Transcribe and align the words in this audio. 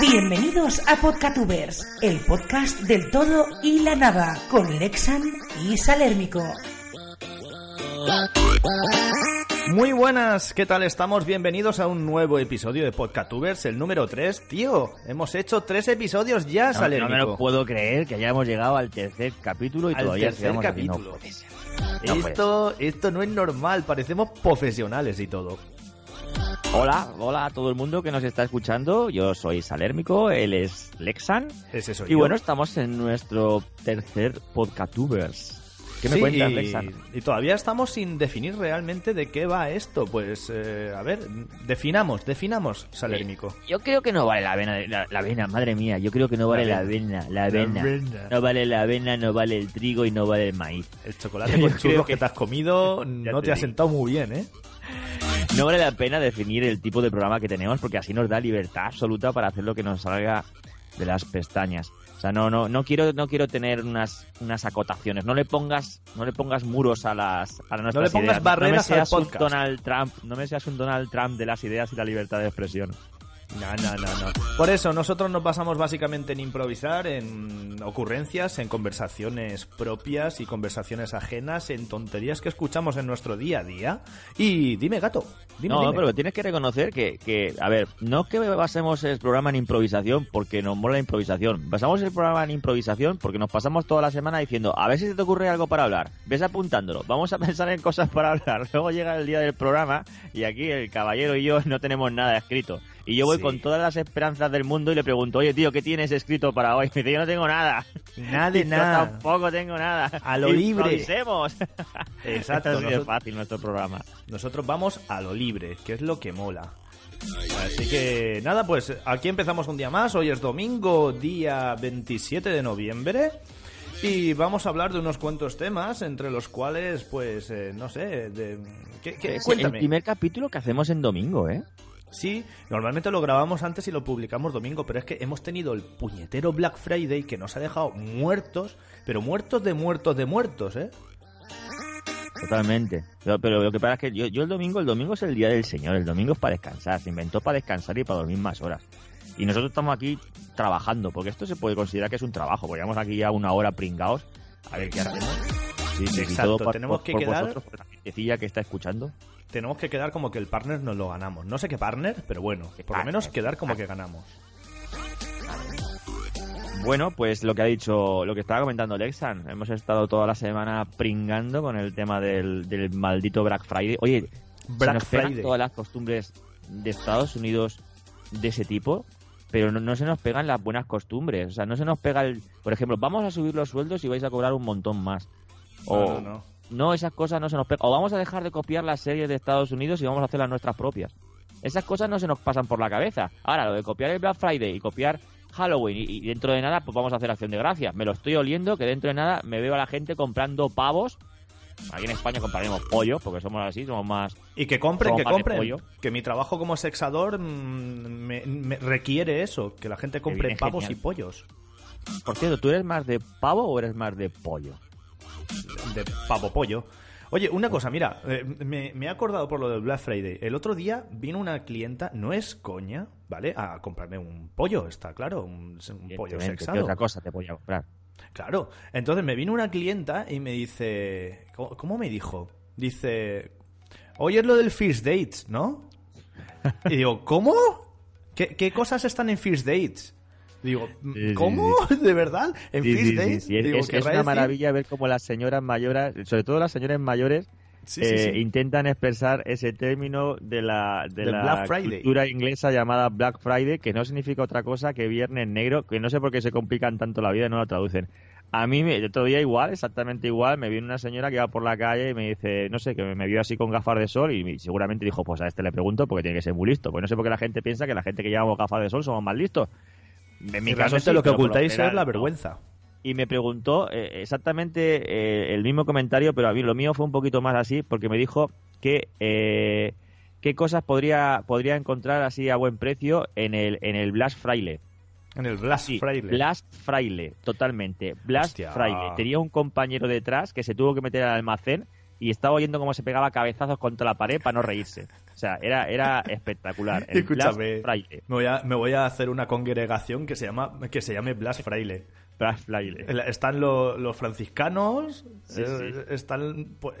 Bienvenidos 0.00 0.80
a 0.86 0.94
Podcatubers, 0.96 1.84
el 2.00 2.20
podcast 2.20 2.78
del 2.82 3.10
todo 3.10 3.46
y 3.62 3.80
la 3.80 3.96
nada, 3.96 4.38
con 4.50 4.78
Lexan 4.78 5.22
y 5.68 5.76
Salérmico. 5.76 6.40
Muy 9.72 9.92
buenas, 9.92 10.54
¿qué 10.54 10.64
tal 10.64 10.84
estamos? 10.84 11.26
Bienvenidos 11.26 11.80
a 11.80 11.88
un 11.88 12.06
nuevo 12.06 12.38
episodio 12.38 12.84
de 12.84 12.92
Podcatubers, 12.92 13.64
el 13.66 13.78
número 13.78 14.06
3. 14.06 14.46
Tío, 14.46 14.90
hemos 15.08 15.34
hecho 15.34 15.62
tres 15.62 15.88
episodios 15.88 16.46
ya, 16.46 16.68
No, 16.68 16.74
Salérmico. 16.74 17.08
no 17.08 17.14
me 17.16 17.32
lo 17.32 17.36
puedo 17.36 17.64
creer 17.66 18.06
que 18.06 18.14
hayamos 18.14 18.46
llegado 18.46 18.76
al 18.76 18.90
tercer 18.90 19.32
capítulo 19.42 19.90
y 19.90 19.94
Al 19.94 20.04
todavía 20.04 20.26
tercer 20.26 20.40
sigamos 20.52 20.64
aquí. 20.66 20.82
No 20.86 20.94
capítulo. 20.94 21.18
Esto, 22.28 22.74
esto 22.78 23.10
no 23.10 23.22
es 23.24 23.28
normal, 23.28 23.82
parecemos 23.82 24.30
profesionales 24.40 25.18
y 25.18 25.26
todo. 25.26 25.58
Hola, 26.72 27.08
hola 27.18 27.46
a 27.46 27.50
todo 27.50 27.68
el 27.70 27.76
mundo 27.76 28.02
que 28.02 28.10
nos 28.10 28.24
está 28.24 28.42
escuchando. 28.42 29.08
Yo 29.10 29.34
soy 29.34 29.62
Salérmico, 29.62 30.30
él 30.30 30.54
es 30.54 30.90
Lexan. 30.98 31.48
Es 31.72 31.88
eso. 31.88 32.04
Y 32.08 32.14
bueno, 32.14 32.34
estamos 32.34 32.76
en 32.76 32.98
nuestro 32.98 33.62
tercer 33.84 34.40
Podcatubers. 34.54 35.60
¿Qué 36.02 36.08
me 36.10 36.16
Sí, 36.16 36.20
cuentas, 36.20 36.50
y, 36.50 36.54
Lexan? 36.54 36.90
y 37.14 37.20
todavía 37.22 37.54
estamos 37.54 37.90
sin 37.90 38.18
definir 38.18 38.58
realmente 38.58 39.14
de 39.14 39.30
qué 39.30 39.46
va 39.46 39.70
esto. 39.70 40.04
Pues, 40.04 40.50
eh, 40.52 40.92
a 40.94 41.02
ver, 41.02 41.20
definamos, 41.66 42.26
definamos, 42.26 42.88
Salérmico. 42.90 43.54
Yo 43.68 43.78
creo 43.78 44.02
que 44.02 44.12
no 44.12 44.26
vale 44.26 44.42
la 44.42 44.52
avena, 44.52 44.80
la, 44.86 45.06
la 45.08 45.18
avena, 45.20 45.46
madre 45.46 45.74
mía. 45.76 45.96
Yo 45.98 46.10
creo 46.10 46.28
que 46.28 46.36
no 46.36 46.48
vale 46.48 46.66
La 46.66 46.78
avena, 46.80 47.26
la 47.30 47.44
avena. 47.44 47.82
No 48.30 48.40
vale 48.42 48.66
la 48.66 48.82
avena, 48.82 49.16
no 49.16 49.32
vale 49.32 49.56
el 49.58 49.72
trigo 49.72 50.04
y 50.04 50.10
no 50.10 50.26
vale 50.26 50.48
el 50.48 50.54
maíz. 50.56 50.86
El 51.06 51.16
chocolate 51.16 51.58
con 51.60 51.74
churros 51.78 52.04
que... 52.04 52.12
que- 52.14 52.16
te 52.18 52.24
has 52.24 52.32
comido 52.32 53.04
no 53.06 53.40
te 53.40 53.46
te 53.46 53.52
ha 53.52 53.56
sentado 53.56 53.88
muy 53.88 54.12
bien, 54.12 54.32
¿eh? 54.34 54.44
No 55.56 55.66
vale 55.66 55.78
la 55.78 55.92
pena 55.92 56.18
definir 56.18 56.64
el 56.64 56.80
tipo 56.80 57.00
de 57.00 57.10
programa 57.10 57.38
que 57.38 57.48
tenemos 57.48 57.80
porque 57.80 57.98
así 57.98 58.12
nos 58.12 58.28
da 58.28 58.40
libertad 58.40 58.86
absoluta 58.86 59.32
para 59.32 59.48
hacer 59.48 59.64
lo 59.64 59.74
que 59.74 59.82
nos 59.82 60.02
salga 60.02 60.44
de 60.98 61.06
las 61.06 61.24
pestañas. 61.24 61.90
O 62.16 62.20
sea, 62.20 62.32
no, 62.32 62.48
no, 62.48 62.68
no 62.68 62.84
quiero, 62.84 63.12
no 63.12 63.28
quiero 63.28 63.46
tener 63.46 63.82
unas, 63.82 64.26
unas 64.40 64.64
acotaciones. 64.64 65.24
No 65.24 65.34
le 65.34 65.44
pongas, 65.44 66.00
no 66.16 66.24
le 66.24 66.32
pongas 66.32 66.64
muros 66.64 67.04
a 67.04 67.14
las, 67.14 67.60
a 67.68 67.76
nuestras 67.76 68.04
le 68.04 68.10
pongas 68.10 68.36
ideas. 68.36 68.42
barreras 68.42 68.90
no 68.90 68.96
me 68.96 69.00
al 69.00 69.06
seas 69.06 69.12
un. 69.12 69.38
Donald 69.38 69.82
Trump, 69.82 70.14
no 70.22 70.36
me 70.36 70.46
seas 70.46 70.66
un 70.66 70.76
Donald 70.76 71.10
Trump 71.10 71.36
de 71.36 71.46
las 71.46 71.62
ideas 71.64 71.92
y 71.92 71.96
la 71.96 72.04
libertad 72.04 72.38
de 72.38 72.46
expresión. 72.46 72.90
No, 73.60 73.74
no, 73.76 73.96
no, 73.96 74.26
no. 74.26 74.32
Por 74.56 74.70
eso 74.70 74.92
nosotros 74.92 75.30
nos 75.30 75.42
basamos 75.42 75.78
básicamente 75.78 76.32
en 76.32 76.40
improvisar, 76.40 77.06
en 77.06 77.82
ocurrencias, 77.82 78.58
en 78.58 78.68
conversaciones 78.68 79.66
propias 79.66 80.40
y 80.40 80.46
conversaciones 80.46 81.14
ajenas, 81.14 81.70
en 81.70 81.88
tonterías 81.88 82.40
que 82.40 82.48
escuchamos 82.48 82.96
en 82.96 83.06
nuestro 83.06 83.36
día 83.36 83.60
a 83.60 83.64
día. 83.64 84.00
Y 84.36 84.76
dime, 84.76 85.00
gato, 85.00 85.24
dime, 85.58 85.74
no, 85.74 85.80
dime. 85.82 85.92
pero 85.94 86.14
tienes 86.14 86.32
que 86.32 86.42
reconocer 86.42 86.90
que, 86.90 87.18
que, 87.18 87.54
a 87.60 87.68
ver, 87.68 87.88
no 88.00 88.22
es 88.22 88.26
que 88.28 88.38
basemos 88.38 89.04
el 89.04 89.18
programa 89.18 89.50
en 89.50 89.56
improvisación 89.56 90.26
porque 90.32 90.62
nos 90.62 90.76
mola 90.76 90.94
la 90.94 91.00
improvisación. 91.00 91.70
Basamos 91.70 92.02
el 92.02 92.12
programa 92.12 92.44
en 92.44 92.50
improvisación 92.50 93.18
porque 93.18 93.38
nos 93.38 93.50
pasamos 93.50 93.86
toda 93.86 94.02
la 94.02 94.10
semana 94.10 94.38
diciendo, 94.38 94.74
a 94.76 94.88
ver 94.88 94.98
si 94.98 95.06
se 95.06 95.14
te 95.14 95.22
ocurre 95.22 95.48
algo 95.48 95.66
para 95.66 95.84
hablar. 95.84 96.10
Ves 96.26 96.42
apuntándolo. 96.42 97.04
Vamos 97.06 97.32
a 97.32 97.38
pensar 97.44 97.68
en 97.68 97.80
cosas 97.80 98.08
para 98.08 98.32
hablar. 98.32 98.68
Luego 98.72 98.90
llega 98.90 99.16
el 99.16 99.26
día 99.26 99.40
del 99.40 99.54
programa 99.54 100.04
y 100.32 100.44
aquí 100.44 100.70
el 100.70 100.90
caballero 100.90 101.36
y 101.36 101.44
yo 101.44 101.60
no 101.64 101.80
tenemos 101.80 102.12
nada 102.12 102.36
escrito. 102.36 102.80
Y 103.06 103.16
yo 103.16 103.26
voy 103.26 103.36
Sí. 103.36 103.42
con 103.42 103.60
todas 103.60 103.80
las 103.80 103.96
esperanzas 103.96 104.50
del 104.50 104.64
mundo 104.64 104.90
y 104.90 104.94
le 104.94 105.04
pregunto, 105.04 105.38
oye, 105.40 105.52
tío, 105.52 105.70
¿qué 105.72 105.82
tienes 105.82 106.10
escrito 106.10 106.52
para 106.52 106.76
hoy? 106.76 106.86
Me 106.94 107.02
dice, 107.02 107.12
yo 107.12 107.18
no 107.20 107.26
tengo 107.26 107.46
nada. 107.46 107.84
Nada 108.16 108.50
de 108.50 108.58
Y 108.60 108.62
yo 108.64 108.68
nada. 108.70 109.10
tampoco 109.10 109.50
tengo 109.50 109.76
nada. 109.76 110.06
A 110.22 110.38
lo 110.38 110.48
libre. 110.52 110.84
Improvisemos. 110.94 111.54
Exacto, 112.24 112.70
de 112.70 112.74
nosotros- 112.76 113.06
fácil 113.06 113.34
nuestro 113.34 113.58
programa. 113.58 114.00
Nosotros 114.28 114.64
vamos 114.66 115.00
a 115.08 115.20
lo 115.20 115.34
libre, 115.34 115.76
que 115.84 115.92
es 115.94 116.00
lo 116.00 116.18
que 116.18 116.32
mola. 116.32 116.72
Así 117.64 117.88
que 117.88 118.40
nada, 118.42 118.66
pues 118.66 118.92
aquí 119.04 119.28
empezamos 119.28 119.68
un 119.68 119.76
día 119.76 119.88
más. 119.90 120.14
Hoy 120.14 120.30
es 120.30 120.40
domingo, 120.40 121.12
día 121.12 121.74
27 121.80 122.48
de 122.50 122.62
noviembre. 122.62 123.30
Y 124.02 124.34
vamos 124.34 124.66
a 124.66 124.68
hablar 124.70 124.92
de 124.92 124.98
unos 124.98 125.16
cuantos 125.16 125.56
temas, 125.56 126.02
entre 126.02 126.30
los 126.30 126.48
cuales, 126.48 127.04
pues, 127.04 127.48
eh, 127.50 127.72
no 127.74 127.88
sé, 127.88 128.28
de... 128.30 128.58
¿qué, 129.02 129.14
qué? 129.14 129.36
Es 129.36 129.42
el 129.42 129.42
Cuéntame. 129.44 129.78
primer 129.78 130.02
capítulo 130.02 130.50
que 130.50 130.58
hacemos 130.58 130.90
en 130.90 131.00
domingo, 131.00 131.48
¿eh? 131.48 131.62
Sí, 132.18 132.44
normalmente 132.70 133.10
lo 133.10 133.20
grabamos 133.20 133.62
antes 133.62 133.88
y 133.88 133.90
lo 133.90 134.04
publicamos 134.04 134.52
domingo, 134.52 134.86
pero 134.86 134.98
es 135.00 135.04
que 135.04 135.18
hemos 135.20 135.42
tenido 135.42 135.72
el 135.72 135.82
puñetero 135.82 136.52
Black 136.52 136.76
Friday 136.76 137.24
que 137.24 137.36
nos 137.36 137.56
ha 137.56 137.60
dejado 137.60 137.90
muertos, 137.90 138.76
pero 139.04 139.20
muertos 139.20 139.62
de 139.64 139.74
muertos 139.74 140.16
de 140.16 140.24
muertos, 140.24 140.76
¿eh? 140.76 140.90
Totalmente. 142.40 143.04
Pero, 143.24 143.38
pero 143.38 143.62
lo 143.62 143.70
que 143.72 143.80
pasa 143.80 143.94
es 143.94 144.00
que 144.00 144.12
yo, 144.12 144.26
yo 144.26 144.42
el 144.42 144.48
domingo, 144.48 144.80
el 144.80 144.86
domingo 144.86 145.14
es 145.14 145.22
el 145.22 145.34
día 145.34 145.48
del 145.48 145.64
Señor, 145.64 145.96
el 145.96 146.04
domingo 146.04 146.32
es 146.32 146.38
para 146.38 146.52
descansar, 146.52 147.00
se 147.00 147.10
inventó 147.10 147.40
para 147.40 147.54
descansar 147.56 147.96
y 147.98 148.04
para 148.04 148.18
dormir 148.18 148.38
más 148.38 148.60
horas. 148.60 148.82
Y 149.38 149.46
nosotros 149.46 149.70
estamos 149.70 149.94
aquí 149.96 150.18
trabajando, 150.54 151.10
porque 151.10 151.30
esto 151.30 151.46
se 151.46 151.56
puede 151.56 151.74
considerar 151.74 152.10
que 152.10 152.16
es 152.16 152.22
un 152.22 152.32
trabajo, 152.32 152.66
porque 152.66 152.80
llevamos 152.82 152.98
aquí 152.98 153.16
ya 153.16 153.30
una 153.30 153.52
hora 153.52 153.72
pringados, 153.72 154.24
a 154.70 154.78
ver 154.78 154.90
qué 154.90 155.00
hacemos. 155.00 155.24
Sí, 155.96 156.06
sí, 156.08 156.20
Exacto, 156.22 156.58
por- 156.58 156.72
tenemos 156.72 156.98
por- 156.98 157.04
que 157.04 157.12
por 157.12 157.20
quedar- 157.22 157.42
vosotros, 157.42 157.64
por 157.64 157.78
la 157.78 157.84
gentecilla 157.86 158.36
que 158.38 158.46
está 158.46 158.60
escuchando. 158.60 159.10
Tenemos 159.50 159.78
que 159.78 159.88
quedar 159.88 160.10
como 160.10 160.30
que 160.30 160.38
el 160.38 160.46
partner 160.46 160.80
nos 160.80 160.96
lo 160.96 161.08
ganamos. 161.08 161.46
No 161.46 161.58
sé 161.58 161.68
qué 161.68 161.78
partner, 161.78 162.24
pero 162.26 162.42
bueno, 162.42 162.70
por 162.86 162.98
lo 162.98 163.04
menos 163.04 163.28
quedar 163.28 163.56
como 163.56 163.76
que 163.76 163.86
ganamos. 163.86 164.24
Bueno, 166.84 167.12
pues 167.12 167.42
lo 167.44 167.54
que 167.54 167.62
ha 167.62 167.66
dicho, 167.66 168.24
lo 168.26 168.34
que 168.34 168.40
estaba 168.40 168.60
comentando 168.60 168.98
Lexan, 168.98 169.48
hemos 169.48 169.70
estado 169.70 170.06
toda 170.06 170.26
la 170.26 170.34
semana 170.34 170.84
pringando 170.84 171.62
con 171.62 171.76
el 171.78 171.94
tema 171.94 172.20
del, 172.20 172.68
del 172.68 172.90
maldito 172.90 173.42
Black 173.42 173.64
Friday. 173.64 173.96
Oye, 174.00 174.28
Black 174.68 174.90
se 174.90 174.94
nos 174.94 175.04
pegan 175.06 175.26
Friday. 175.28 175.42
todas 175.42 175.58
las 175.58 175.70
costumbres 175.72 176.32
de 176.68 176.90
Estados 176.90 177.36
Unidos 177.36 177.80
de 178.32 178.48
ese 178.48 178.64
tipo, 178.66 179.06
pero 179.50 179.72
no, 179.72 179.80
no 179.80 179.96
se 179.96 180.04
nos 180.04 180.18
pegan 180.18 180.46
las 180.46 180.62
buenas 180.62 180.84
costumbres. 180.84 181.48
O 181.48 181.52
sea, 181.52 181.64
no 181.64 181.76
se 181.76 181.86
nos 181.86 181.98
pega 181.98 182.22
el... 182.22 182.42
Por 182.62 182.74
ejemplo, 182.74 182.98
vamos 182.98 183.24
a 183.24 183.30
subir 183.30 183.54
los 183.54 183.70
sueldos 183.70 184.04
y 184.04 184.08
vais 184.08 184.24
a 184.24 184.30
cobrar 184.30 184.52
un 184.52 184.64
montón 184.64 185.02
más. 185.02 185.28
O, 185.86 185.98
No, 186.00 186.20
no, 186.20 186.44
no. 186.74 186.94
esas 186.94 187.12
cosas 187.12 187.40
no 187.40 187.48
se 187.48 187.56
nos 187.56 187.66
pegan. 187.66 187.86
O 187.86 187.90
vamos 187.90 188.12
a 188.12 188.18
dejar 188.18 188.42
de 188.42 188.50
copiar 188.50 188.84
las 188.84 189.00
series 189.00 189.28
de 189.28 189.34
Estados 189.34 189.72
Unidos 189.72 190.00
y 190.02 190.06
vamos 190.06 190.22
a 190.22 190.24
hacer 190.26 190.40
las 190.40 190.48
nuestras 190.48 190.76
propias. 190.76 191.14
Esas 191.62 191.84
cosas 191.84 192.10
no 192.10 192.18
se 192.18 192.26
nos 192.26 192.38
pasan 192.38 192.66
por 192.66 192.78
la 192.78 192.90
cabeza. 192.90 193.30
Ahora, 193.42 193.66
lo 193.66 193.74
de 193.74 193.82
copiar 193.82 194.10
el 194.10 194.18
Black 194.18 194.36
Friday 194.36 194.76
y 194.76 194.80
copiar 194.80 195.18
Halloween 195.52 195.96
y, 195.96 196.02
y 196.02 196.20
dentro 196.26 196.52
de 196.52 196.60
nada, 196.60 196.80
pues 196.80 196.94
vamos 196.94 197.12
a 197.12 197.16
hacer 197.16 197.30
acción 197.30 197.50
de 197.50 197.56
gracias. 197.56 197.94
Me 197.94 198.04
lo 198.04 198.12
estoy 198.12 198.36
oliendo 198.36 198.76
que 198.76 198.84
dentro 198.84 199.08
de 199.08 199.14
nada 199.14 199.40
me 199.44 199.60
veo 199.60 199.74
a 199.74 199.78
la 199.78 199.86
gente 199.86 200.16
comprando 200.16 200.68
pavos. 200.68 201.18
Aquí 201.92 202.04
en 202.04 202.12
España 202.12 202.40
compraremos 202.40 202.82
pollo, 202.90 203.18
porque 203.18 203.40
somos 203.40 203.60
así, 203.62 203.84
somos 203.84 204.06
más... 204.06 204.36
Y 204.54 204.66
que 204.66 204.78
compren, 204.78 205.16
que 205.16 205.24
compren. 205.24 205.58
pollo. 205.58 205.78
Que 206.00 206.10
mi 206.10 206.22
trabajo 206.22 206.58
como 206.58 206.76
sexador 206.76 207.38
mm, 207.38 207.44
me, 207.44 208.42
me 208.46 208.76
requiere 208.76 209.42
eso, 209.42 209.74
que 209.74 209.88
la 209.88 209.96
gente 209.96 210.20
compre 210.20 210.56
pavos 210.56 210.84
genial. 210.84 210.98
y 210.98 211.02
pollos. 211.02 211.44
Por 212.24 212.36
cierto, 212.36 212.58
¿tú 212.58 212.68
eres 212.68 212.84
más 212.84 213.06
de 213.06 213.20
pavo 213.40 213.64
o 213.64 213.78
eres 213.78 213.94
más 213.94 214.16
de 214.16 214.30
pollo? 214.30 214.74
De 215.94 216.04
pavo 216.28 216.52
pollo. 216.52 216.84
Oye, 217.30 217.48
una 217.50 217.68
cosa, 217.68 217.90
mira, 217.90 218.22
eh, 218.26 218.44
me, 218.44 218.92
me 218.94 219.06
he 219.06 219.08
acordado 219.08 219.48
por 219.48 219.58
lo 219.58 219.68
del 219.68 219.80
Black 219.80 219.98
Friday. 219.98 220.38
El 220.40 220.54
otro 220.54 220.74
día 220.74 221.04
vino 221.10 221.38
una 221.38 221.64
clienta, 221.64 222.10
no 222.14 222.32
es 222.32 222.54
coña, 222.54 223.08
¿vale? 223.28 223.54
A 223.56 223.80
comprarme 223.80 224.18
un 224.18 224.50
pollo, 224.54 224.86
está 224.86 225.14
claro, 225.14 225.42
un, 225.42 225.52
un 225.52 225.78
pollo 226.16 226.36
Evidentemente, 226.36 226.38
¿qué 226.38 226.64
sexado. 226.64 226.82
otra 226.82 226.96
cosa 226.96 227.20
te 227.20 227.30
voy 227.30 227.46
a 227.46 227.54
comprar? 227.54 227.84
Claro. 228.32 228.70
Entonces 228.92 229.24
me 229.24 229.34
vino 229.34 229.52
una 229.52 229.70
clienta 229.70 230.26
y 230.28 230.38
me 230.38 230.52
dice. 230.52 231.46
¿Cómo, 231.56 231.76
cómo 231.76 231.98
me 231.98 232.08
dijo? 232.08 232.50
Dice. 232.76 233.50
Hoy 234.18 234.38
es 234.38 234.46
lo 234.46 234.54
del 234.54 234.70
First 234.70 235.04
Dates, 235.04 235.48
¿no? 235.48 235.90
Y 236.84 236.96
digo, 236.98 237.24
¿cómo? 237.24 237.52
¿Qué, 238.36 238.54
qué 238.54 238.70
cosas 238.70 239.04
están 239.04 239.28
en 239.28 239.38
First 239.38 239.66
Dates? 239.66 240.14
Digo, 240.64 240.88
¿cómo? 241.36 241.62
¿De 242.02 242.14
verdad? 242.14 242.54
¿En 242.72 242.82
sí, 242.82 242.90
Es, 243.18 243.46
Digo, 243.46 243.78
es- 243.78 243.84
es 243.84 243.90
¿querrá 243.90 244.12
una 244.12 244.22
maravilla 244.24 244.72
ver 244.72 244.86
cómo 244.86 245.06
las 245.06 245.22
señoras 245.22 245.62
mayores, 245.62 246.14
sobre 246.28 246.42
todo 246.42 246.58
las 246.58 246.72
señoras 246.72 246.98
mayores, 246.98 247.50
Sí, 247.86 248.00
eh, 248.02 248.30
sí. 248.32 248.40
intentan 248.40 248.86
expresar 248.86 249.42
ese 249.44 249.74
término 249.74 250.36
de 250.40 250.62
la, 250.62 251.06
de 251.10 251.26
la 251.26 251.66
cultura 251.68 252.26
inglesa 252.26 252.72
llamada 252.72 253.10
Black 253.10 253.38
Friday, 253.38 253.78
que 253.78 253.92
no 253.92 254.06
significa 254.06 254.42
otra 254.42 254.62
cosa 254.62 254.94
que 254.94 255.06
Viernes 255.06 255.46
Negro, 255.48 255.84
que 255.84 256.00
no 256.00 256.08
sé 256.08 256.18
por 256.18 256.30
qué 256.32 256.40
se 256.40 256.50
complican 256.50 256.96
tanto 256.96 257.20
la 257.20 257.30
vida 257.30 257.46
y 257.46 257.48
no 257.50 257.58
la 257.58 257.66
traducen. 257.66 258.08
A 258.52 258.66
mí 258.66 258.84
me, 258.84 259.04
otro 259.04 259.24
día 259.24 259.40
igual, 259.40 259.72
exactamente 259.72 260.28
igual, 260.28 260.58
me 260.58 260.68
viene 260.70 260.86
una 260.86 260.96
señora 260.98 261.30
que 261.30 261.38
va 261.38 261.48
por 261.48 261.62
la 261.62 261.76
calle 261.76 262.10
y 262.10 262.14
me 262.14 262.28
dice, 262.28 262.68
no 262.70 262.78
sé, 262.78 262.94
que 262.94 263.02
me 263.02 263.26
vio 263.26 263.40
así 263.40 263.56
con 263.56 263.70
gafas 263.70 263.98
de 263.98 264.06
sol 264.08 264.32
y 264.32 264.58
seguramente 264.60 265.04
dijo, 265.04 265.24
pues 265.24 265.40
a 265.40 265.46
este 265.48 265.62
le 265.62 265.72
pregunto 265.72 266.06
porque 266.06 266.22
tiene 266.22 266.38
que 266.38 266.42
ser 266.42 266.54
muy 266.54 266.68
listo. 266.70 266.90
Pues 266.92 267.02
no 267.02 267.08
sé 267.08 267.16
por 267.16 267.24
qué 267.24 267.30
la 267.30 267.38
gente 267.38 267.62
piensa 267.62 267.86
que 267.86 267.94
la 267.94 268.02
gente 268.02 268.22
que 268.22 268.30
llevamos 268.30 268.56
gafas 268.56 268.80
de 268.80 268.90
sol 268.90 269.02
somos 269.04 269.22
más 269.22 269.34
listos. 269.36 269.68
En 270.52 270.64
mi 270.64 270.74
caso 270.74 271.12
lo 271.12 271.22
que 271.22 271.30
ocultáis 271.30 271.78
es 271.78 271.92
la 271.92 272.04
vergüenza. 272.04 272.58
Y 273.02 273.14
me 273.14 273.26
preguntó 273.26 273.90
eh, 273.90 274.22
exactamente 274.22 275.02
eh, 275.06 275.54
el 275.54 275.62
mismo 275.62 275.84
comentario, 275.84 276.32
pero 276.32 276.48
a 276.48 276.54
mí 276.54 276.62
lo 276.62 276.74
mío 276.74 276.94
fue 276.94 277.04
un 277.04 277.12
poquito 277.12 277.42
más 277.42 277.54
así 277.54 277.82
porque 277.82 278.08
me 278.08 278.16
dijo 278.16 278.50
que 278.80 279.08
eh, 279.20 279.92
qué 280.40 280.54
cosas 280.54 280.82
podría 280.82 281.42
podría 281.46 281.76
encontrar 281.76 282.22
así 282.22 282.48
a 282.48 282.56
buen 282.56 282.78
precio 282.78 283.28
en 283.36 283.54
el 283.54 283.78
en 283.82 283.94
el 283.96 284.10
Blast 284.12 284.38
Fraile. 284.38 284.80
En 285.34 285.44
el 285.46 285.58
Blast 285.58 285.90
Fraile. 285.98 286.28
Blast 286.28 286.64
Fraile, 286.72 287.34
totalmente. 287.44 288.14
Blast 288.24 288.58
Fraile. 288.72 289.12
Tenía 289.16 289.38
un 289.38 289.48
compañero 289.48 290.08
detrás 290.08 290.54
que 290.54 290.62
se 290.62 290.74
tuvo 290.74 290.94
que 290.94 291.00
meter 291.00 291.24
al 291.24 291.30
almacén 291.30 291.86
y 292.20 292.30
estaba 292.30 292.54
oyendo 292.54 292.78
cómo 292.78 292.94
se 292.94 293.02
pegaba 293.02 293.30
cabezazos 293.32 293.78
contra 293.78 294.06
la 294.06 294.14
pared 294.14 294.40
para 294.40 294.54
no 294.54 294.62
reírse. 294.62 295.08
Sea, 295.44 295.58
era, 295.60 295.90
era 295.90 296.20
espectacular. 296.20 297.04
Escúchame, 297.08 297.82
Me 297.84 298.22
voy, 298.28 298.46
a, 298.46 298.62
me 298.64 298.74
voy 298.74 298.94
a 298.94 299.04
hacer 299.04 299.28
una 299.28 299.46
congregación 299.46 300.24
que 300.24 300.36
se 300.36 300.46
llama 300.46 300.80
que 300.90 301.02
se 301.02 301.12
llame 301.12 301.34
Blast 301.34 301.60
Fraile. 301.60 302.06
Fraile. 302.64 303.04
Están 303.26 303.60
los 303.60 304.16
franciscanos, 304.16 305.26
eh, 305.56 306.06
están 306.08 306.76
pues, 306.80 306.96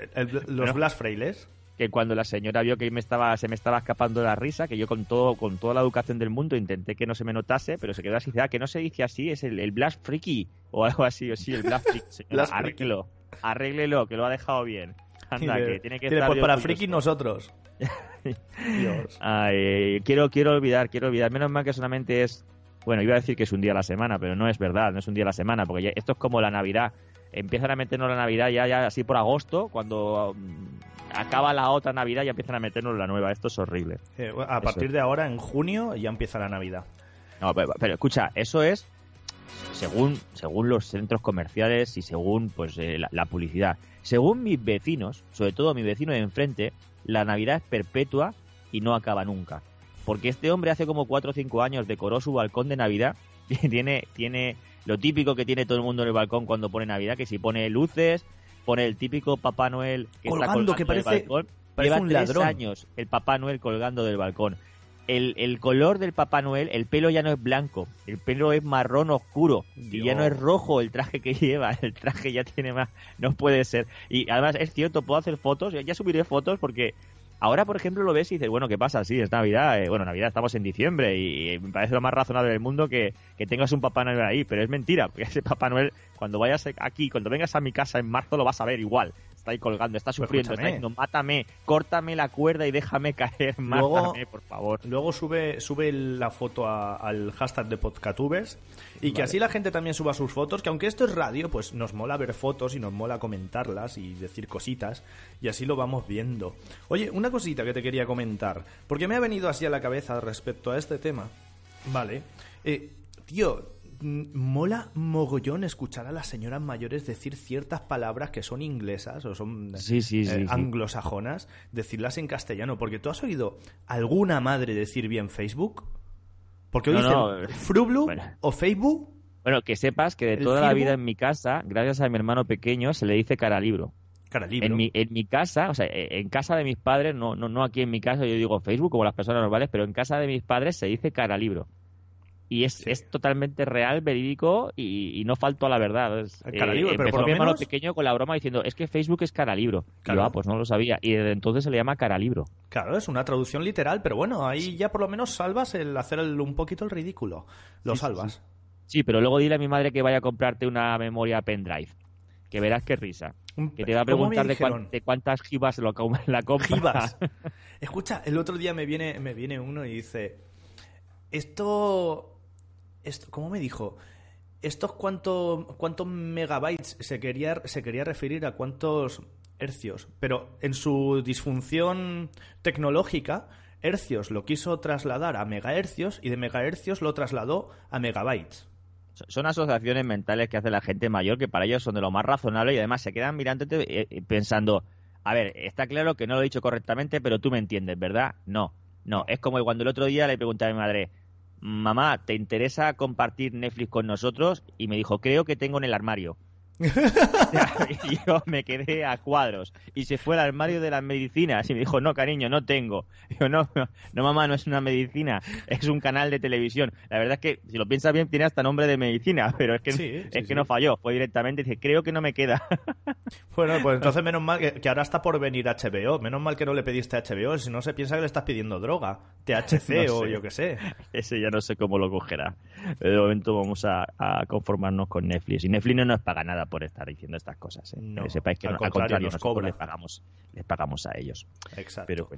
los 0.46 0.74
Blast 0.74 0.98
Frailes 0.98 1.48
que 1.78 1.88
cuando 1.88 2.14
la 2.14 2.24
señora 2.24 2.62
vio 2.62 2.76
que 2.76 2.90
me 2.90 3.00
estaba, 3.00 3.36
se 3.36 3.48
me 3.48 3.54
estaba 3.54 3.78
escapando 3.78 4.22
la 4.22 4.36
risa, 4.36 4.68
que 4.68 4.76
yo 4.76 4.86
con 4.86 5.06
todo, 5.06 5.34
con 5.34 5.58
toda 5.58 5.74
la 5.74 5.80
educación 5.80 6.18
del 6.20 6.30
mundo 6.30 6.54
intenté 6.54 6.94
que 6.94 7.06
no 7.06 7.16
se 7.16 7.24
me 7.24 7.32
notase, 7.32 7.78
pero 7.78 7.94
se 7.94 8.02
quedó 8.02 8.16
así, 8.16 8.30
ah, 8.40 8.46
que 8.46 8.60
no 8.60 8.68
se 8.68 8.78
dice 8.78 9.02
así, 9.02 9.30
es 9.30 9.42
el, 9.42 9.58
el 9.58 9.72
Blast 9.72 10.04
Freaky, 10.04 10.46
o 10.70 10.84
algo 10.84 11.02
así, 11.02 11.32
o 11.32 11.36
sí, 11.36 11.52
el 11.52 11.62
Blast 11.62 11.88
Freaky. 11.88 12.36
arréglelo, 12.52 13.08
arréglelo, 13.42 14.06
que 14.06 14.16
lo 14.16 14.24
ha 14.24 14.30
dejado 14.30 14.62
bien. 14.62 14.94
Anda, 15.34 15.56
que 15.56 15.80
tiene 15.80 15.98
que 15.98 16.06
estar 16.06 16.26
Pues 16.26 16.40
para 16.40 16.58
Freaky 16.58 16.86
nosotros. 16.86 17.52
Dios. 18.80 19.18
Ay, 19.20 20.00
quiero, 20.04 20.30
quiero 20.30 20.52
olvidar, 20.52 20.90
quiero 20.90 21.08
olvidar. 21.08 21.30
Menos 21.30 21.50
mal 21.50 21.64
que 21.64 21.72
solamente 21.72 22.22
es, 22.22 22.44
bueno, 22.86 23.02
iba 23.02 23.12
a 23.12 23.16
decir 23.16 23.36
que 23.36 23.42
es 23.42 23.52
un 23.52 23.60
día 23.60 23.72
a 23.72 23.74
la 23.74 23.82
semana, 23.82 24.18
pero 24.18 24.36
no 24.36 24.48
es 24.48 24.58
verdad, 24.58 24.92
no 24.92 24.98
es 24.98 25.08
un 25.08 25.14
día 25.14 25.24
a 25.24 25.26
la 25.26 25.32
semana, 25.32 25.66
porque 25.66 25.92
esto 25.94 26.12
es 26.12 26.18
como 26.18 26.40
la 26.40 26.50
Navidad 26.50 26.92
empiezan 27.34 27.70
a 27.70 27.76
meternos 27.76 28.08
la 28.08 28.16
Navidad 28.16 28.48
ya, 28.48 28.66
ya 28.66 28.86
así 28.86 29.02
por 29.02 29.16
agosto, 29.16 29.68
cuando 29.68 30.34
mm, 30.36 31.16
acaba 31.18 31.52
la 31.52 31.70
otra 31.70 31.92
Navidad 31.92 32.22
ya 32.22 32.30
empiezan 32.30 32.54
a 32.54 32.60
meternos 32.60 32.96
la 32.96 33.06
nueva. 33.06 33.32
Esto 33.32 33.48
es 33.48 33.58
horrible. 33.58 33.98
Eh, 34.18 34.32
a 34.48 34.60
partir 34.60 34.92
de 34.92 35.00
ahora, 35.00 35.26
en 35.26 35.36
junio, 35.36 35.94
ya 35.96 36.08
empieza 36.08 36.38
la 36.38 36.48
Navidad. 36.48 36.84
No, 37.40 37.52
pero, 37.52 37.94
escucha, 37.94 38.30
eso 38.34 38.62
es 38.62 38.86
según, 39.72 40.18
según 40.32 40.68
los 40.68 40.86
centros 40.86 41.20
comerciales 41.20 41.96
y 41.96 42.02
según 42.02 42.50
pues 42.50 42.78
eh, 42.78 42.98
la, 43.10 43.26
publicidad. 43.26 43.76
Según 44.04 44.42
mis 44.42 44.62
vecinos, 44.62 45.24
sobre 45.32 45.52
todo 45.52 45.72
mi 45.72 45.82
vecino 45.82 46.12
de 46.12 46.18
enfrente, 46.18 46.74
la 47.06 47.24
Navidad 47.24 47.56
es 47.56 47.62
perpetua 47.62 48.34
y 48.70 48.82
no 48.82 48.94
acaba 48.94 49.24
nunca. 49.24 49.62
Porque 50.04 50.28
este 50.28 50.50
hombre 50.50 50.70
hace 50.70 50.86
como 50.86 51.06
4 51.06 51.30
o 51.30 51.34
5 51.34 51.62
años 51.62 51.88
decoró 51.88 52.20
su 52.20 52.34
balcón 52.34 52.68
de 52.68 52.76
Navidad 52.76 53.16
y 53.48 53.56
tiene, 53.68 54.06
tiene 54.12 54.56
lo 54.84 54.98
típico 54.98 55.34
que 55.34 55.46
tiene 55.46 55.64
todo 55.64 55.78
el 55.78 55.84
mundo 55.84 56.02
en 56.02 56.08
el 56.08 56.12
balcón 56.12 56.44
cuando 56.44 56.68
pone 56.68 56.84
Navidad, 56.84 57.16
que 57.16 57.24
si 57.24 57.38
pone 57.38 57.70
luces, 57.70 58.26
pone 58.66 58.84
el 58.84 58.96
típico 58.96 59.38
Papá 59.38 59.70
Noel 59.70 60.06
que 60.20 60.28
colgando, 60.28 60.42
está 60.42 60.52
colgando 60.52 60.74
que 60.76 60.86
parece, 60.86 61.10
del 61.10 61.18
balcón. 61.20 61.48
Lleva 61.78 61.96
un 61.96 62.08
tres 62.08 62.36
años 62.36 62.86
el 62.96 63.06
Papá 63.06 63.38
Noel 63.38 63.58
colgando 63.58 64.04
del 64.04 64.18
balcón. 64.18 64.58
El, 65.06 65.34
el, 65.36 65.60
color 65.60 65.98
del 65.98 66.12
Papá 66.12 66.40
Noel, 66.40 66.70
el 66.72 66.86
pelo 66.86 67.10
ya 67.10 67.22
no 67.22 67.30
es 67.30 67.42
blanco, 67.42 67.86
el 68.06 68.16
pelo 68.18 68.52
es 68.52 68.62
marrón 68.62 69.10
oscuro 69.10 69.66
y 69.76 70.02
ya 70.02 70.14
no 70.14 70.24
es 70.24 70.34
rojo 70.34 70.80
el 70.80 70.90
traje 70.90 71.20
que 71.20 71.34
lleva, 71.34 71.72
el 71.82 71.92
traje 71.92 72.32
ya 72.32 72.42
tiene 72.44 72.72
más, 72.72 72.88
no 73.18 73.32
puede 73.32 73.64
ser. 73.64 73.86
Y 74.08 74.30
además 74.30 74.56
es 74.58 74.72
cierto, 74.72 75.02
puedo 75.02 75.18
hacer 75.18 75.36
fotos, 75.36 75.74
ya 75.74 75.94
subiré 75.94 76.24
fotos 76.24 76.58
porque 76.58 76.94
Ahora, 77.44 77.66
por 77.66 77.76
ejemplo, 77.76 78.02
lo 78.04 78.14
ves 78.14 78.32
y 78.32 78.36
dices, 78.36 78.48
bueno, 78.48 78.68
¿qué 78.68 78.78
pasa? 78.78 79.04
Sí, 79.04 79.20
es 79.20 79.30
Navidad. 79.30 79.82
Eh, 79.82 79.90
bueno, 79.90 80.06
Navidad 80.06 80.28
estamos 80.28 80.54
en 80.54 80.62
diciembre 80.62 81.18
y, 81.18 81.58
me 81.58 81.72
parece 81.72 81.92
lo 81.92 82.00
más 82.00 82.14
razonable 82.14 82.50
del 82.50 82.58
mundo 82.58 82.88
que, 82.88 83.12
que, 83.36 83.46
tengas 83.46 83.70
un 83.72 83.82
Papá 83.82 84.02
Noel 84.02 84.22
ahí, 84.22 84.44
pero 84.44 84.62
es 84.62 84.70
mentira, 84.70 85.08
porque 85.10 85.24
ese 85.24 85.42
Papá 85.42 85.68
Noel, 85.68 85.92
cuando 86.16 86.38
vayas 86.38 86.66
aquí, 86.78 87.10
cuando 87.10 87.28
vengas 87.28 87.54
a 87.54 87.60
mi 87.60 87.70
casa 87.70 87.98
en 87.98 88.08
marzo, 88.08 88.38
lo 88.38 88.44
vas 88.44 88.62
a 88.62 88.64
ver 88.64 88.80
igual 88.80 89.12
está 89.44 89.50
ahí 89.50 89.58
colgando, 89.58 89.98
está 89.98 90.08
pues 90.08 90.16
sufriendo, 90.16 90.54
está 90.54 90.64
diciendo, 90.64 90.88
mátame, 90.88 91.46
córtame 91.66 92.16
la 92.16 92.30
cuerda 92.30 92.66
y 92.66 92.70
déjame 92.70 93.12
caer, 93.12 93.54
mátame, 93.58 94.24
por 94.24 94.40
favor. 94.40 94.80
Luego 94.84 95.12
sube, 95.12 95.60
sube 95.60 95.92
la 95.92 96.30
foto 96.30 96.66
al 96.66 97.30
hashtag 97.32 97.68
de 97.68 97.76
Podcatubes 97.76 98.58
y 99.02 99.12
que 99.12 99.22
así 99.22 99.38
la 99.38 99.50
gente 99.50 99.70
también 99.70 99.92
suba 99.92 100.14
sus 100.14 100.32
fotos, 100.32 100.62
que 100.62 100.70
aunque 100.70 100.86
esto 100.86 101.04
es 101.04 101.14
radio, 101.14 101.50
pues 101.50 101.74
nos 101.74 101.92
mola 101.92 102.16
ver 102.16 102.32
fotos 102.32 102.74
y 102.74 102.80
nos 102.80 102.92
mola 102.94 103.18
comentarlas 103.18 103.98
y 103.98 104.14
decir 104.14 104.48
cositas 104.48 105.02
y 105.42 105.48
así 105.48 105.66
lo 105.66 105.76
vamos 105.76 106.08
viendo. 106.08 106.56
Oye, 106.88 107.10
una 107.10 107.30
cosita 107.30 107.64
que 107.64 107.74
te 107.74 107.82
quería 107.82 108.06
comentar, 108.06 108.64
porque 108.86 109.06
me 109.06 109.14
ha 109.14 109.20
venido 109.20 109.50
así 109.50 109.66
a 109.66 109.70
la 109.70 109.82
cabeza 109.82 110.18
respecto 110.20 110.70
a 110.70 110.78
este 110.78 110.96
tema. 110.96 111.28
Vale. 111.92 112.22
Eh, 112.64 112.88
tío, 113.26 113.73
mola 114.04 114.90
mogollón 114.94 115.64
escuchar 115.64 116.06
a 116.06 116.12
las 116.12 116.26
señoras 116.26 116.60
mayores 116.60 117.06
decir 117.06 117.36
ciertas 117.36 117.80
palabras 117.80 118.30
que 118.30 118.42
son 118.42 118.60
inglesas 118.60 119.24
o 119.24 119.34
son 119.34 119.72
eh, 119.74 120.46
anglosajonas, 120.48 121.48
decirlas 121.72 122.18
en 122.18 122.26
castellano. 122.26 122.76
Porque 122.76 122.98
tú 122.98 123.08
has 123.08 123.22
oído 123.22 123.58
alguna 123.86 124.40
madre 124.40 124.74
decir 124.74 125.08
bien 125.08 125.30
Facebook. 125.30 125.84
Porque 126.70 126.90
hoy 126.90 126.96
dicen 126.96 127.48
Frublu 127.48 128.06
o 128.40 128.52
Facebook. 128.52 129.08
Bueno, 129.42 129.62
que 129.62 129.76
sepas 129.76 130.16
que 130.16 130.26
de 130.26 130.36
toda 130.38 130.60
la 130.60 130.74
vida 130.74 130.92
en 130.92 131.04
mi 131.04 131.14
casa, 131.14 131.62
gracias 131.64 132.00
a 132.00 132.08
mi 132.08 132.16
hermano 132.16 132.44
pequeño, 132.44 132.92
se 132.94 133.06
le 133.06 133.14
dice 133.14 133.36
cara 133.36 133.58
libro. 133.60 133.92
Cara 134.28 134.46
libro. 134.46 134.66
En 134.66 134.76
mi, 134.76 134.90
en 134.92 135.12
mi 135.12 135.24
casa, 135.24 135.70
o 135.70 135.74
sea, 135.74 135.86
e, 135.86 136.20
en 136.20 136.28
casa 136.28 136.56
de 136.56 136.64
mis 136.64 136.76
padres, 136.76 137.14
no, 137.14 137.36
no, 137.36 137.48
no 137.48 137.62
aquí 137.62 137.82
en 137.82 137.90
mi 137.90 138.00
casa, 138.00 138.26
yo 138.26 138.34
digo 138.34 138.60
Facebook 138.60 138.90
como 138.90 139.04
las 139.04 139.14
personas 139.14 139.42
normales, 139.42 139.68
pero 139.70 139.84
en 139.84 139.92
casa 139.92 140.18
de 140.18 140.26
mis 140.26 140.42
padres 140.42 140.76
se 140.76 140.86
dice 140.86 141.12
cara 141.12 141.38
libro 141.38 141.68
y 142.48 142.64
es, 142.64 142.86
es 142.86 143.10
totalmente 143.10 143.64
real, 143.64 144.00
verídico 144.00 144.70
y, 144.76 145.22
no 145.24 145.36
falto 145.36 145.66
a 145.66 145.68
la 145.68 145.78
verdad. 145.78 146.20
Es, 146.20 146.42
cara 146.58 146.74
eh, 146.74 146.94
pero 146.96 147.10
por 147.10 147.24
mi 147.24 147.32
hermano 147.32 147.54
pequeño 147.54 147.94
con 147.94 148.04
la 148.04 148.12
broma 148.12 148.34
diciendo, 148.34 148.62
es 148.62 148.74
que 148.74 148.86
Facebook 148.86 149.22
es 149.22 149.32
cara 149.32 149.54
libro. 149.54 149.84
Claro. 150.02 150.24
ah, 150.24 150.30
pues 150.30 150.46
no 150.46 150.56
lo 150.56 150.64
sabía. 150.64 150.98
Y 151.00 151.12
desde 151.12 151.32
entonces 151.32 151.64
se 151.64 151.70
le 151.70 151.78
llama 151.78 151.96
cara 151.96 152.18
libro. 152.18 152.44
Claro, 152.68 152.96
es 152.96 153.08
una 153.08 153.24
traducción 153.24 153.64
literal, 153.64 154.02
pero 154.02 154.16
bueno, 154.16 154.46
ahí 154.46 154.76
ya 154.76 154.90
por 154.92 155.00
lo 155.00 155.08
menos 155.08 155.30
salvas 155.30 155.74
el 155.74 155.96
hacer 155.96 156.20
un 156.20 156.54
poquito 156.54 156.84
el 156.84 156.90
ridículo. 156.90 157.46
Lo 157.82 157.96
salvas. 157.96 158.42
Sí, 158.86 159.02
pero 159.02 159.20
luego 159.20 159.38
dile 159.38 159.54
a 159.54 159.58
mi 159.58 159.68
madre 159.68 159.92
que 159.92 160.02
vaya 160.02 160.18
a 160.18 160.20
comprarte 160.20 160.66
una 160.66 160.96
memoria 160.98 161.40
pendrive. 161.42 161.88
Que 162.50 162.60
verás 162.60 162.82
qué 162.82 162.96
risa. 162.96 163.34
Que 163.76 163.84
te 163.84 163.94
va 163.94 164.02
a 164.02 164.04
preguntar 164.04 164.46
de, 164.46 165.00
cuántas 165.02 165.40
gibas 165.42 165.78
lo, 165.78 165.94
la 166.26 166.42
compra. 166.42 167.16
Escucha, 167.80 168.22
el 168.24 168.36
otro 168.36 168.58
día 168.58 168.74
me 168.74 168.84
viene, 168.84 169.18
me 169.20 169.32
viene 169.32 169.60
uno 169.60 169.84
y 169.84 169.94
dice, 169.94 170.38
esto 171.30 172.33
¿cómo 173.30 173.50
me 173.50 173.60
dijo? 173.60 173.96
¿Estos 174.62 174.92
cuántos 174.92 176.06
megabytes 176.06 176.96
se 177.00 177.20
quería, 177.20 177.60
se 177.64 177.82
quería 177.82 178.04
referir 178.04 178.46
a 178.46 178.52
cuántos 178.52 179.22
hercios? 179.58 180.08
Pero 180.20 180.56
en 180.62 180.74
su 180.74 181.22
disfunción 181.22 182.30
tecnológica, 182.62 183.48
hercios 183.82 184.30
lo 184.30 184.44
quiso 184.44 184.80
trasladar 184.80 185.36
a 185.36 185.44
megahercios 185.44 186.18
y 186.22 186.30
de 186.30 186.38
megahercios 186.38 187.02
lo 187.02 187.12
trasladó 187.12 187.70
a 187.90 187.98
megabytes. 187.98 188.68
Son 189.28 189.46
asociaciones 189.46 190.04
mentales 190.04 190.48
que 190.48 190.56
hace 190.56 190.70
la 190.70 190.80
gente 190.80 191.08
mayor 191.08 191.38
que 191.38 191.46
para 191.46 191.66
ellos 191.66 191.82
son 191.82 191.94
de 191.94 192.00
lo 192.00 192.10
más 192.10 192.24
razonable 192.24 192.74
y 192.74 192.78
además 192.78 193.02
se 193.02 193.12
quedan 193.12 193.36
mirándote 193.36 193.84
eh, 194.00 194.22
pensando, 194.26 194.82
a 195.22 195.34
ver, 195.34 195.52
está 195.56 195.86
claro 195.86 196.16
que 196.16 196.26
no 196.26 196.34
lo 196.34 196.40
he 196.40 196.44
dicho 196.44 196.60
correctamente, 196.60 197.20
pero 197.20 197.38
tú 197.38 197.50
me 197.50 197.58
entiendes, 197.58 197.96
¿verdad? 197.98 198.34
No, 198.46 198.72
no, 199.04 199.24
es 199.28 199.38
como 199.38 199.62
cuando 199.62 199.82
el 199.82 199.88
otro 199.88 200.06
día 200.06 200.26
le 200.26 200.36
pregunté 200.36 200.64
a 200.64 200.68
mi 200.68 200.74
madre, 200.74 201.10
mamá, 201.64 202.24
¿te 202.26 202.34
interesa 202.34 202.92
compartir 202.94 203.54
Netflix 203.54 203.90
con 203.90 204.06
nosotros? 204.06 204.62
Y 204.78 204.86
me 204.88 204.96
dijo, 204.96 205.20
creo 205.20 205.44
que 205.44 205.56
tengo 205.56 205.78
en 205.78 205.84
el 205.84 205.94
armario. 205.94 206.36
y 208.10 208.18
yo 208.26 208.42
me 208.46 208.64
quedé 208.64 209.04
a 209.04 209.18
cuadros 209.18 209.72
y 209.94 210.06
se 210.06 210.18
fue 210.18 210.34
al 210.34 210.40
armario 210.40 210.80
de 210.80 210.90
las 210.90 211.02
medicinas 211.02 211.68
y 211.70 211.74
me 211.74 211.80
dijo, 211.80 212.00
no, 212.00 212.14
cariño, 212.14 212.48
no 212.48 212.64
tengo. 212.64 213.06
yo, 213.40 213.48
no, 213.48 213.68
no, 214.12 214.22
mamá, 214.22 214.48
no 214.48 214.54
es 214.54 214.66
una 214.66 214.80
medicina, 214.80 215.40
es 215.66 215.86
un 215.86 216.00
canal 216.00 216.30
de 216.30 216.40
televisión. 216.40 216.92
La 217.10 217.18
verdad 217.18 217.34
es 217.34 217.40
que, 217.40 217.60
si 217.70 217.78
lo 217.78 217.86
piensas 217.86 218.12
bien, 218.12 218.28
tiene 218.28 218.44
hasta 218.44 218.62
nombre 218.62 218.86
de 218.86 218.96
medicina, 218.96 219.54
pero 219.58 219.74
es 219.74 219.82
que, 219.82 220.28
es 220.30 220.46
que 220.46 220.54
no 220.54 220.64
falló. 220.64 220.96
Fue 220.96 221.12
directamente, 221.12 221.62
dice, 221.62 221.78
creo 221.78 222.02
que 222.02 222.12
no 222.12 222.20
me 222.20 222.32
queda. 222.32 222.66
bueno, 223.54 223.74
pues 223.82 223.96
entonces 223.96 224.22
menos 224.22 224.42
mal 224.42 224.58
que, 224.58 224.88
ahora 224.88 225.02
está 225.02 225.22
por 225.22 225.38
venir 225.38 225.66
HBO. 225.66 226.18
Menos 226.18 226.40
mal 226.40 226.56
que 226.56 226.66
no 226.66 226.74
le 226.74 226.82
pediste 226.82 227.16
HBO, 227.16 227.56
si 227.58 227.70
no 227.70 227.82
se 227.82 227.94
piensa 227.94 228.16
que 228.16 228.22
le 228.22 228.26
estás 228.26 228.42
pidiendo 228.42 228.80
droga, 228.80 229.20
THC 229.44 230.10
o 230.10 230.26
yo 230.26 230.42
qué 230.42 230.50
sé. 230.50 230.78
Ese 231.12 231.40
ya 231.40 231.50
no 231.50 231.60
sé 231.60 231.76
cómo 231.76 231.98
lo 231.98 232.10
cogerá. 232.10 232.56
De 232.98 233.16
momento 233.16 233.54
vamos 233.54 233.84
a, 233.84 234.06
a 234.18 234.44
conformarnos 234.46 235.08
con 235.08 235.28
Netflix. 235.28 235.64
Y 235.64 235.68
Netflix 235.68 235.96
no 235.96 236.04
nos 236.04 236.20
paga 236.20 236.42
nada 236.42 236.63
por 236.66 236.84
estar 236.84 237.06
diciendo 237.06 237.36
estas 237.36 237.56
cosas. 237.56 237.92
¿eh? 237.94 237.98
No, 238.00 238.24
que 238.24 238.30
sepáis 238.30 238.58
que 238.58 238.68
al, 238.68 238.76
contrario, 238.76 239.30
nosotros 239.30 239.64
les 239.64 239.74
pagamos, 239.74 240.22
les 240.52 240.64
pagamos 240.64 241.06
a 241.06 241.12
ellos. 241.16 241.46
Exacto. 241.76 242.06
Pero 242.06 242.28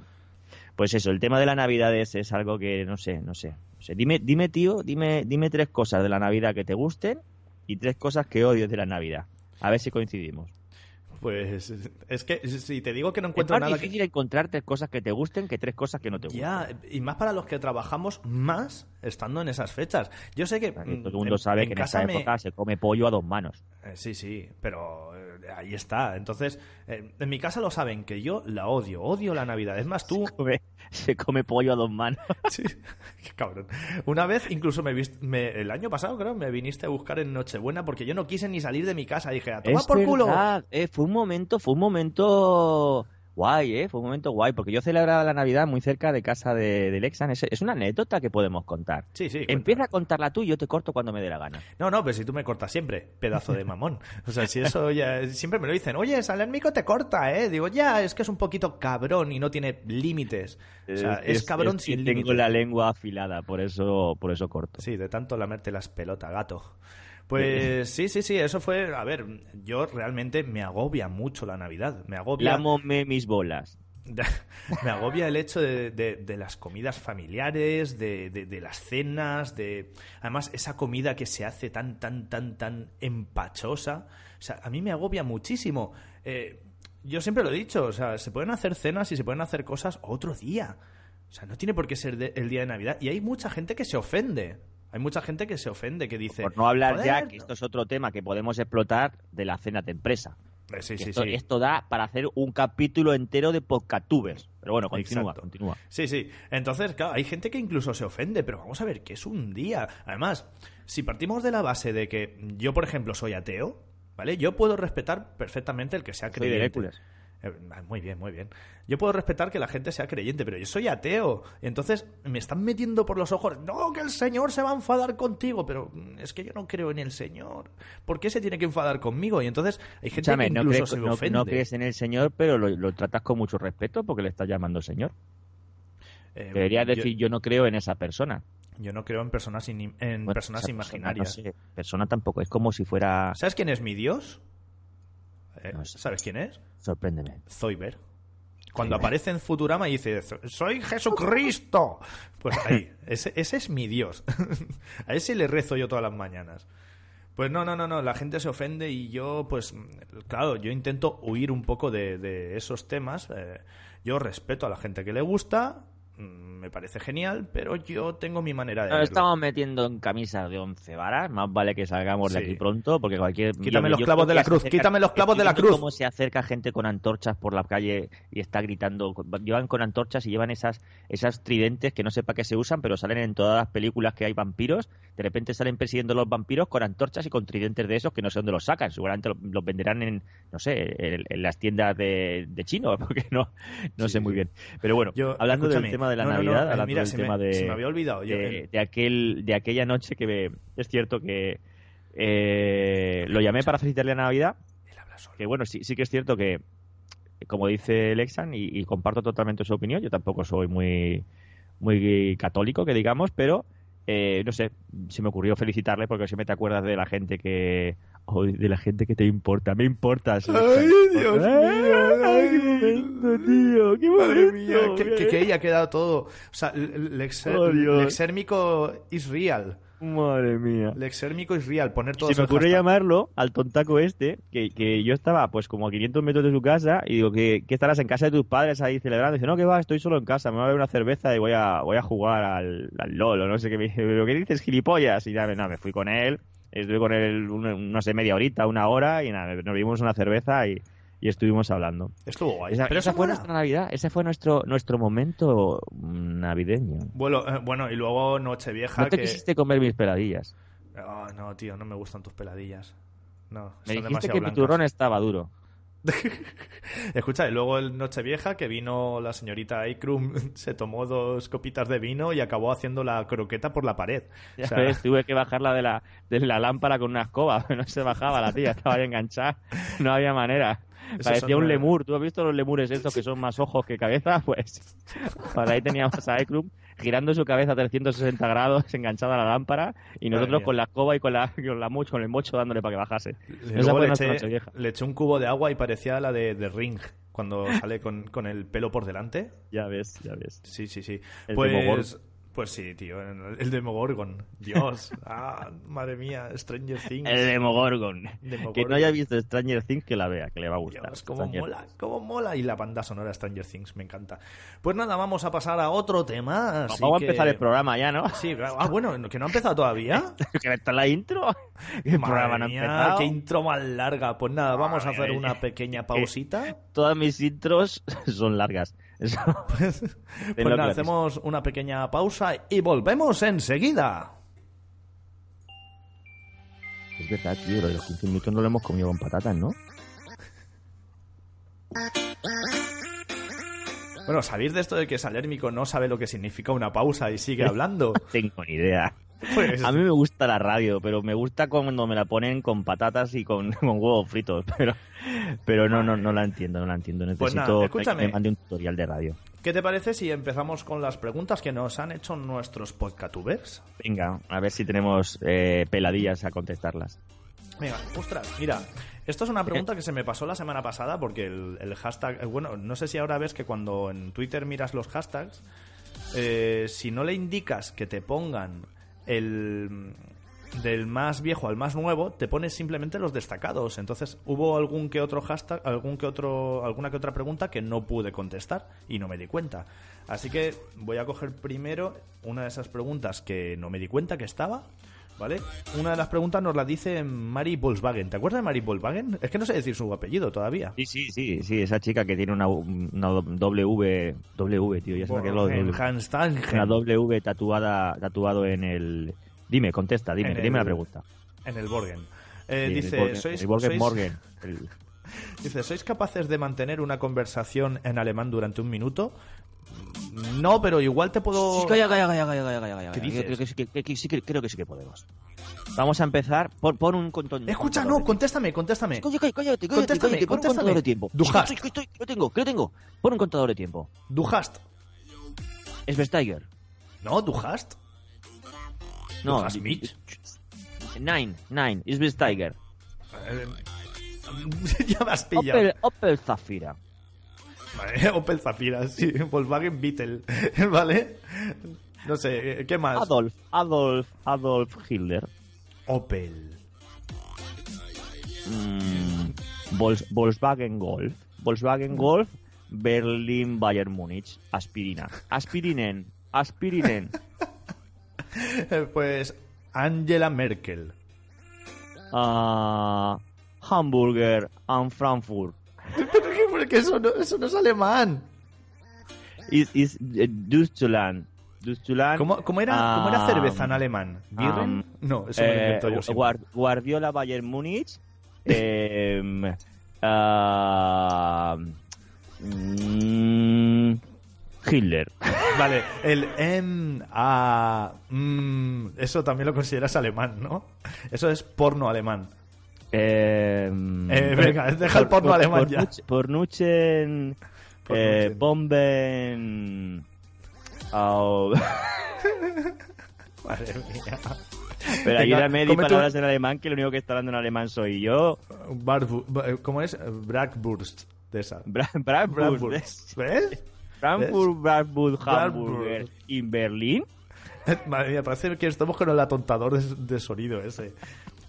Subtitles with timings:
[0.75, 3.55] pues eso, el tema de la Navidad es, es algo que no sé, no sé.
[3.95, 7.19] Dime, dime, tío, dime, dime tres cosas de la Navidad que te gusten
[7.65, 9.25] y tres cosas que odio de la Navidad.
[9.59, 10.56] A ver si coincidimos.
[11.19, 11.71] Pues
[12.09, 14.89] es que si te digo que no Es encuentro más nada difícil encontrar tres cosas
[14.89, 16.33] que te gusten que tres cosas que no te que...
[16.39, 16.41] gusten.
[16.41, 20.11] Ya, y más para los que trabajamos más estando en esas fechas.
[20.35, 20.73] Yo sé que...
[20.73, 22.77] Que mm, todo el mundo en- sabe en que en esa me- época se come
[22.77, 23.63] pollo a dos manos.
[23.83, 26.15] Eh, sí, sí, pero eh, ahí está.
[26.17, 29.77] Entonces, eh, en mi casa lo saben, que yo la odio, odio la Navidad.
[29.79, 30.25] Es más, tú...
[30.35, 32.19] Come- se come pollo a dos manos.
[32.49, 33.67] Sí, qué cabrón.
[34.05, 37.33] Una vez, incluso me, vist- me- el año pasado, creo, me viniste a buscar en
[37.33, 39.31] Nochebuena porque yo no quise ni salir de mi casa.
[39.31, 40.27] Dije, a tomar por culo.
[40.71, 43.05] eh, fue un momento, fue un momento
[43.37, 46.55] guay, eh, fue un momento guay, porque yo celebraba la Navidad muy cerca de casa
[46.55, 47.29] de, de Lexan.
[47.29, 49.05] Es, es una anécdota que podemos contar.
[49.13, 49.45] Sí, sí.
[49.47, 51.61] Empieza a contarla tú y yo te corto cuando me dé la gana.
[51.77, 53.99] No, no, pero si tú me cortas siempre, pedazo de mamón.
[54.27, 55.27] O sea, si eso ya.
[55.29, 57.49] Siempre me lo dicen, oye, Salérmico te corta, ¿eh?
[57.49, 60.57] Digo, ya, es que es un poquito cabrón y no tiene límites.
[60.91, 62.37] O sea, es, cabrón sin Tengo límites.
[62.37, 64.81] la lengua afilada, por eso, por eso corto.
[64.81, 66.63] Sí, de tanto lamerte las pelotas, gato.
[67.27, 68.95] Pues sí, sí, sí, eso fue.
[68.95, 69.25] A ver,
[69.63, 72.05] yo realmente me agobia mucho la Navidad.
[72.07, 72.51] Me agobia.
[72.51, 73.77] Lámome mis bolas.
[74.85, 79.55] me agobia el hecho de, de- de las comidas familiares, de, de- de las cenas,
[79.57, 79.91] de
[80.21, 84.07] además esa comida que se hace tan, tan, tan, tan empachosa.
[84.39, 85.91] O sea, a mí me agobia muchísimo.
[86.23, 86.63] Eh,
[87.03, 89.65] yo siempre lo he dicho, o sea, se pueden hacer cenas y se pueden hacer
[89.65, 90.77] cosas otro día.
[91.29, 92.97] O sea, no tiene por qué ser el día de Navidad.
[93.01, 94.57] Y hay mucha gente que se ofende.
[94.91, 96.43] Hay mucha gente que se ofende, que dice...
[96.43, 99.57] Por no hablar ya, "Joder, que esto es otro tema que podemos explotar de la
[99.57, 100.37] cena de empresa.
[100.73, 101.33] Eh, Sí, sí, esto, sí.
[101.33, 104.49] esto da para hacer un capítulo entero de podcastubers.
[104.59, 105.41] Pero bueno, continúa, Exacto.
[105.41, 105.77] continúa.
[105.87, 106.29] Sí, sí.
[106.51, 109.53] Entonces, claro, hay gente que incluso se ofende, pero vamos a ver, que es un
[109.53, 109.87] día.
[110.05, 110.45] Además,
[110.85, 113.81] si partimos de la base de que yo, por ejemplo, soy ateo,
[114.17, 114.35] ¿vale?
[114.37, 116.65] Yo puedo respetar perfectamente el que sea Soy de creyente.
[116.65, 117.01] Hércules.
[117.43, 117.51] Eh,
[117.87, 118.49] Muy bien, muy bien.
[118.87, 121.43] Yo puedo respetar que la gente sea creyente, pero yo soy ateo.
[121.61, 123.57] Entonces me están metiendo por los ojos.
[123.59, 125.65] No, que el Señor se va a enfadar contigo.
[125.65, 127.69] Pero mm, es que yo no creo en el Señor.
[128.05, 129.41] ¿Por qué se tiene que enfadar conmigo?
[129.41, 131.37] Y entonces hay gente que no, incluso crees, se no- ofende.
[131.37, 134.47] no crees en el Señor, pero lo, lo tratas con mucho respeto porque le estás
[134.47, 135.11] llamando Señor.
[136.35, 138.43] Eh, Deberías decir, yo no creo en esa persona.
[138.79, 141.35] Yo no creo en personas, in- en Bueno, personas imaginarias.
[141.35, 143.33] Persona, no sé, persona tampoco, es como si fuera...
[143.35, 144.39] ¿Sabes quién es mi Dios?
[145.63, 145.85] Eh, No.
[145.85, 146.59] ¿Sabes quién es?
[146.79, 147.41] Sorpréndeme.
[147.49, 147.97] Zoiber.
[148.73, 151.99] Cuando aparece en Futurama y dice, soy Jesucristo.
[152.39, 154.23] Pues ahí, ese, ese es mi Dios.
[155.07, 156.67] A ese le rezo yo todas las mañanas.
[157.35, 159.73] Pues no, no, no, no, la gente se ofende y yo, pues,
[160.27, 163.29] claro, yo intento huir un poco de, de esos temas.
[163.35, 163.61] Eh,
[164.03, 165.85] yo respeto a la gente que le gusta,
[166.17, 170.57] me parece genial, pero yo tengo mi manera de Nos estamos metiendo en camisas de
[170.57, 173.55] once varas, más vale que salgamos de aquí pronto, porque cualquier...
[173.55, 175.71] Quítame yo- los yo clavos de la cruz, acerca- quítame los clavos de la cruz.
[175.71, 180.25] cómo se acerca gente con antorchas por la calle y está gritando, llevan con antorchas
[180.25, 183.35] y llevan esas, esas tridentes que no sé para qué se usan, pero salen en
[183.35, 187.29] todas las películas que hay vampiros, de repente salen persiguiendo los vampiros con antorchas y
[187.29, 190.23] con tridentes de esos que no sé dónde los sacan, seguramente los, los venderán en,
[190.51, 193.49] no sé, en, en las tiendas de, de chino, porque no,
[193.97, 194.49] no Sí, sé muy bien.
[194.81, 197.01] Pero bueno, Yo- hablando del tema de la no, no, no, Navidad, eh, hablando mira,
[197.01, 198.23] del se me- tema de se me había olvidado.
[198.23, 201.59] Yo- de, de aquel de aquella noche que me- es cierto que
[202.13, 204.55] eh, lo llamé para felicitarle a Navidad
[204.91, 205.35] Él habla solo.
[205.37, 206.59] que bueno sí sí que es cierto que
[207.47, 211.23] como dice Lexan y, y comparto totalmente su opinión yo tampoco soy muy
[211.79, 213.65] muy católico que digamos pero
[214.07, 214.71] eh, no sé
[215.09, 217.97] se me ocurrió felicitarle porque siempre te acuerdas de la gente que
[218.57, 220.49] de la gente que te importa me importas.
[220.49, 225.89] Ay, Dios mío, ay, qué momento tío qué momento Madre mía, que, que, ha quedado
[225.89, 226.17] todo.
[226.19, 227.71] O sea, el Oh.
[227.71, 229.77] Lexérmico is real.
[229.99, 231.91] Madre mía Lexérmico is real.
[231.93, 235.87] Poner todo se me ocurre llamarlo al tontaco este, que, que yo estaba pues como
[235.87, 238.45] a 500 metros de su casa y digo, que ¿qué estarás en casa de tus
[238.45, 239.35] padres ahí celebrando?
[239.35, 241.35] Y dice, no, que va, estoy solo en casa, me voy a beber una cerveza
[241.35, 243.77] y voy a, voy a jugar al, al LOL o no sé qué.
[243.95, 245.25] ¿pero qué dices, gilipollas?
[245.27, 246.39] Y ya, no, me fui con él,
[246.71, 250.13] estuve con él, una- no sé, media horita, una hora y nada, nos bebimos una
[250.13, 250.81] cerveza y,
[251.19, 252.11] y estuvimos hablando.
[252.25, 252.73] Estuvo guay.
[252.73, 256.99] Esa, Pero esa fue nuestra Navidad, ese fue nuestro, nuestro momento navideño.
[257.13, 259.01] Bueno, eh, bueno, y luego Nochevieja.
[259.03, 259.23] No te que...
[259.23, 260.55] quisiste comer mis peladillas.
[260.95, 262.95] Ah, no, tío, no me gustan tus peladillas.
[263.49, 264.55] No, Me son dijiste demasiado que mi blancas.
[264.55, 265.49] turrón estaba duro.
[267.13, 271.99] Escucha, y luego el Nochevieja que vino la señorita Ikrum, se tomó dos copitas de
[271.99, 274.23] vino y acabó haciendo la croqueta por la pared.
[274.57, 277.65] Ya O sea, ves, tuve que bajarla de la, de la lámpara con una escoba.
[277.69, 279.57] No se bajaba la tía, estaba ahí enganchada.
[279.99, 280.79] No había manera.
[281.23, 282.05] Parecía un lemur.
[282.05, 284.41] ¿Tú has visto los lemures estos que son más ojos que cabeza?
[284.45, 284.95] Pues
[285.53, 289.93] para ahí teníamos a Ekrum girando su cabeza a 360 grados enganchada a la lámpara
[290.19, 292.81] y nosotros con la escoba y con la, con la mocho, con el mocho dándole
[292.81, 293.35] para que bajase.
[293.73, 294.71] Esa fue le eché, Nochevieja.
[294.75, 296.99] le eché un cubo de agua y parecía la de, de Ring,
[297.31, 299.51] cuando sale con, con el pelo por delante.
[299.71, 300.61] Ya ves, ya ves.
[300.63, 301.21] Sí, sí, sí.
[301.47, 302.19] El Pues.
[302.57, 304.43] Pues sí, tío, el Demogorgon.
[304.57, 307.29] Dios, ah, madre mía, Stranger Things.
[307.29, 308.23] El Demogorgon.
[308.41, 308.73] Demogorgon.
[308.73, 311.03] Que no haya visto Stranger Things, que la vea, que le va a gustar.
[311.03, 312.55] Dios, cómo Stranger mola, cómo mola.
[312.55, 314.39] Y la banda sonora Stranger Things, me encanta.
[314.81, 316.87] Pues nada, vamos a pasar a otro tema.
[316.87, 316.93] Things.
[316.93, 318.27] así Vamos a que- empezar el programa ya, ¿no?
[318.29, 320.23] Sí, ah, bueno, que no ha empezado todavía.
[320.59, 321.55] que está la intro.
[322.05, 324.35] El programa no Madre mía, qué intro más larga.
[324.39, 326.75] Pues nada, vamos a hacer una pequeña pausita.
[326.91, 328.95] Todas mis intros son largas.
[329.19, 329.39] Eso.
[329.77, 330.03] Pues
[330.55, 334.33] Tenlo nada, hacemos una pequeña pausa y volvemos enseguida.
[337.19, 339.71] Es verdad, tío, lo de los 15 minutos no lo hemos comido con patatas, ¿no?
[344.27, 347.37] Bueno, ¿sabéis de esto de que Salérmico no sabe lo que significa una pausa y
[347.37, 348.13] sigue hablando?
[348.31, 349.15] Tengo ni idea.
[349.53, 352.83] Pues, A mí me gusta la radio, pero me gusta cuando me la ponen con
[352.83, 354.65] patatas y con, con huevos fritos.
[354.77, 354.93] Pero,
[355.65, 357.25] pero no, no, no la entiendo, no la entiendo.
[357.37, 359.35] Pues Necesito nada, que me mande un tutorial de radio.
[359.61, 363.83] ¿Qué te parece si empezamos con las preguntas que nos han hecho nuestros podcatubers?
[364.03, 367.19] Venga, a ver si tenemos eh, peladillas a contestarlas.
[367.79, 368.81] Venga, ostras, mira,
[369.25, 372.41] esto es una pregunta que se me pasó la semana pasada porque el, el hashtag,
[372.41, 375.61] eh, bueno, no sé si ahora ves que cuando en Twitter miras los hashtags,
[376.35, 378.85] eh, si no le indicas que te pongan
[379.27, 380.13] el
[380.81, 383.97] del más viejo al más nuevo, te pones simplemente los destacados.
[383.97, 388.05] Entonces hubo algún que otro hashtag, algún que otro, alguna que otra pregunta que no
[388.05, 389.85] pude contestar y no me di cuenta.
[390.27, 394.37] Así que voy a coger primero una de esas preguntas que no me di cuenta
[394.37, 394.83] que estaba.
[395.39, 395.61] ¿Vale?
[395.99, 398.29] Una de las preguntas nos la dice Mari Volkswagen.
[398.29, 399.37] ¿Te acuerdas de Mari Volkswagen?
[399.39, 400.93] Es que no sé decir su apellido todavía.
[400.97, 405.27] Sí, sí, sí, sí, esa chica que tiene una, una W, W, tío, ya ha
[405.41, 405.79] quedado lo de-
[406.73, 409.35] una W tatuada, tatuado en el...
[409.69, 411.23] Dime, contesta, dime, dime la pregunta.
[411.65, 412.21] En el Borgen.
[412.67, 414.37] Eh, Sí, dice, el Borgen- ¿sois, el Borgen sois- Morgen.
[414.63, 414.89] El-
[415.63, 419.33] dice, ¿sois capaces de mantener una conversación en alemán durante un minuto?
[420.55, 421.85] No, pero igual te puedo...
[421.87, 423.11] Calla, calla, calla, calla, calla, calla, calla.
[423.11, 423.57] ¿Qué Creo dices?
[423.57, 425.25] que sí que- que- sí creo que sí que podemos.
[425.95, 426.69] Vamos a empezar.
[426.79, 427.67] Pon, pon un contón.
[427.67, 429.19] Escucha, no, contéstame, contéstame.
[429.19, 431.29] Cállate, cállate, cállate, Contéstame, pon un contador de tiempo.
[431.33, 431.67] Du Sí, hast.
[431.69, 432.91] que estoy- que estoy- que lo tengo, lo tengo.
[433.21, 434.09] Pon un contador de tiempo.
[434.29, 434.77] Du hast.
[436.07, 436.63] Svesteiger.
[437.23, 437.95] No, du hast.
[439.43, 440.15] No, Du hast mich.
[441.19, 442.75] Nine, nine, Svesteiger.
[443.49, 443.65] Eh,
[445.07, 445.79] ya me has pillado.
[445.79, 446.95] Opel, Opel Zafira.
[447.97, 449.31] Vale, Opel Zafira, sí.
[449.31, 450.41] Volkswagen Beetle.
[450.91, 451.37] ¿Vale?
[452.27, 453.21] No sé, ¿qué más?
[453.21, 455.47] Adolf, Adolf, Adolf Hitler.
[456.07, 456.77] Opel.
[458.67, 459.51] Mm,
[459.97, 461.33] Vols- Volkswagen Golf.
[461.63, 462.49] Volkswagen Golf,
[462.89, 464.59] Berlin, Bayern Múnich.
[464.71, 465.29] Aspirina.
[465.49, 466.25] Aspirinen.
[466.51, 467.29] Aspirinen.
[469.13, 469.53] Pues
[469.93, 471.11] Angela Merkel.
[472.33, 473.37] Ah,
[473.81, 475.75] hamburger and Frankfurt.
[476.87, 478.41] Porque eso no, eso no es alemán.
[479.69, 480.47] Is, is eh.
[482.37, 484.41] ¿Cómo, cómo era, ¿Cómo era Ah, cerveza en alemán?
[484.51, 484.79] ¿Birren?
[484.79, 488.17] am, no, eso me lo eh, invento yo Guardiola Bayern Múnich.
[488.65, 489.65] em,
[490.21, 491.77] ah,
[492.61, 494.13] mm,
[494.89, 495.29] Hitler.
[495.77, 500.85] Vale, el M, A, mm, eso también lo consideras alemán, ¿no?
[501.31, 502.47] Eso es porno alemán.
[503.11, 506.07] Em, Eh, venga, deja el porno alemán ya.
[506.25, 507.55] Pornuchen.
[508.09, 510.23] Eh, bomben.
[513.65, 514.39] Madre mía.
[515.23, 515.95] Pero ayúdame, di
[516.35, 518.57] en alemán, que lo único que está hablando en alemán soy yo.
[518.89, 520.17] Barbu- ¿Cómo es?
[520.45, 521.23] Bratwurst.
[521.51, 521.81] De esa.
[521.85, 522.81] Bra Bratwurst.
[522.81, 523.37] Bratwurst.
[523.37, 523.83] ¿Ves?
[524.19, 525.47] Frankfurt.
[525.47, 526.27] Hamburger.
[526.47, 527.23] ¿In Berlín?
[528.07, 531.13] Madre mía, parece que estamos con el atontador de, de sonido ese.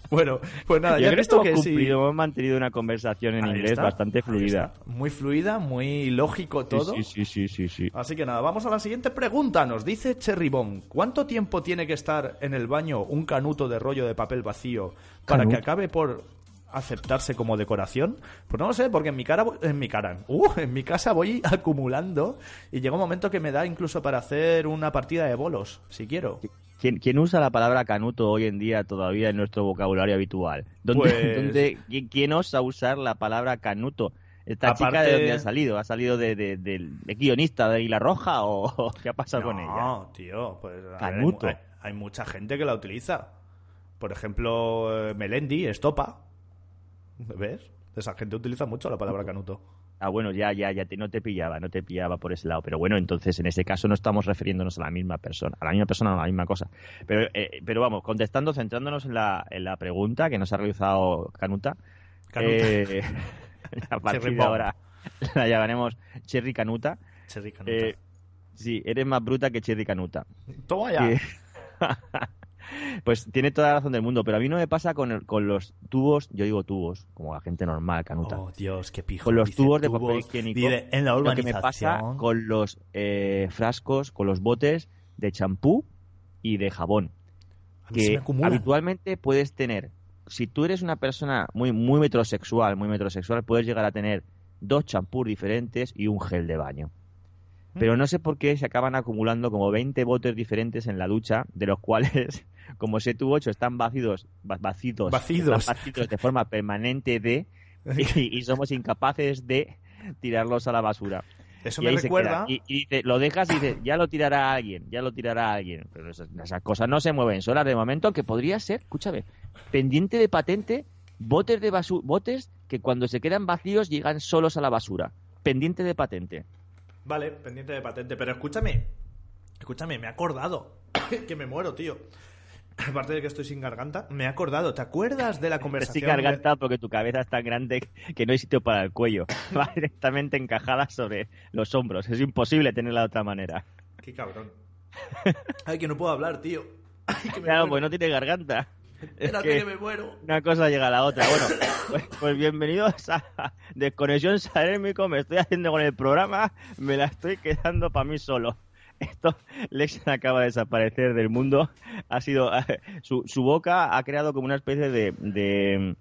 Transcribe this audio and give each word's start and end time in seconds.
Bueno, 0.09 0.39
pues 0.65 0.81
nada, 0.81 0.97
Yo 0.97 1.11
ya 1.11 1.11
creo 1.11 1.41
que 1.41 1.51
que 1.51 1.57
sí. 1.57 1.69
cumplido, 1.69 1.99
hemos 1.99 2.15
mantenido 2.15 2.57
una 2.57 2.71
conversación 2.71 3.35
en 3.35 3.45
Ahí 3.45 3.51
inglés 3.51 3.71
está, 3.71 3.83
bastante 3.83 4.21
fluida. 4.21 4.73
Muy 4.85 5.09
fluida, 5.09 5.59
muy 5.59 6.09
lógico 6.09 6.65
todo. 6.65 6.93
Sí, 6.95 7.03
sí, 7.03 7.25
sí, 7.25 7.47
sí, 7.47 7.67
sí. 7.67 7.89
Así 7.93 8.15
que 8.15 8.25
nada, 8.25 8.41
vamos 8.41 8.65
a 8.65 8.69
la 8.69 8.79
siguiente 8.79 9.11
pregunta. 9.11 9.65
Nos 9.65 9.85
dice 9.85 10.17
Cherry 10.17 10.49
Bomb, 10.49 10.83
¿cuánto 10.87 11.25
tiempo 11.25 11.61
tiene 11.61 11.85
que 11.85 11.93
estar 11.93 12.37
en 12.41 12.53
el 12.53 12.67
baño 12.67 13.03
un 13.03 13.25
canuto 13.25 13.67
de 13.67 13.77
rollo 13.77 14.07
de 14.07 14.15
papel 14.15 14.41
vacío 14.41 14.93
para 15.25 15.45
que 15.45 15.55
acabe 15.55 15.87
por 15.87 16.23
aceptarse 16.71 17.35
como 17.35 17.55
decoración? 17.55 18.17
Pues 18.47 18.59
no 18.59 18.67
lo 18.67 18.73
sé, 18.73 18.89
porque 18.89 19.09
en 19.09 19.15
mi 19.15 19.23
cara, 19.23 19.45
en 19.61 19.77
mi 19.77 19.87
cara, 19.87 20.19
uh, 20.27 20.47
en 20.57 20.73
mi 20.73 20.83
casa 20.83 21.11
voy 21.13 21.41
acumulando 21.43 22.39
y 22.71 22.81
llega 22.81 22.95
un 22.95 23.01
momento 23.01 23.29
que 23.29 23.39
me 23.39 23.51
da 23.51 23.65
incluso 23.65 24.01
para 24.01 24.17
hacer 24.17 24.65
una 24.65 24.91
partida 24.91 25.25
de 25.25 25.35
bolos, 25.35 25.81
si 25.89 26.07
quiero. 26.07 26.39
¿Quién, 26.79 26.97
quién 26.97 27.19
usa 27.19 27.39
la 27.39 27.49
palabra 27.51 27.83
canuto 27.85 28.29
hoy 28.29 28.45
en 28.45 28.57
día 28.57 28.83
todavía 28.83 29.29
en 29.29 29.37
nuestro 29.37 29.63
vocabulario 29.63 30.15
habitual? 30.15 30.65
¿Dónde, 30.83 31.01
Pues- 31.09 31.35
dónde- 31.35 31.77
quién, 31.87 32.07
quién 32.07 32.33
osa 32.33 32.61
usar 32.61 32.97
la 32.97 33.15
palabra 33.15 33.57
canuto? 33.57 34.13
¿Esta 34.45 34.73
chica 34.73 34.89
Aparte- 34.89 35.07
de 35.07 35.13
dónde 35.13 35.31
ha 35.33 35.39
salido? 35.39 35.77
¿Ha 35.77 35.83
salido 35.83 36.17
de, 36.17 36.35
de- 36.35 36.89
guionista 37.15 37.69
de 37.69 37.83
Isla 37.83 37.99
Roja 37.99 38.43
o 38.43 38.91
qué 39.03 39.09
ha 39.09 39.13
pasado 39.13 39.43
con 39.43 39.59
ella? 39.59 39.75
No, 39.75 40.11
tío, 40.15 40.57
pues 40.61 40.73
a 40.79 40.81
ver, 40.81 40.93
hay, 40.93 40.99
Canuto. 40.99 41.47
hay- 41.47 41.55
hay 41.81 41.93
mucha 41.93 42.25
gente 42.25 42.57
que 42.57 42.65
la 42.65 42.73
utiliza. 42.73 43.33
Por 43.99 44.11
ejemplo, 44.11 45.09
eh, 45.09 45.13
Melendi, 45.13 45.67
Estopa. 45.67 46.21
¿Ves? 47.19 47.69
Esa 47.95 48.13
gente 48.15 48.37
utiliza 48.37 48.65
mucho 48.65 48.89
la 48.89 48.97
palabra 48.97 49.25
canuto. 49.25 49.61
Ah, 49.99 50.09
bueno, 50.09 50.31
ya, 50.31 50.53
ya, 50.53 50.71
ya, 50.71 50.85
te- 50.85 50.95
no 50.97 51.09
te 51.09 51.21
pillaba, 51.21 51.59
no 51.59 51.69
te 51.69 51.83
pillaba 51.83 52.17
por 52.17 52.31
ese 52.31 52.47
lado. 52.47 52.61
Pero 52.61 52.77
bueno, 52.77 52.97
entonces 52.97 53.37
en 53.39 53.45
ese 53.47 53.65
caso 53.65 53.87
no 53.87 53.93
estamos 53.93 54.25
refiriéndonos 54.25 54.77
a 54.79 54.83
la 54.83 54.91
misma 54.91 55.17
persona, 55.17 55.57
a 55.59 55.65
la 55.65 55.71
misma 55.71 55.85
persona, 55.85 56.11
no 56.11 56.17
a 56.17 56.21
la 56.21 56.27
misma 56.27 56.45
cosa. 56.45 56.69
Pero, 57.05 57.27
eh, 57.33 57.61
pero 57.65 57.81
vamos, 57.81 58.01
contestando, 58.03 58.53
centrándonos 58.53 59.05
en 59.05 59.13
la, 59.13 59.45
en 59.49 59.65
la 59.65 59.75
pregunta 59.77 60.29
que 60.29 60.37
nos 60.37 60.53
ha 60.53 60.57
realizado 60.57 61.31
Canuta. 61.37 61.75
Canuta. 62.31 62.53
eh, 62.65 63.01
a 63.89 63.99
partir 63.99 64.35
de 64.35 64.41
ahora 64.43 64.75
la 65.35 65.47
llamaremos 65.47 65.97
Cherry 66.25 66.53
Canuta. 66.53 66.97
Cherry 67.27 67.51
canuta. 67.51 67.71
Eh, 67.71 67.95
Sí, 68.55 68.81
eres 68.85 69.05
más 69.05 69.23
bruta 69.23 69.49
que 69.51 69.61
Cherry 69.61 69.85
Canuta. 69.85 70.25
Toma 70.67 70.91
ya. 70.91 71.11
Pues 73.03 73.29
tiene 73.31 73.51
toda 73.51 73.69
la 73.69 73.73
razón 73.75 73.91
del 73.91 74.01
mundo, 74.01 74.23
pero 74.23 74.37
a 74.37 74.39
mí 74.39 74.49
no 74.49 74.57
me 74.57 74.67
pasa 74.67 74.93
con, 74.93 75.11
el- 75.11 75.25
con 75.25 75.47
los 75.47 75.73
tubos, 75.89 76.29
yo 76.31 76.45
digo 76.45 76.63
tubos, 76.63 77.07
como 77.13 77.33
la 77.33 77.41
gente 77.41 77.65
normal, 77.65 78.03
Canuta. 78.03 78.39
Oh, 78.39 78.51
Dios, 78.55 78.91
qué 78.91 79.03
pijo. 79.03 79.25
con 79.25 79.35
los 79.35 79.47
Dice 79.49 79.57
tubos 79.63 79.81
de 79.81 79.87
tubos, 79.87 80.01
papel 80.01 80.19
higiénico. 80.19 80.59
En 80.91 81.05
la 81.05 81.11
lo 81.11 81.17
que 81.17 81.21
urbanización. 81.21 81.55
me 81.55 81.61
pasa 81.61 82.01
con 82.17 82.47
los 82.47 82.79
eh, 82.93 83.47
frascos, 83.51 84.11
con 84.11 84.27
los 84.27 84.39
botes 84.41 84.89
de 85.17 85.31
champú 85.31 85.85
y 86.41 86.57
de 86.57 86.71
jabón. 86.71 87.11
A 87.85 87.91
mí 87.91 88.01
se 88.01 88.09
me 88.09 88.15
que 88.15 88.21
acumulan. 88.21 88.53
habitualmente 88.53 89.17
puedes 89.17 89.53
tener, 89.53 89.91
si 90.27 90.45
tú 90.47 90.65
eres 90.65 90.81
una 90.81 90.95
persona 90.95 91.47
muy, 91.53 91.71
muy 91.71 91.99
metrosexual, 91.99 92.75
muy 92.75 92.87
metrosexual, 92.87 93.43
puedes 93.43 93.65
llegar 93.65 93.85
a 93.85 93.91
tener 93.91 94.23
dos 94.61 94.85
champús 94.85 95.25
diferentes 95.25 95.91
y 95.95 96.07
un 96.07 96.19
gel 96.21 96.45
de 96.47 96.57
baño. 96.57 96.91
Pero 97.77 97.95
no 97.97 98.07
sé 98.07 98.19
por 98.19 98.37
qué 98.37 98.57
se 98.57 98.65
acaban 98.65 98.95
acumulando 98.95 99.51
como 99.51 99.69
20 99.71 100.03
botes 100.03 100.35
diferentes 100.35 100.87
en 100.87 100.97
la 100.97 101.07
ducha, 101.07 101.45
de 101.53 101.67
los 101.67 101.79
cuales, 101.79 102.45
como 102.77 102.99
7 102.99 103.23
u 103.25 103.31
8 103.33 103.51
están 103.51 103.77
vacíos, 103.77 104.27
va- 104.49 104.57
vacidos, 104.59 105.11
Vacidos. 105.11 105.59
están 105.59 105.75
vacíos 105.75 106.07
de 106.09 106.17
forma 106.17 106.45
permanente 106.49 107.19
de, 107.19 107.45
y, 108.15 108.37
y 108.37 108.41
somos 108.43 108.71
incapaces 108.71 109.45
de 109.45 109.77
tirarlos 110.19 110.67
a 110.67 110.71
la 110.71 110.81
basura. 110.81 111.23
Eso 111.63 111.81
Y 111.81 111.85
me 111.85 111.91
recuerda. 111.91 112.45
Y, 112.47 112.61
y 112.67 112.79
dice, 112.85 113.01
lo 113.03 113.19
dejas 113.19 113.49
y 113.51 113.55
dices, 113.55 113.77
ya 113.83 113.97
lo 113.97 114.07
tirará 114.07 114.53
alguien, 114.53 114.85
ya 114.89 115.01
lo 115.01 115.11
tirará 115.11 115.51
alguien. 115.53 115.87
Pero 115.93 116.09
esas, 116.09 116.29
esas 116.43 116.61
cosas 116.61 116.87
no 116.87 117.01
se 117.01 117.11
mueven 117.11 117.41
solas 117.41 117.65
de 117.65 117.75
momento, 117.75 118.13
que 118.13 118.23
podría 118.23 118.59
ser, 118.61 118.79
escúchame, 118.79 119.25
pendiente 119.69 120.17
de 120.17 120.29
patente, 120.29 120.85
botes 121.19 121.59
de 121.59 121.69
basu 121.69 122.01
botes 122.01 122.49
que 122.69 122.79
cuando 122.79 123.07
se 123.09 123.19
quedan 123.19 123.45
vacíos 123.45 123.89
llegan 123.89 124.21
solos 124.21 124.55
a 124.55 124.61
la 124.61 124.69
basura. 124.69 125.11
Pendiente 125.43 125.83
de 125.83 125.95
patente. 125.95 126.45
Vale, 127.09 127.31
pendiente 127.31 127.73
de 127.73 127.81
patente. 127.81 128.15
Pero 128.15 128.31
escúchame. 128.33 128.85
Escúchame, 129.59 129.97
me 129.97 130.05
he 130.05 130.09
acordado. 130.11 130.77
que 131.27 131.35
me 131.35 131.47
muero, 131.47 131.73
tío. 131.73 131.97
Aparte 132.87 133.13
de 133.13 133.21
que 133.21 133.27
estoy 133.27 133.43
sin 133.45 133.59
garganta, 133.59 134.05
me 134.11 134.25
he 134.25 134.27
acordado. 134.27 134.75
¿Te 134.75 134.83
acuerdas 134.83 135.41
de 135.41 135.49
la 135.49 135.57
conversación? 135.59 136.01
de- 136.03 136.07
garganta 136.07 136.55
porque 136.55 136.77
tu 136.77 136.87
cabeza 136.87 137.21
es 137.21 137.27
tan 137.27 137.43
grande 137.43 137.79
que 138.15 138.25
no 138.27 138.31
hay 138.31 138.37
sitio 138.37 138.61
para 138.61 138.83
el 138.83 138.91
cuello. 138.91 139.25
Va 139.57 139.71
directamente 139.73 140.37
encajada 140.37 140.87
sobre 140.89 141.27
los 141.51 141.73
hombros. 141.73 142.07
Es 142.09 142.21
imposible 142.21 142.71
tenerla 142.73 142.99
de 143.01 143.05
otra 143.07 143.23
manera. 143.23 143.65
Qué 144.03 144.13
cabrón. 144.13 144.51
Ay, 145.65 145.79
que 145.79 145.87
no 145.87 145.97
puedo 145.97 146.11
hablar, 146.11 146.41
tío. 146.41 146.63
Ay, 147.07 147.15
que 147.33 147.39
me 147.39 147.45
Claro, 147.47 147.61
muero. 147.61 147.69
pues 147.69 147.81
no 147.81 147.89
tiene 147.89 148.07
garganta. 148.09 148.67
Espérate 149.01 149.47
que- 149.49 149.59
que 149.59 149.65
me 149.65 149.77
muero. 149.77 150.15
Una 150.23 150.41
cosa 150.41 150.69
llega 150.69 150.87
a 150.87 150.91
la 150.91 151.03
otra. 151.03 151.25
Bueno, 151.27 151.45
pues, 151.89 152.03
pues 152.19 152.37
bienvenidos 152.37 153.09
a 153.09 153.23
Desconexión 153.75 154.39
Salérmico. 154.39 155.07
Me 155.07 155.19
estoy 155.19 155.37
haciendo 155.37 155.71
con 155.71 155.81
el 155.81 155.93
programa. 155.93 156.53
Me 156.77 156.97
la 156.97 157.05
estoy 157.05 157.37
quedando 157.37 157.89
para 157.89 158.03
mí 158.05 158.17
solo. 158.19 158.57
Esto, 158.99 159.37
Lexan 159.69 160.13
acaba 160.13 160.39
de 160.41 160.47
desaparecer 160.47 161.13
del 161.13 161.29
mundo. 161.29 161.69
Ha 162.09 162.19
sido. 162.21 162.51
Su, 163.01 163.23
su 163.25 163.43
boca 163.43 163.95
ha 163.97 164.03
creado 164.03 164.33
como 164.33 164.45
una 164.45 164.55
especie 164.55 164.89
de. 164.89 165.13
de 165.17 165.95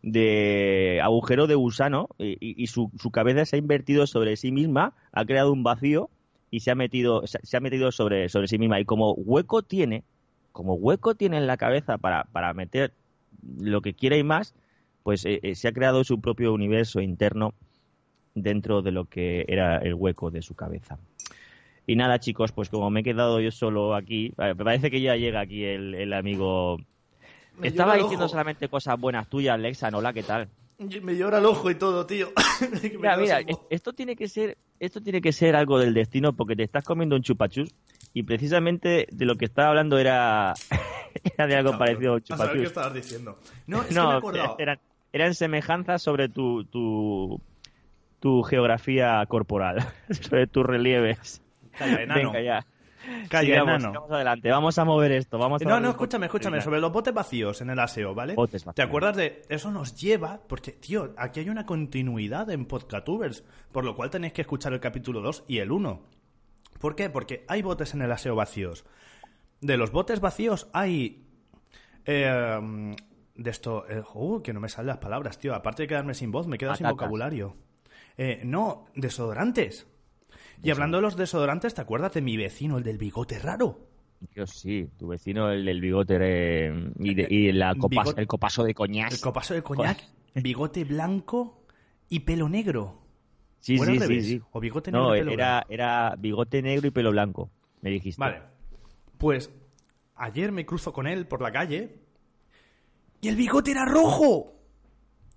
de 0.00 1.00
agujero 1.02 1.48
de 1.48 1.56
gusano 1.56 2.08
y, 2.18 2.38
y- 2.62 2.68
su, 2.68 2.92
su 3.00 3.10
cabeza 3.10 3.44
se 3.44 3.56
ha 3.56 3.58
invertido 3.58 4.06
sobre 4.06 4.36
sí 4.36 4.52
misma, 4.52 4.94
ha 5.12 5.24
creado 5.24 5.52
un 5.52 5.64
vacío 5.64 6.08
y 6.52 6.60
se 6.60 6.70
ha 6.70 6.76
metido, 6.76 7.26
se, 7.26 7.40
se 7.42 7.56
ha 7.56 7.60
metido 7.60 7.90
sobre, 7.90 8.28
sobre 8.28 8.46
sí 8.46 8.58
misma. 8.58 8.78
Y 8.78 8.84
como 8.84 9.12
hueco 9.14 9.62
tiene, 9.62 10.04
como 10.58 10.74
hueco 10.74 11.14
tiene 11.14 11.36
en 11.36 11.46
la 11.46 11.56
cabeza 11.56 11.98
para, 11.98 12.24
para 12.24 12.52
meter 12.52 12.92
lo 13.60 13.80
que 13.80 13.94
quiera 13.94 14.16
y 14.16 14.24
más, 14.24 14.56
pues 15.04 15.24
eh, 15.24 15.38
eh, 15.44 15.54
se 15.54 15.68
ha 15.68 15.72
creado 15.72 16.02
su 16.02 16.20
propio 16.20 16.52
universo 16.52 17.00
interno 17.00 17.54
dentro 18.34 18.82
de 18.82 18.90
lo 18.90 19.04
que 19.04 19.44
era 19.46 19.78
el 19.78 19.94
hueco 19.94 20.32
de 20.32 20.42
su 20.42 20.56
cabeza. 20.56 20.98
Y 21.86 21.94
nada, 21.94 22.18
chicos, 22.18 22.50
pues 22.50 22.70
como 22.70 22.90
me 22.90 23.00
he 23.00 23.04
quedado 23.04 23.38
yo 23.38 23.52
solo 23.52 23.94
aquí, 23.94 24.32
eh, 24.36 24.54
me 24.56 24.64
parece 24.64 24.90
que 24.90 25.00
ya 25.00 25.14
llega 25.14 25.38
aquí 25.38 25.62
el, 25.62 25.94
el 25.94 26.12
amigo. 26.12 26.78
Me 27.56 27.68
Estaba 27.68 27.96
diciendo 27.96 28.26
solamente 28.28 28.68
cosas 28.68 28.98
buenas 28.98 29.28
tuyas, 29.28 29.60
Lexa, 29.60 29.90
hola, 29.94 30.12
¿qué 30.12 30.24
tal? 30.24 30.48
Me 30.78 31.16
llora 31.16 31.38
el 31.38 31.46
ojo 31.46 31.70
y 31.70 31.74
todo, 31.74 32.06
tío. 32.06 32.28
Mira, 33.00 33.16
mira, 33.16 33.40
esto 33.68 33.92
tiene 33.92 34.14
que 34.14 34.28
ser, 34.28 34.56
esto 34.78 35.00
tiene 35.00 35.20
que 35.20 35.32
ser 35.32 35.56
algo 35.56 35.78
del 35.78 35.92
destino 35.92 36.32
porque 36.34 36.54
te 36.54 36.62
estás 36.62 36.84
comiendo 36.84 37.16
un 37.16 37.22
chupachus 37.22 37.74
y 38.14 38.22
precisamente 38.22 39.08
de 39.10 39.24
lo 39.24 39.34
que 39.36 39.44
estaba 39.46 39.68
hablando 39.70 39.98
era, 39.98 40.54
era 41.36 41.46
de 41.48 41.56
algo 41.56 41.76
parecido 41.76 42.12
a 42.12 42.14
un 42.16 42.22
A 42.30 42.36
saber 42.36 42.52
qué 42.52 42.58
chupachus. 42.58 42.66
estabas 42.68 42.94
diciendo. 42.94 43.38
No, 43.66 43.82
es 43.82 43.88
que 43.88 43.94
me 43.94 44.00
he 44.00 44.02
No, 44.04 44.12
acordado. 44.18 44.56
eran, 44.58 44.78
eran 45.12 45.34
semejanzas 45.34 46.00
sobre 46.00 46.28
tu, 46.28 46.64
tu, 46.64 47.40
tu 48.20 48.42
geografía 48.44 49.24
corporal, 49.26 49.78
sobre 50.10 50.46
tus 50.46 50.64
relieves. 50.64 51.42
Calla, 51.76 52.02
enano. 52.02 52.32
Venga, 52.32 52.40
ya. 52.40 52.66
Calla, 53.30 53.56
enano. 53.62 53.88
sigamos 53.90 54.10
adelante, 54.10 54.50
vamos 54.50 54.78
a 54.78 54.84
mover 54.84 55.12
esto. 55.12 55.38
Vamos 55.38 55.62
a 55.62 55.64
No, 55.64 55.80
no, 55.80 55.90
escúchame, 55.90 56.26
escúchame. 56.26 56.60
Sobre 56.60 56.80
los 56.80 56.92
botes 56.92 57.12
vacíos 57.14 57.60
en 57.60 57.70
el 57.70 57.78
aseo, 57.78 58.14
¿vale? 58.14 58.34
Botes 58.34 58.62
¿Te 58.62 58.66
vacíos. 58.68 58.86
acuerdas 58.88 59.16
de 59.16 59.42
eso? 59.48 59.70
Nos 59.70 59.94
lleva, 60.00 60.40
porque, 60.48 60.72
tío, 60.72 61.14
aquí 61.16 61.40
hay 61.40 61.50
una 61.50 61.66
continuidad 61.66 62.50
en 62.50 62.66
Podcatubers, 62.66 63.44
por 63.72 63.84
lo 63.84 63.94
cual 63.94 64.10
tenéis 64.10 64.32
que 64.32 64.42
escuchar 64.42 64.72
el 64.72 64.80
capítulo 64.80 65.20
2 65.20 65.44
y 65.48 65.58
el 65.58 65.70
1. 65.72 66.02
¿Por 66.80 66.94
qué? 66.94 67.10
Porque 67.10 67.44
hay 67.48 67.62
botes 67.62 67.94
en 67.94 68.02
el 68.02 68.12
aseo 68.12 68.34
vacíos. 68.36 68.84
De 69.60 69.76
los 69.76 69.90
botes 69.90 70.20
vacíos 70.20 70.68
hay. 70.72 71.24
eh, 72.04 72.94
de 73.34 73.50
esto. 73.50 73.84
eh, 73.88 74.02
uh, 74.14 74.42
que 74.42 74.52
no 74.52 74.60
me 74.60 74.68
salen 74.68 74.88
las 74.88 74.98
palabras, 74.98 75.38
tío. 75.38 75.54
Aparte 75.54 75.82
de 75.82 75.88
quedarme 75.88 76.14
sin 76.14 76.30
voz, 76.32 76.46
me 76.46 76.58
quedo 76.58 76.74
sin 76.74 76.88
vocabulario. 76.88 77.56
Eh, 78.16 78.42
no, 78.44 78.86
desodorantes. 78.94 79.86
Y 80.62 80.70
hablando 80.70 80.98
de 80.98 81.02
los 81.02 81.16
desodorantes, 81.16 81.74
¿te 81.74 81.80
acuerdas 81.80 82.12
de 82.14 82.20
mi 82.22 82.36
vecino, 82.36 82.78
el 82.78 82.84
del 82.84 82.98
bigote 82.98 83.38
raro? 83.38 83.86
Yo 84.34 84.46
sí, 84.46 84.88
tu 84.98 85.06
vecino, 85.08 85.50
el 85.50 85.64
del 85.64 85.80
bigote 85.80 86.16
eh, 86.20 86.90
y, 86.98 87.14
de- 87.14 87.26
y 87.30 87.52
la 87.52 87.74
copas- 87.76 88.06
Bigote- 88.08 88.20
el 88.20 88.26
copaso 88.26 88.64
de 88.64 88.74
coñac. 88.74 89.12
El 89.12 89.20
copazo 89.20 89.54
de 89.54 89.62
coñac, 89.62 90.02
bigote 90.34 90.84
blanco 90.84 91.62
y 92.08 92.20
pelo 92.20 92.48
negro. 92.48 93.00
Sí, 93.60 93.78
¿O 93.78 93.84
era 93.84 94.06
sí, 94.06 94.22
sí. 94.22 94.40
¿O 94.52 94.58
bigote 94.60 94.90
negro 94.90 95.08
No, 95.08 95.16
y 95.16 95.20
pelo 95.20 95.32
era, 95.32 95.64
era 95.68 96.14
bigote 96.18 96.62
negro 96.62 96.88
y 96.88 96.90
pelo 96.90 97.10
blanco, 97.12 97.50
me 97.80 97.90
dijiste. 97.90 98.20
Vale. 98.20 98.42
Pues 99.18 99.50
ayer 100.16 100.50
me 100.50 100.66
cruzo 100.66 100.92
con 100.92 101.06
él 101.06 101.26
por 101.26 101.40
la 101.40 101.52
calle 101.52 102.00
y 103.20 103.28
el 103.28 103.36
bigote 103.36 103.70
era 103.70 103.84
rojo. 103.84 104.54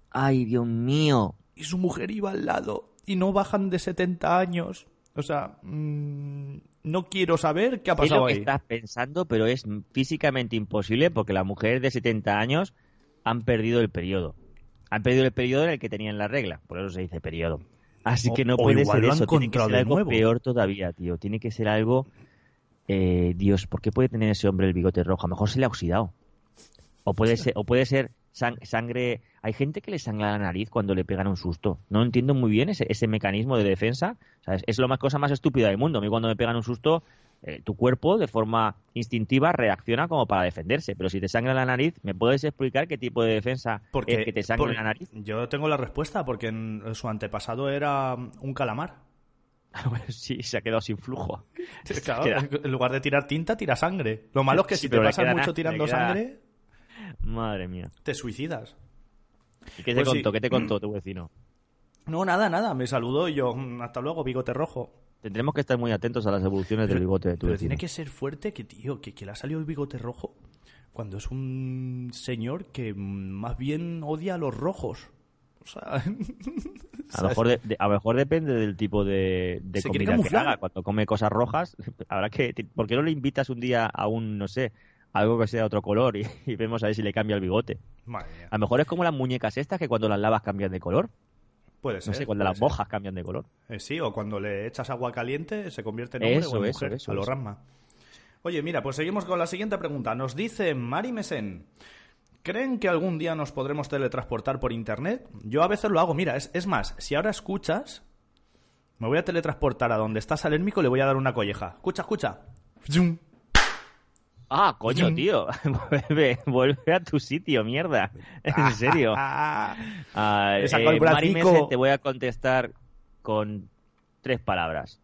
Ay, 0.09 0.45
Dios 0.45 0.65
mío. 0.65 1.35
Y 1.55 1.63
su 1.65 1.77
mujer 1.77 2.09
iba 2.11 2.31
al 2.31 2.45
lado 2.45 2.90
y 3.11 3.15
no 3.15 3.33
bajan 3.33 3.69
de 3.69 3.79
70 3.79 4.39
años. 4.39 4.87
O 5.15 5.21
sea, 5.21 5.57
mm, 5.63 6.57
no 6.83 7.09
quiero 7.09 7.37
saber 7.37 7.81
qué 7.81 7.91
ha 7.91 7.93
Es 7.93 7.99
lo 7.99 8.03
pasado 8.03 8.25
que 8.27 8.33
ahí. 8.33 8.39
estás 8.39 8.61
pensando, 8.61 9.25
pero 9.25 9.45
es 9.45 9.63
físicamente 9.91 10.55
imposible 10.55 11.11
porque 11.11 11.33
las 11.33 11.45
mujeres 11.45 11.81
de 11.81 11.91
70 11.91 12.37
años 12.39 12.73
han 13.23 13.41
perdido 13.43 13.81
el 13.81 13.89
periodo. 13.89 14.35
Han 14.89 15.03
perdido 15.03 15.25
el 15.25 15.31
periodo 15.31 15.65
en 15.65 15.71
el 15.71 15.79
que 15.79 15.89
tenían 15.89 16.17
la 16.17 16.27
regla, 16.27 16.61
por 16.67 16.79
eso 16.79 16.89
se 16.89 17.01
dice 17.01 17.19
periodo. 17.21 17.61
Así 18.03 18.29
O- 18.29 18.33
que 18.33 18.45
no 18.45 18.57
puede 18.57 18.83
ser 18.85 19.05
eso, 19.05 19.27
tiene 19.27 19.49
que 19.51 19.59
ser 19.59 19.75
algo 19.75 19.95
nuevo. 19.95 20.09
peor 20.09 20.39
todavía, 20.39 20.91
tío. 20.93 21.17
Tiene 21.17 21.39
que 21.39 21.51
ser 21.51 21.67
algo... 21.67 22.07
eh, 22.87 23.33
Dios, 23.35 23.67
¿por 23.67 23.81
qué 23.81 23.91
puede 23.91 24.09
tener 24.09 24.29
ese 24.31 24.47
hombre 24.47 24.67
el 24.67 24.73
bigote 24.73 25.03
rojo? 25.03 25.25
A 25.25 25.29
lo 25.29 25.35
mejor 25.35 25.49
se 25.49 25.59
le 25.59 25.65
ha 25.65 25.67
oxidado. 25.67 26.13
O 27.03 27.13
puede 27.13 27.37
ser, 27.37 27.53
o 27.55 27.63
puede 27.63 27.85
ser 27.85 28.11
sang- 28.33 28.63
sangre... 28.65 29.21
Hay 29.41 29.53
gente 29.53 29.81
que 29.81 29.91
le 29.91 29.99
sangra 29.99 30.31
la 30.31 30.37
nariz 30.37 30.69
cuando 30.69 30.93
le 30.95 31.03
pegan 31.05 31.27
un 31.27 31.37
susto. 31.37 31.79
No 31.89 32.03
entiendo 32.03 32.33
muy 32.33 32.51
bien 32.51 32.69
ese, 32.69 32.85
ese 32.89 33.07
mecanismo 33.07 33.57
de 33.57 33.63
defensa. 33.63 34.17
O 34.41 34.43
sea, 34.43 34.55
es, 34.55 34.63
es 34.67 34.77
la 34.79 34.87
más 34.87 34.99
cosa 34.99 35.17
más 35.17 35.31
estúpida 35.31 35.67
del 35.67 35.77
mundo. 35.77 35.99
A 35.99 36.01
mí 36.01 36.07
cuando 36.09 36.27
me 36.27 36.35
pegan 36.35 36.55
un 36.55 36.63
susto, 36.63 37.03
eh, 37.43 37.59
tu 37.63 37.75
cuerpo 37.75 38.17
de 38.19 38.27
forma 38.27 38.75
instintiva 38.93 39.51
reacciona 39.51 40.07
como 40.07 40.27
para 40.27 40.43
defenderse. 40.43 40.95
Pero 40.95 41.09
si 41.09 41.19
te 41.19 41.27
sangra 41.27 41.53
la 41.55 41.65
nariz, 41.65 41.95
¿me 42.03 42.13
puedes 42.13 42.43
explicar 42.43 42.87
qué 42.87 42.97
tipo 42.99 43.23
de 43.23 43.33
defensa 43.33 43.81
Porque, 43.91 44.13
es 44.13 44.25
que 44.25 44.33
te 44.33 44.43
sangre 44.43 44.65
por- 44.67 44.75
la 44.75 44.83
nariz? 44.83 45.09
Yo 45.13 45.49
tengo 45.49 45.67
la 45.67 45.77
respuesta 45.77 46.23
porque 46.23 46.47
en 46.47 46.83
su 46.93 47.07
antepasado 47.09 47.69
era 47.69 48.13
un 48.15 48.53
calamar. 48.53 48.97
sí, 50.09 50.43
se 50.43 50.57
ha 50.57 50.61
quedado 50.61 50.81
sin 50.81 50.97
flujo. 50.97 51.45
Claro, 52.03 52.25
en 52.63 52.71
lugar 52.71 52.91
de 52.91 53.01
tirar 53.01 53.25
tinta, 53.27 53.57
tira 53.57 53.75
sangre. 53.75 54.27
Lo 54.33 54.43
malo 54.43 54.61
es 54.61 54.67
que 54.67 54.75
Sí, 54.75 54.81
si 54.81 54.89
te 54.89 54.99
pasas 54.99 55.33
mucho 55.35 55.53
tirando 55.53 55.87
sangre, 55.87 56.39
Madre 57.23 57.67
mía. 57.67 57.91
te 58.03 58.13
suicidas. 58.13 58.75
¿Y 59.77 59.83
qué 59.83 59.93
te 59.93 60.01
Pues 60.03 60.09
sí. 60.09 60.13
contó? 60.15 60.31
¿Qué 60.31 60.41
te 60.41 60.49
contó 60.49 60.79
tu 60.79 60.91
vecino? 60.91 61.29
No, 62.07 62.25
nada, 62.25 62.49
nada. 62.49 62.73
Me 62.73 62.87
saludó 62.87 63.29
y 63.29 63.35
yo, 63.35 63.53
"Mm, 63.53 63.81
hasta 63.81 64.01
luego, 64.01 64.23
bigote 64.23 64.53
rojo. 64.53 64.91
Tendremos 65.21 65.53
que 65.53 65.61
estar 65.61 65.77
muy 65.77 65.91
atentos 65.91 66.25
a 66.25 66.31
las 66.31 66.43
evoluciones 66.43 66.89
del 66.89 66.99
bigote 66.99 67.29
de 67.29 67.35
tu 67.35 67.41
pero 67.41 67.51
vecino. 67.53 67.69
tiene 67.69 67.79
que 67.79 67.87
ser 67.87 68.09
fuerte 68.09 68.51
que, 68.53 68.63
tío, 68.63 68.99
que, 69.01 69.13
que 69.13 69.25
le 69.25 69.31
ha 69.31 69.35
salido 69.35 69.59
el 69.59 69.65
bigote 69.67 69.99
rojo 69.99 70.33
cuando 70.91 71.17
es 71.17 71.29
un 71.29 72.09
señor 72.11 72.65
que 72.65 72.93
mm, 72.93 72.97
más 72.97 73.55
bien 73.57 74.01
odia 74.03 74.33
a 74.35 74.37
los 74.39 74.55
rojos. 74.55 75.09
O 75.63 75.67
sea, 75.67 76.03
A 77.13 77.21
lo, 77.23 77.27
mejor 77.29 77.47
de- 77.49 77.59
de- 77.63 77.75
a 77.77 77.87
lo 77.87 77.93
mejor 77.93 78.15
depende 78.15 78.53
del 78.53 78.75
tipo 78.77 79.03
de, 79.03 79.59
de 79.63 79.83
comida 79.83 80.17
que 80.17 80.35
haga. 80.37 80.57
Cuando 80.57 80.81
come 80.81 81.05
cosas 81.05 81.29
rojas, 81.29 81.75
habrá 82.09 82.29
que. 82.31 82.53
¿Por 82.73 82.87
qué 82.87 82.95
no 82.95 83.03
le 83.03 83.11
invitas 83.11 83.49
un 83.51 83.59
día 83.59 83.85
a 83.85 84.07
un, 84.07 84.37
no 84.39 84.47
sé, 84.47 84.71
algo 85.13 85.39
que 85.39 85.47
sea 85.47 85.61
de 85.61 85.65
otro 85.65 85.81
color 85.81 86.17
y, 86.17 86.25
y 86.45 86.55
vemos 86.55 86.83
a 86.83 86.87
ver 86.87 86.95
si 86.95 87.01
le 87.01 87.13
cambia 87.13 87.35
el 87.35 87.41
bigote? 87.41 87.79
Madre 88.05 88.27
mía. 88.37 88.47
A 88.49 88.55
lo 88.55 88.59
mejor 88.59 88.81
es 88.81 88.87
como 88.87 89.03
las 89.03 89.13
muñecas 89.13 89.57
estas 89.57 89.79
que 89.79 89.87
cuando 89.87 90.07
las 90.09 90.19
lavas 90.19 90.41
cambian 90.41 90.71
de 90.71 90.79
color. 90.79 91.09
Puede 91.81 91.97
No 91.97 92.01
ser. 92.01 92.15
sé, 92.15 92.25
cuando 92.25 92.43
las 92.43 92.57
ser. 92.57 92.63
mojas 92.63 92.87
cambian 92.87 93.15
de 93.15 93.23
color. 93.23 93.45
Eh, 93.69 93.79
sí, 93.79 93.99
o 93.99 94.13
cuando 94.13 94.39
le 94.39 94.67
echas 94.67 94.89
agua 94.91 95.11
caliente 95.11 95.71
se 95.71 95.83
convierte 95.83 96.17
en 96.17 96.23
hombre 96.23 96.37
Eso, 96.39 96.51
o 96.51 96.63
en 96.63 96.71
mujer, 96.71 96.93
eso, 96.93 97.11
a 97.11 97.15
lo. 97.15 97.23
Rasma. 97.23 97.57
Oye, 98.43 98.61
mira, 98.63 98.81
pues 98.83 98.95
seguimos 98.95 99.25
con 99.25 99.37
la 99.39 99.47
siguiente 99.47 99.77
pregunta. 99.77 100.13
Nos 100.15 100.35
dice 100.35 100.73
Mari 100.75 101.11
Mesen. 101.11 101.65
¿Creen 102.43 102.79
que 102.79 102.89
algún 102.89 103.19
día 103.19 103.35
nos 103.35 103.51
podremos 103.51 103.87
teletransportar 103.87 104.59
por 104.59 104.71
internet? 104.73 105.27
Yo 105.43 105.61
a 105.61 105.67
veces 105.67 105.91
lo 105.91 105.99
hago. 105.99 106.13
Mira, 106.15 106.35
es, 106.35 106.49
es 106.53 106.65
más, 106.65 106.95
si 106.97 107.13
ahora 107.13 107.29
escuchas, 107.29 108.03
me 108.97 109.07
voy 109.07 109.19
a 109.19 109.23
teletransportar 109.25 109.91
a 109.91 109.97
donde 109.97 110.17
está 110.19 110.37
Salérmico 110.37 110.79
y 110.79 110.83
le 110.83 110.89
voy 110.89 111.01
a 111.01 111.05
dar 111.05 111.17
una 111.17 111.33
colleja. 111.35 111.73
Escucha, 111.77 112.01
escucha. 112.01 112.39
Zum. 112.89 113.17
Ah, 114.53 114.75
coño, 114.77 115.07
tío. 115.15 115.47
vuelve, 116.09 116.39
vuelve 116.45 116.93
a 116.93 116.99
tu 116.99 117.19
sitio, 117.19 117.63
mierda. 117.63 118.11
En 118.43 118.71
serio. 118.73 119.13
Ah, 120.13 120.57
Mari 120.83 120.99
bracico. 120.99 121.51
Mesen, 121.51 121.69
te 121.69 121.75
voy 121.77 121.89
a 121.89 121.97
contestar 121.99 122.71
con 123.21 123.69
tres 124.21 124.41
palabras. 124.41 124.99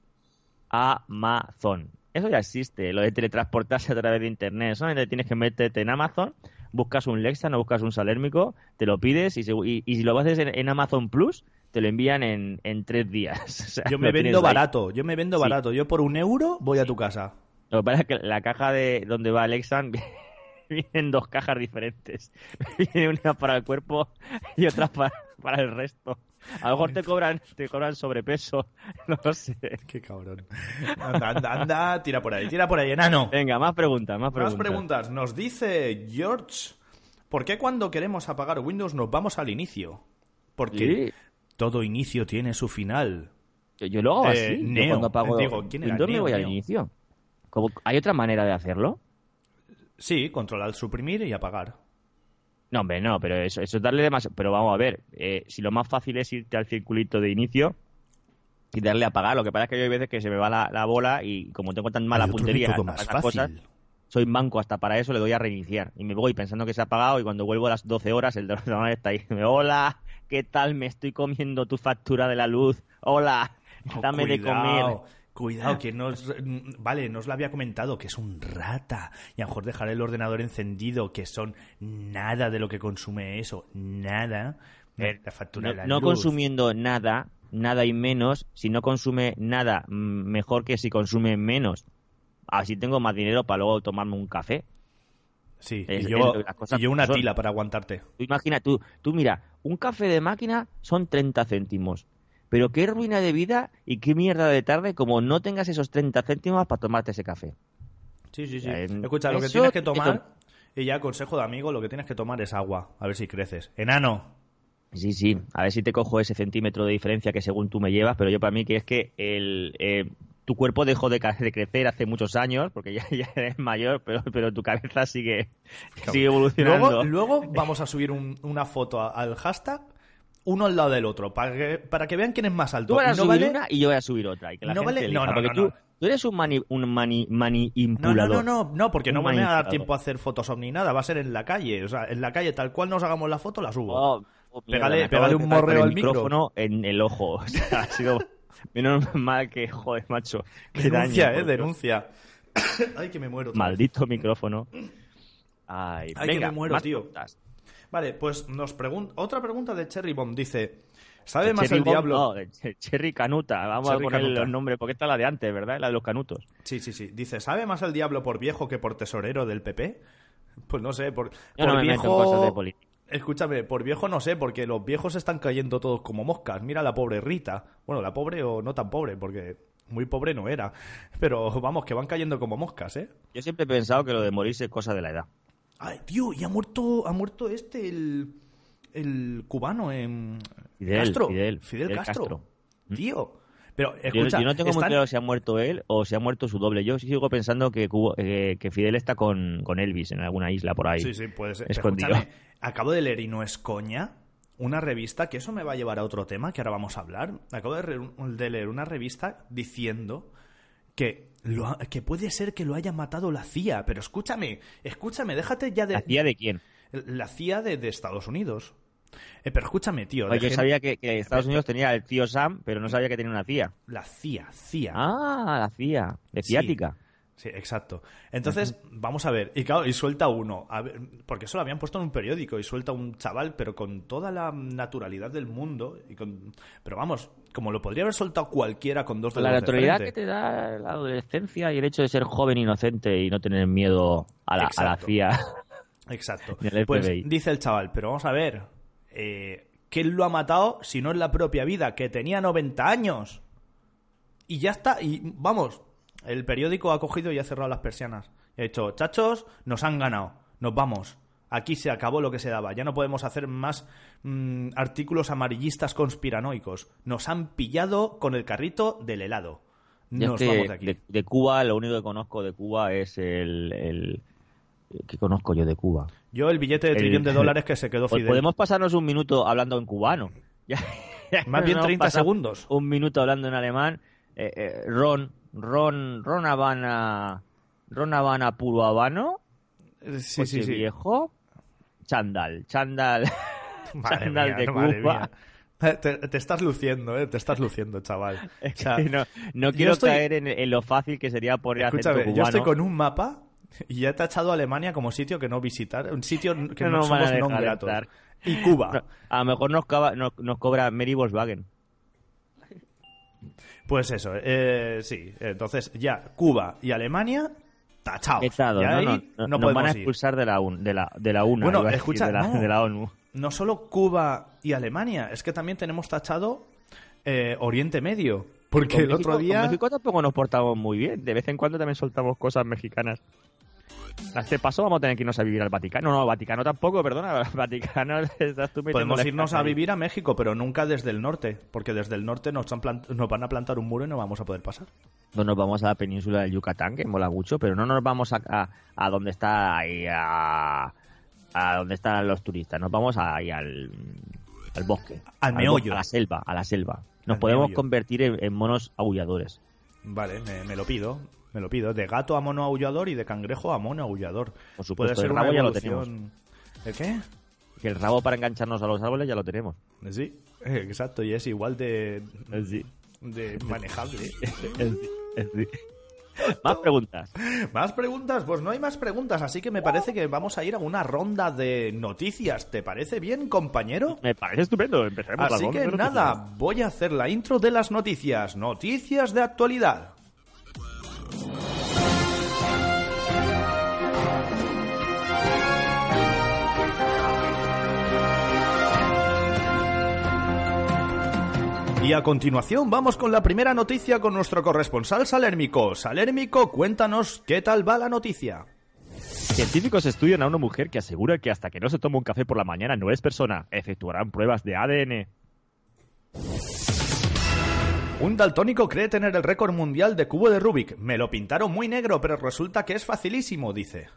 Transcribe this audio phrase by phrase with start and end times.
[0.70, 1.90] Amazon.
[2.14, 4.76] Eso ya existe, lo de teletransportarse a través de internet.
[4.76, 6.34] Solamente tienes que meterte en Amazon,
[6.72, 10.04] buscas un Lexan o buscas un Salérmico, te lo pides y, se- y- y si
[10.04, 13.40] lo haces en, en Amazon Plus, te lo envían en, en tres días.
[13.62, 15.72] O sea, yo me vendo barato, yo me vendo barato.
[15.74, 17.34] Yo por un euro voy a tu casa.
[17.70, 19.92] Lo que pasa es que la caja de donde va Lexan
[20.70, 22.32] vienen dos cajas diferentes.
[22.78, 24.10] Viene una para el cuerpo
[24.56, 26.18] y otra para, para el resto.
[26.62, 28.68] A lo mejor te cobran, te cobran sobrepeso.
[29.08, 29.56] No lo sé.
[29.88, 30.46] Qué cabrón.
[31.00, 33.30] Anda, anda, anda, tira por ahí, tira por ahí, enano.
[33.32, 34.60] Venga, más preguntas, más Más preguntas.
[34.60, 35.10] preguntas.
[35.10, 36.72] Nos dice George,
[37.30, 40.02] ¿por qué cuando queremos apagar Windows nos vamos al inicio?
[40.56, 41.14] Porque Sí.
[41.58, 43.32] todo inicio tiene su final.
[43.78, 44.58] Yo, yo lo hago Eh, así.
[44.62, 44.90] Yo Neo.
[44.90, 45.84] cuando apago Digo, ¿quién?
[45.84, 46.90] Windows me Neo, voy al inicio.
[47.84, 49.00] ¿Hay otra manera de hacerlo?
[49.98, 51.76] Sí, controlar, suprimir y apagar.
[52.70, 54.36] No, hombre, no, pero eso, eso es darle demasiado.
[54.36, 57.76] Pero vamos a ver, eh, si lo más fácil es irte al circulito de inicio
[58.74, 60.36] y darle a apagar, lo que pasa es que yo hay veces que se me
[60.36, 63.52] va la, la bola y como tengo tan mala puntería, esas cosas,
[64.10, 65.94] soy manco hasta para eso, le doy a reiniciar.
[65.96, 68.36] Y me voy pensando que se ha apagado y cuando vuelvo a las 12 horas
[68.36, 69.26] el ordenador está ahí.
[69.46, 70.76] Hola, ¿qué tal?
[70.76, 72.84] Me estoy comiendo tu factura de la luz.
[73.02, 73.52] Hola,
[73.96, 74.98] Oh, dame de comer.
[75.38, 76.34] Cuidado, Cuidado, que nos...
[76.80, 79.12] Vale, nos lo había comentado, que es un rata.
[79.36, 83.40] Y a lo mejor dejar el ordenador encendido, que son nada de lo que consume
[83.40, 83.70] eso.
[83.74, 84.58] Nada.
[84.98, 86.04] Eh, La factura No, de la no luz.
[86.04, 91.86] consumiendo nada, nada y menos, si no consume nada, mejor que si consume menos.
[92.48, 94.64] Así tengo más dinero para luego tomarme un café.
[95.60, 96.34] Sí, Es- y yo,
[96.78, 97.16] y una son.
[97.16, 98.02] tila para aguantarte.
[98.18, 102.06] Tú imagina, tú, tú mira, un café de máquina son 30 céntimos.
[102.50, 106.22] Pero qué ruina de vida y qué mierda de tarde como no tengas esos 30
[106.24, 107.54] céntimos para tomarte ese café.
[108.32, 108.70] Sí, sí, sí.
[108.70, 111.90] Eh, Escucha, lo que tienes que tomar, to- y ya consejo de amigo, lo que
[111.90, 112.92] tienes que tomar es agua.
[113.00, 113.72] A ver si creces.
[113.78, 114.36] Enano.
[114.94, 117.92] Sí, sí, a ver si te cojo ese centímetro de diferencia que según tú me
[117.92, 120.10] llevas, pero yo para mí que es que el, eh,
[120.46, 124.54] tu cuerpo dejó de, crecer hace muchos años, porque ya, ya eres mayor, pero, pero
[124.54, 125.50] tu cabeza sigue,
[126.10, 127.04] sigue evolucionando.
[127.04, 129.82] Luego, luego vamos a subir un- una foto al hashtag,
[130.48, 132.94] uno al lado del otro, para que, para que vean quién es más alto.
[132.94, 134.54] Tú vas a Y no subir vale- una y yo voy a subir otra.
[134.54, 135.54] Y que la No gente vale- elija, no, no, porque no,
[136.00, 139.50] tú, eres un mani, un mani, No, no, no, no, no, porque no me va
[139.50, 141.84] a dar tiempo a hacer Photoshop ni nada, va a ser en la calle.
[141.84, 143.94] O sea, en la calle, tal cual nos hagamos la foto, la subo.
[143.94, 146.12] Oh, oh, mierda, Pégale- un morreo al micro.
[146.12, 147.36] micrófono en el ojo.
[147.44, 148.18] O sea, ha sido
[148.74, 150.46] menos mal que, joder, macho.
[150.72, 152.08] qué denuncia, daño, eh, denuncia.
[152.98, 153.52] Ay, que me muero.
[153.54, 154.66] Maldito micrófono.
[155.68, 157.10] Ay, Ay, que me muero, más tío.
[157.92, 160.36] Vale, pues nos pregunta otra pregunta de Cherry Bomb.
[160.36, 160.84] Dice,
[161.26, 162.16] ¿sabe más Cherry el Bomb, diablo?
[162.18, 163.66] no, de Ch- Cherry Canuta.
[163.68, 164.40] Vamos Cherry a poner Canuta.
[164.42, 165.80] los nombres, porque esta es la de antes, ¿verdad?
[165.80, 166.46] La de los canutos.
[166.64, 167.08] Sí, sí, sí.
[167.14, 170.02] Dice, ¿sabe más el diablo por viejo que por tesorero del PP?
[170.68, 172.02] Pues no sé, por, Yo por no me viejo...
[172.02, 172.88] meto en cosas de política.
[173.10, 176.64] Escúchame, por viejo no sé, porque los viejos están cayendo todos como moscas.
[176.64, 177.64] Mira la pobre Rita.
[177.86, 179.56] Bueno, la pobre o no tan pobre, porque
[179.90, 180.74] muy pobre no era.
[181.20, 183.08] Pero vamos, que van cayendo como moscas, ¿eh?
[183.36, 185.26] Yo siempre he pensado que lo de morirse es cosa de la edad.
[185.80, 188.34] Ay, tío, y ha muerto, ha muerto este, el,
[188.94, 190.40] el cubano en
[190.80, 191.28] Fidel, Castro.
[191.28, 192.24] Fidel, Fidel, Fidel Castro.
[192.24, 192.42] Castro.
[192.96, 193.34] Tío.
[193.76, 196.16] Pero Yo, escucha, yo no tengo muy están- claro si ha muerto él o si
[196.16, 196.84] ha muerto su doble.
[196.84, 197.88] Yo sigo pensando que,
[198.18, 201.00] eh, que Fidel está con, con Elvis en alguna isla por ahí.
[201.02, 201.70] Sí, sí, puede ser.
[201.70, 202.10] Escondido.
[202.60, 204.14] acabo de leer y no es coña
[204.58, 207.02] una revista, que eso me va a llevar a otro tema que ahora vamos a
[207.02, 207.34] hablar.
[207.52, 210.32] Acabo de leer una revista diciendo
[210.98, 213.86] que, lo ha- que puede ser que lo haya matado la CIA.
[213.86, 215.94] Pero escúchame, escúchame, déjate ya de...
[215.94, 216.62] ¿La CIA de quién?
[216.92, 218.74] La CIA de, de Estados Unidos.
[219.44, 220.26] Eh, pero escúchame, tío.
[220.28, 223.16] yo gente- sabía que, que Estados Unidos tenía el tío Sam, pero no sabía que
[223.16, 223.72] tenía una CIA.
[223.86, 224.92] La CIA, CIA.
[224.96, 226.98] Ah, la CIA, de ciática.
[226.98, 227.04] Sí,
[227.46, 228.02] exacto.
[228.32, 229.52] Entonces, vamos a ver.
[229.56, 230.66] Y claro, y suelta uno.
[230.70, 233.76] A ver, porque eso lo habían puesto en un periódico y suelta un chaval, pero
[233.76, 236.00] con toda la naturalidad del mundo.
[236.10, 236.52] Y con...
[236.84, 240.26] Pero vamos, como lo podría haber soltado cualquiera con dos dedos La naturalidad que te
[240.26, 244.58] da la adolescencia y el hecho de ser joven, inocente y no tener miedo a
[244.58, 245.06] la, a la Exacto.
[245.06, 245.40] CIA.
[246.10, 246.58] Exacto.
[246.88, 248.64] Pues dice el chaval, pero vamos a ver.
[249.12, 251.96] Eh, ¿Quién lo ha matado si no es la propia vida?
[251.96, 253.42] Que tenía 90 años.
[254.48, 255.02] Y ya está.
[255.02, 255.82] Y vamos,
[256.28, 258.30] el periódico ha cogido y ha cerrado las persianas.
[258.58, 260.34] Y ha dicho, chachos, nos han ganado.
[260.60, 261.18] Nos vamos.
[261.50, 262.74] Aquí se acabó lo que se daba.
[262.74, 263.88] Ya no podemos hacer más
[264.24, 266.90] mm, artículos amarillistas conspiranoicos.
[267.06, 269.62] Nos han pillado con el carrito del helado.
[270.10, 270.86] Nos es que vamos de aquí.
[270.86, 273.72] de, de Cuba, lo único que conozco de Cuba es el...
[273.74, 274.22] el
[275.06, 276.08] ¿Qué conozco yo de Cuba?
[276.32, 278.30] Yo el billete de el- trillón de dólares que se quedó Pues Fidel.
[278.30, 280.32] Podemos pasarnos un minuto hablando en cubano.
[281.48, 282.66] Más bien nos 30 pasamos segundos.
[282.70, 284.02] Un minuto hablando en alemán.
[284.36, 287.42] Eh, eh, Ron, Ron, Ron Habana,
[287.90, 289.40] Ron Habana puro habano.
[290.02, 290.72] Eh, Sí, sí, sí.
[290.74, 291.32] viejo.
[292.06, 293.24] Chandal, chandal,
[293.94, 295.20] Madre chandal mía, de madre Cuba.
[295.20, 295.30] mía.
[296.02, 297.28] Te, te estás luciendo, ¿eh?
[297.28, 298.50] Te estás luciendo, chaval.
[298.64, 302.10] O sea, no, no quiero estoy- caer en, en lo fácil que sería poner acento
[302.10, 302.38] Escúchame, cubano.
[302.38, 303.44] yo estoy con un mapa
[303.88, 306.92] y ya he tachado a Alemania como sitio que no visitar, un sitio que No
[306.92, 307.90] no, somos dejar gratos.
[308.46, 308.92] Y Cuba.
[308.94, 311.66] No, a lo mejor nos, cobra- nos, nos cobra Mary Volkswagen.
[313.88, 315.34] Pues eso, eh, sí.
[315.40, 317.50] Entonces, ya Cuba y Alemania,
[318.04, 318.44] tachados.
[318.44, 319.98] Echado, Ya no, ahí no, no no, nos podemos van a ir.
[319.98, 321.66] expulsar de la, un- de la, de la UNA.
[321.66, 322.60] Bueno, iba a decir, escucha, de la, no.
[322.62, 323.10] de la ONU.
[323.34, 326.68] No solo Cuba y Alemania, es que también tenemos tachado
[327.26, 328.46] eh, Oriente Medio.
[328.70, 329.62] Porque Con el México- otro día...
[329.62, 331.24] Con México tampoco nos portamos muy bien.
[331.24, 333.22] De vez en cuando también soltamos cosas mexicanas.
[334.36, 336.12] A este paso vamos a tener que irnos a vivir al Vaticano.
[336.12, 337.44] No, Vaticano tampoco, perdona.
[337.54, 341.94] Vaticano estás tú Podemos irnos a vivir a México, pero nunca desde el norte, porque
[341.94, 344.46] desde el norte nos, han nos van a plantar un muro y no vamos a
[344.46, 344.88] poder pasar.
[345.36, 348.32] No nos vamos a la península del Yucatán, que mola mucho, pero no nos vamos
[348.34, 350.94] a, a, a donde está ahí, a,
[351.54, 352.80] a donde están los turistas.
[352.80, 353.90] Nos vamos ahí al,
[354.76, 355.20] al bosque.
[355.42, 355.94] Al bo- meollo.
[355.94, 357.02] A la selva, a la selva.
[357.26, 357.76] Nos Al podemos meollo.
[357.76, 359.62] convertir en, en monos aulladores.
[360.04, 361.20] Vale, me, me lo pido,
[361.54, 361.94] me lo pido.
[361.94, 364.54] De gato a mono aullador y de cangrejo a mono aullador.
[364.76, 366.04] Por supuesto, Puede ser el una rabo ya lo
[366.86, 367.20] ¿El qué?
[367.82, 369.76] Que el rabo para engancharnos a los árboles ya lo tenemos.
[370.10, 372.24] Sí, eh, exacto, y es igual de,
[372.66, 372.86] Sí.
[373.22, 374.32] de manejable.
[376.64, 377.34] Más preguntas.
[377.74, 378.44] ¿Más preguntas?
[378.44, 381.02] Pues no hay más preguntas, así que me parece que vamos a ir a una
[381.04, 382.70] ronda de noticias.
[382.70, 384.20] ¿Te parece bien, compañero?
[384.22, 385.06] Me parece estupendo.
[385.06, 388.56] Empezaremos la Así ronda que nada, voy a hacer la intro de las noticias.
[388.56, 390.14] Noticias de actualidad.
[402.08, 405.94] Y a continuación vamos con la primera noticia con nuestro corresponsal Salérmico.
[405.94, 408.66] Salérmico, cuéntanos qué tal va la noticia.
[409.18, 412.46] Científicos estudian a una mujer que asegura que hasta que no se toma un café
[412.46, 413.68] por la mañana no es persona.
[413.72, 415.28] Efectuarán pruebas de ADN.
[418.20, 420.98] Un daltónico cree tener el récord mundial de cubo de Rubik.
[420.98, 424.08] Me lo pintaron muy negro, pero resulta que es facilísimo, dice.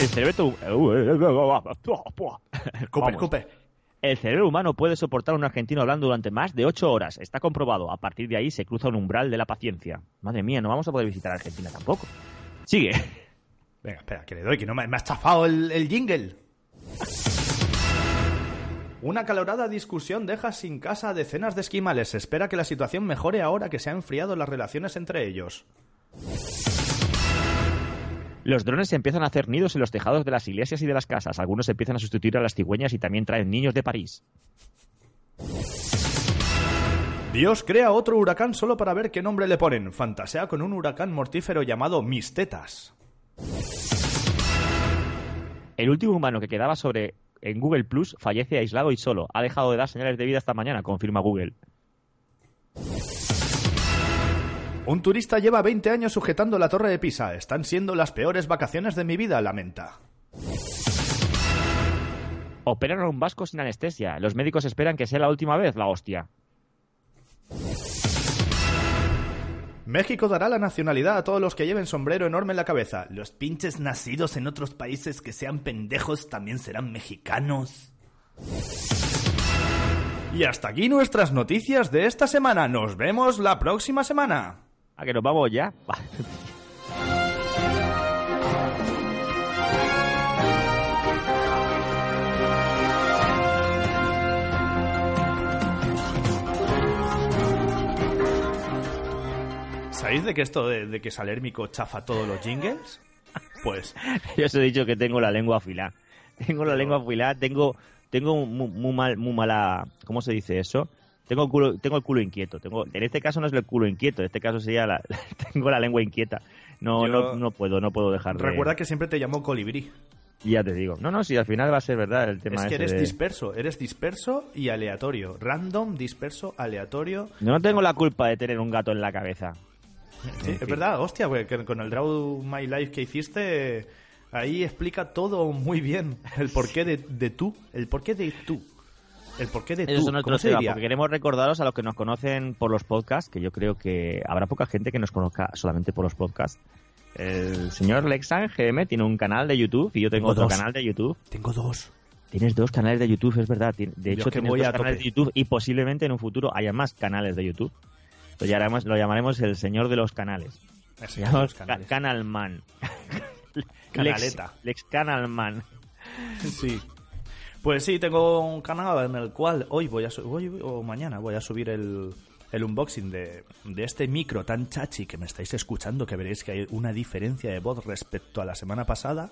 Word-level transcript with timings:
El 0.00 0.08
cerebro... 0.08 0.54
Escupe, 2.80 3.00
Vamos. 3.00 3.10
escupe. 3.12 3.46
El 4.00 4.18
cerebro 4.18 4.48
humano 4.48 4.74
puede 4.74 4.96
soportar 4.96 5.34
a 5.34 5.38
un 5.38 5.44
argentino 5.44 5.80
hablando 5.80 6.06
durante 6.06 6.32
más 6.32 6.56
de 6.56 6.66
8 6.66 6.90
horas. 6.90 7.18
Está 7.18 7.38
comprobado. 7.38 7.92
A 7.92 7.98
partir 7.98 8.28
de 8.28 8.36
ahí 8.36 8.50
se 8.50 8.64
cruza 8.64 8.88
un 8.88 8.96
umbral 8.96 9.30
de 9.30 9.36
la 9.36 9.46
paciencia. 9.46 10.00
Madre 10.20 10.42
mía, 10.42 10.60
no 10.60 10.68
vamos 10.68 10.88
a 10.88 10.92
poder 10.92 11.06
visitar 11.06 11.30
Argentina 11.30 11.70
tampoco. 11.70 12.04
Sigue. 12.64 12.90
Venga, 13.84 13.98
espera, 13.98 14.24
que 14.24 14.34
le 14.34 14.42
doy, 14.42 14.58
que 14.58 14.66
no 14.66 14.74
me, 14.74 14.88
me 14.88 14.96
ha 14.96 14.98
estafado 14.98 15.46
el, 15.46 15.70
el 15.70 15.88
jingle. 15.88 16.34
Una 19.02 19.22
acalorada 19.22 19.66
discusión 19.66 20.26
deja 20.26 20.52
sin 20.52 20.78
casa 20.78 21.08
a 21.08 21.14
decenas 21.14 21.56
de 21.56 21.62
esquimales. 21.62 22.10
Se 22.10 22.18
espera 22.18 22.48
que 22.48 22.54
la 22.56 22.62
situación 22.62 23.04
mejore 23.04 23.42
ahora 23.42 23.68
que 23.68 23.80
se 23.80 23.90
han 23.90 23.96
enfriado 23.96 24.36
las 24.36 24.48
relaciones 24.48 24.94
entre 24.94 25.26
ellos. 25.26 25.64
Los 28.44 28.64
drones 28.64 28.92
empiezan 28.92 29.24
a 29.24 29.26
hacer 29.26 29.48
nidos 29.48 29.74
en 29.74 29.80
los 29.80 29.90
tejados 29.90 30.24
de 30.24 30.30
las 30.30 30.46
iglesias 30.46 30.82
y 30.82 30.86
de 30.86 30.94
las 30.94 31.06
casas. 31.06 31.40
Algunos 31.40 31.68
empiezan 31.68 31.96
a 31.96 31.98
sustituir 31.98 32.36
a 32.36 32.40
las 32.40 32.54
cigüeñas 32.54 32.92
y 32.92 32.98
también 32.98 33.24
traen 33.24 33.50
niños 33.50 33.74
de 33.74 33.82
París. 33.82 34.22
Dios 37.32 37.64
crea 37.64 37.90
otro 37.90 38.18
huracán 38.18 38.54
solo 38.54 38.76
para 38.76 38.94
ver 38.94 39.10
qué 39.10 39.20
nombre 39.20 39.48
le 39.48 39.58
ponen. 39.58 39.92
Fantasea 39.92 40.46
con 40.46 40.62
un 40.62 40.72
huracán 40.72 41.12
mortífero 41.12 41.62
llamado 41.62 42.02
Mis 42.02 42.34
Tetas. 42.34 42.94
El 45.76 45.90
último 45.90 46.12
humano 46.12 46.38
que 46.38 46.46
quedaba 46.46 46.76
sobre 46.76 47.14
en 47.42 47.60
Google 47.60 47.84
Plus 47.84 48.16
fallece 48.18 48.58
aislado 48.58 48.92
y 48.92 48.96
solo. 48.96 49.28
Ha 49.34 49.42
dejado 49.42 49.70
de 49.70 49.76
dar 49.76 49.88
señales 49.88 50.16
de 50.16 50.24
vida 50.24 50.38
esta 50.38 50.54
mañana, 50.54 50.82
confirma 50.82 51.20
Google. 51.20 51.54
Un 54.86 55.00
turista 55.02 55.38
lleva 55.38 55.62
20 55.62 55.90
años 55.90 56.12
sujetando 56.12 56.58
la 56.58 56.68
torre 56.68 56.88
de 56.90 56.98
Pisa. 56.98 57.34
Están 57.34 57.64
siendo 57.64 57.94
las 57.94 58.12
peores 58.12 58.48
vacaciones 58.48 58.96
de 58.96 59.04
mi 59.04 59.16
vida, 59.16 59.40
lamenta. 59.40 60.00
Operan 62.64 63.00
a 63.00 63.08
un 63.08 63.20
vasco 63.20 63.46
sin 63.46 63.60
anestesia. 63.60 64.18
Los 64.18 64.34
médicos 64.34 64.64
esperan 64.64 64.96
que 64.96 65.06
sea 65.06 65.18
la 65.18 65.28
última 65.28 65.56
vez, 65.56 65.76
la 65.76 65.86
hostia. 65.86 66.28
México 69.84 70.28
dará 70.28 70.48
la 70.48 70.58
nacionalidad 70.58 71.16
a 71.16 71.24
todos 71.24 71.40
los 71.40 71.54
que 71.54 71.66
lleven 71.66 71.86
sombrero 71.86 72.26
enorme 72.26 72.52
en 72.52 72.56
la 72.56 72.64
cabeza. 72.64 73.06
Los 73.10 73.32
pinches 73.32 73.80
nacidos 73.80 74.36
en 74.36 74.46
otros 74.46 74.74
países 74.74 75.20
que 75.20 75.32
sean 75.32 75.60
pendejos 75.60 76.28
también 76.28 76.58
serán 76.58 76.92
mexicanos. 76.92 77.92
Y 80.34 80.44
hasta 80.44 80.68
aquí 80.68 80.88
nuestras 80.88 81.32
noticias 81.32 81.90
de 81.90 82.06
esta 82.06 82.26
semana. 82.26 82.68
Nos 82.68 82.96
vemos 82.96 83.38
la 83.38 83.58
próxima 83.58 84.04
semana. 84.04 84.60
¿A 84.96 85.04
que 85.04 85.12
nos 85.12 85.22
vamos 85.22 85.50
ya? 85.50 85.74
¿Sabéis 100.02 100.24
de 100.24 100.34
que 100.34 100.42
esto 100.42 100.68
de, 100.68 100.86
de 100.86 101.00
que 101.00 101.10
Salérmico 101.10 101.68
chafa 101.68 102.04
todos 102.04 102.26
los 102.26 102.40
jingles? 102.40 103.00
Pues 103.62 103.94
Yo 104.36 104.46
os 104.46 104.54
he 104.54 104.60
dicho 104.60 104.84
que 104.84 104.96
tengo 104.96 105.20
la 105.20 105.30
lengua 105.30 105.58
afilada. 105.58 105.92
Tengo 106.44 106.64
la 106.64 106.74
lengua 106.74 106.96
afilada, 106.96 107.34
tengo, 107.36 107.76
tengo 108.10 108.44
muy, 108.44 108.68
muy 108.68 108.92
mal, 108.92 109.16
muy 109.16 109.32
mala, 109.32 109.86
¿cómo 110.04 110.20
se 110.20 110.32
dice 110.32 110.58
eso? 110.58 110.88
Tengo 111.28 111.44
el 111.44 111.48
culo, 111.50 111.78
tengo 111.78 111.96
el 111.96 112.02
culo 112.02 112.20
inquieto. 112.20 112.58
Tengo, 112.58 112.84
en 112.92 113.02
este 113.04 113.20
caso 113.20 113.40
no 113.40 113.46
es 113.46 113.52
el 113.52 113.64
culo 113.64 113.86
inquieto, 113.86 114.22
en 114.22 114.26
este 114.26 114.40
caso 114.40 114.58
sería 114.58 114.86
la, 114.86 115.00
tengo 115.52 115.70
la 115.70 115.78
lengua 115.78 116.02
inquieta. 116.02 116.42
No, 116.80 117.06
Yo- 117.06 117.12
no, 117.12 117.34
no 117.36 117.50
puedo, 117.52 117.80
no 117.80 117.92
puedo 117.92 118.10
dejar 118.10 118.36
de. 118.36 118.42
recuerda 118.44 118.74
que 118.74 118.84
siempre 118.84 119.06
te 119.06 119.18
llamo 119.18 119.42
colibrí. 119.42 119.92
Ya 120.44 120.64
te 120.64 120.74
digo. 120.74 120.96
No, 120.98 121.12
no, 121.12 121.22
si 121.22 121.36
al 121.36 121.46
final 121.46 121.72
va 121.72 121.76
a 121.76 121.80
ser 121.80 121.96
verdad 121.96 122.28
el 122.28 122.40
tema 122.40 122.56
Es 122.56 122.62
que 122.62 122.66
ese 122.74 122.74
eres 122.74 122.92
de- 122.92 122.98
disperso, 123.00 123.54
eres 123.54 123.78
disperso 123.78 124.50
y 124.52 124.70
aleatorio. 124.70 125.36
Random, 125.38 125.94
disperso, 125.96 126.54
aleatorio. 126.58 127.28
Yo 127.38 127.52
no 127.52 127.60
tengo 127.60 127.80
la 127.80 127.94
culpa 127.94 128.26
de 128.26 128.36
tener 128.36 128.58
un 128.58 128.72
gato 128.72 128.90
en 128.90 129.00
la 129.00 129.12
cabeza. 129.12 129.52
Sí, 130.44 130.50
es 130.60 130.66
verdad, 130.66 131.00
hostia, 131.00 131.26
güey, 131.26 131.46
que 131.46 131.64
con 131.64 131.80
el 131.80 131.90
Draw 131.90 132.42
My 132.42 132.66
Life 132.66 132.90
que 132.92 133.02
hiciste 133.02 133.86
Ahí 134.32 134.64
explica 134.64 135.12
todo 135.12 135.52
muy 135.52 135.80
bien. 135.82 136.16
El 136.38 136.48
porqué 136.48 136.84
de, 136.86 136.96
de 136.96 137.28
tú. 137.30 137.54
El 137.74 137.86
porqué 137.86 138.14
de 138.14 138.32
tú. 138.46 138.62
El 139.38 139.48
porqué 139.48 139.76
de 139.76 139.84
tú. 139.84 139.92
Eso 139.92 140.00
es 140.00 140.08
otro 140.08 140.22
¿Cómo 140.22 140.38
se 140.38 140.48
tema, 140.48 140.60
diría? 140.60 140.70
porque 140.72 140.82
queremos 140.82 141.10
recordaros 141.10 141.60
a 141.60 141.64
los 141.64 141.74
que 141.74 141.82
nos 141.82 141.94
conocen 141.94 142.54
por 142.54 142.70
los 142.70 142.82
podcasts, 142.82 143.30
que 143.30 143.40
yo 143.42 143.50
creo 143.50 143.76
que 143.76 144.22
habrá 144.26 144.46
poca 144.46 144.64
gente 144.64 144.90
que 144.90 144.98
nos 144.98 145.10
conozca 145.10 145.50
solamente 145.52 145.92
por 145.92 146.04
los 146.04 146.14
podcasts. 146.14 146.58
El 147.14 147.70
señor 147.72 148.04
Lexan 148.04 148.50
GM 148.56 148.86
tiene 148.86 149.04
un 149.04 149.18
canal 149.18 149.46
de 149.48 149.58
YouTube 149.58 149.90
y 149.94 150.00
yo 150.00 150.08
tengo, 150.08 150.28
Tengo 150.28 150.30
otro 150.30 150.44
dos. 150.44 150.56
canal 150.56 150.72
de 150.72 150.82
YouTube. 150.82 151.14
Tengo 151.28 151.52
dos. 151.52 151.90
Tienes 152.30 152.54
dos 152.54 152.70
canales 152.70 153.00
de 153.00 153.08
YouTube, 153.08 153.38
es 153.38 153.46
verdad. 153.46 153.74
De 153.76 154.12
hecho, 154.12 154.24
que 154.24 154.30
tienes 154.30 154.48
voy 154.48 154.60
dos 154.60 154.68
a 154.68 154.72
canales 154.72 154.94
tope. 154.96 155.04
de 155.04 155.10
YouTube 155.10 155.30
y 155.34 155.44
posiblemente 155.44 156.06
en 156.06 156.12
un 156.12 156.18
futuro 156.18 156.50
haya 156.56 156.72
más 156.72 156.94
canales 156.94 157.36
de 157.36 157.44
YouTube. 157.44 157.70
Lo 158.42 158.48
llamaremos, 158.48 158.84
lo 158.84 158.96
llamaremos 158.96 159.40
el 159.40 159.56
señor 159.56 159.88
de 159.88 159.96
los 159.96 160.12
canales. 160.12 160.58
Se 161.08 161.20
llama. 161.20 161.46
Canalman. 161.88 162.62
Canaleta. 163.92 164.52
Lex, 164.62 164.64
Lex 164.64 164.84
Canalman. 164.90 165.62
Sí. 166.40 166.80
Pues 167.62 167.84
sí, 167.84 167.98
tengo 167.98 168.40
un 168.40 168.60
canal 168.60 169.04
en 169.04 169.14
el 169.14 169.30
cual 169.32 169.66
hoy 169.68 169.86
voy 169.86 170.04
a 170.04 170.08
hoy 170.24 170.60
o 170.62 170.82
mañana 170.82 171.20
voy 171.20 171.36
a 171.36 171.40
subir 171.40 171.68
el, 171.68 172.12
el 172.50 172.64
unboxing 172.64 173.10
de, 173.10 173.44
de 173.64 173.84
este 173.84 174.08
micro 174.08 174.44
tan 174.44 174.68
chachi 174.68 175.06
que 175.06 175.16
me 175.16 175.26
estáis 175.26 175.54
escuchando, 175.54 176.04
que 176.04 176.16
veréis 176.16 176.42
que 176.42 176.52
hay 176.52 176.66
una 176.70 176.92
diferencia 176.92 177.52
de 177.52 177.60
voz 177.60 177.84
respecto 177.84 178.42
a 178.42 178.44
la 178.44 178.56
semana 178.56 178.84
pasada, 178.84 179.30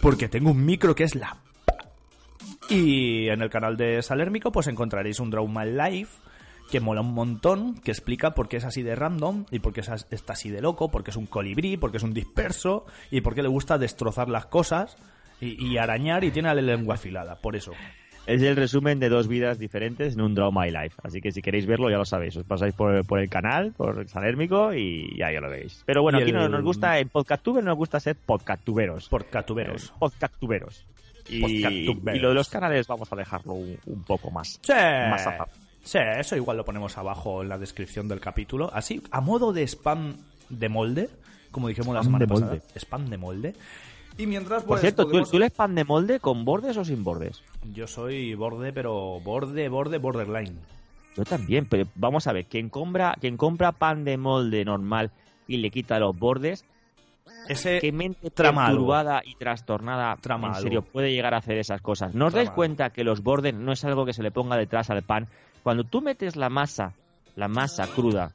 porque 0.00 0.28
tengo 0.28 0.50
un 0.50 0.64
micro 0.64 0.94
que 0.94 1.04
es 1.04 1.14
la... 1.14 1.36
Y 2.68 3.28
en 3.28 3.42
el 3.42 3.50
canal 3.50 3.76
de 3.76 4.02
Salérmico 4.02 4.50
pues 4.50 4.66
encontraréis 4.66 5.20
un 5.20 5.30
Draw 5.30 5.46
My 5.46 5.70
Life 5.70 6.18
que 6.70 6.80
mola 6.80 7.00
un 7.02 7.12
montón, 7.12 7.74
que 7.80 7.90
explica 7.90 8.32
por 8.34 8.48
qué 8.48 8.56
es 8.56 8.64
así 8.64 8.82
de 8.82 8.94
random 8.94 9.44
y 9.50 9.58
por 9.58 9.72
qué 9.72 9.80
está 9.80 10.32
así 10.32 10.50
de 10.50 10.60
loco, 10.62 10.90
porque 10.90 11.10
es 11.10 11.16
un 11.16 11.26
colibrí, 11.26 11.76
porque 11.76 11.98
es 11.98 12.02
un 12.02 12.14
disperso 12.14 12.86
y 13.10 13.20
por 13.20 13.34
qué 13.34 13.42
le 13.42 13.48
gusta 13.48 13.76
destrozar 13.78 14.28
las 14.28 14.46
cosas 14.46 14.96
y, 15.40 15.62
y 15.66 15.76
arañar 15.78 16.24
y 16.24 16.30
tiene 16.30 16.54
la 16.54 16.60
lengua 16.62 16.94
afilada, 16.94 17.36
por 17.36 17.56
eso. 17.56 17.72
Es 18.24 18.40
el 18.40 18.54
resumen 18.54 19.00
de 19.00 19.08
dos 19.08 19.26
vidas 19.26 19.58
diferentes 19.58 20.14
en 20.14 20.20
un 20.20 20.32
Draw 20.36 20.52
My 20.52 20.70
Life. 20.70 20.94
Así 21.02 21.20
que 21.20 21.32
si 21.32 21.42
queréis 21.42 21.66
verlo, 21.66 21.90
ya 21.90 21.96
lo 21.98 22.04
sabéis. 22.04 22.36
Os 22.36 22.44
pasáis 22.44 22.72
por, 22.72 23.04
por 23.04 23.18
el 23.18 23.28
canal, 23.28 23.72
por 23.76 24.08
Salérmico 24.08 24.72
y 24.72 25.18
ya, 25.18 25.32
ya 25.32 25.40
lo 25.40 25.50
veis. 25.50 25.82
Pero 25.86 26.02
bueno, 26.02 26.20
Y 26.20 26.22
aquí 26.22 26.30
el- 26.30 26.36
no 26.36 26.48
nos 26.48 26.62
gusta, 26.62 27.00
en 27.00 27.08
Podcasttuber 27.08 27.64
nos 27.64 27.76
gusta 27.76 27.98
ser 27.98 28.14
podcasttuberos. 28.14 29.08
Por 29.08 29.26
catuberos. 29.26 29.86
Eh, 29.86 29.92
Podcasttuberos. 29.98 30.86
Y, 31.28 31.40
Podcasttuberos. 31.40 32.16
y 32.16 32.20
lo 32.22 32.28
de 32.28 32.34
los 32.36 32.48
canales 32.48 32.86
vamos 32.86 33.12
a 33.12 33.16
dejarlo 33.16 33.54
un, 33.54 33.76
un 33.86 34.04
poco 34.04 34.30
más. 34.30 34.60
Sí. 34.62 34.72
Más 34.72 35.26
aparte. 35.26 35.58
Sí, 35.82 35.98
eso 36.18 36.36
igual 36.36 36.56
lo 36.56 36.64
ponemos 36.64 36.96
abajo 36.98 37.42
en 37.42 37.48
la 37.48 37.58
descripción 37.58 38.08
del 38.08 38.20
capítulo. 38.20 38.70
Así, 38.72 39.02
a 39.10 39.20
modo 39.20 39.52
de 39.52 39.66
spam 39.66 40.16
de 40.48 40.68
molde, 40.68 41.08
como 41.50 41.68
dijimos 41.68 41.94
la 41.94 42.02
semana 42.02 42.26
pasada. 42.26 42.52
molde. 42.52 42.62
Spam 42.78 43.06
de 43.10 43.18
molde. 43.18 43.54
Y 44.18 44.26
mientras, 44.26 44.62
Por 44.62 44.68
pues, 44.68 44.82
cierto, 44.82 45.04
¿tú, 45.04 45.10
podemos- 45.10 45.30
¿tú 45.30 45.36
eres 45.38 45.50
pan 45.52 45.74
de 45.74 45.84
molde 45.84 46.20
con 46.20 46.44
bordes 46.44 46.76
o 46.76 46.84
sin 46.84 47.02
bordes? 47.02 47.42
Yo 47.72 47.86
soy 47.86 48.34
borde, 48.34 48.72
pero 48.72 49.20
borde, 49.20 49.68
borde, 49.68 49.98
borderline. 49.98 50.56
Yo 51.16 51.24
también, 51.24 51.66
pero 51.66 51.86
vamos 51.94 52.26
a 52.26 52.32
ver, 52.32 52.46
quien 52.46 52.68
compra, 52.68 53.14
quien 53.20 53.36
compra 53.36 53.72
pan 53.72 54.04
de 54.04 54.16
molde 54.16 54.64
normal 54.64 55.10
y 55.48 55.58
le 55.58 55.70
quita 55.70 55.98
los 55.98 56.18
bordes, 56.18 56.64
Ese 57.48 57.80
¿qué 57.80 57.92
mente 57.92 58.30
perturbada 58.30 59.22
y 59.24 59.34
trastornada 59.36 60.16
Trama 60.20 60.48
en 60.48 60.54
serio 60.62 60.82
puede 60.82 61.12
llegar 61.12 61.34
a 61.34 61.38
hacer 61.38 61.58
esas 61.58 61.80
cosas? 61.80 62.14
¿No 62.14 62.26
os 62.26 62.32
dais 62.32 62.50
cuenta 62.50 62.90
que 62.90 63.04
los 63.04 63.22
bordes 63.22 63.54
no 63.54 63.72
es 63.72 63.84
algo 63.84 64.04
que 64.06 64.12
se 64.12 64.22
le 64.22 64.30
ponga 64.30 64.56
detrás 64.56 64.90
al 64.90 65.02
pan? 65.02 65.28
Cuando 65.62 65.84
tú 65.84 66.00
metes 66.00 66.36
la 66.36 66.48
masa, 66.48 66.94
la 67.36 67.48
masa 67.48 67.86
cruda, 67.86 68.32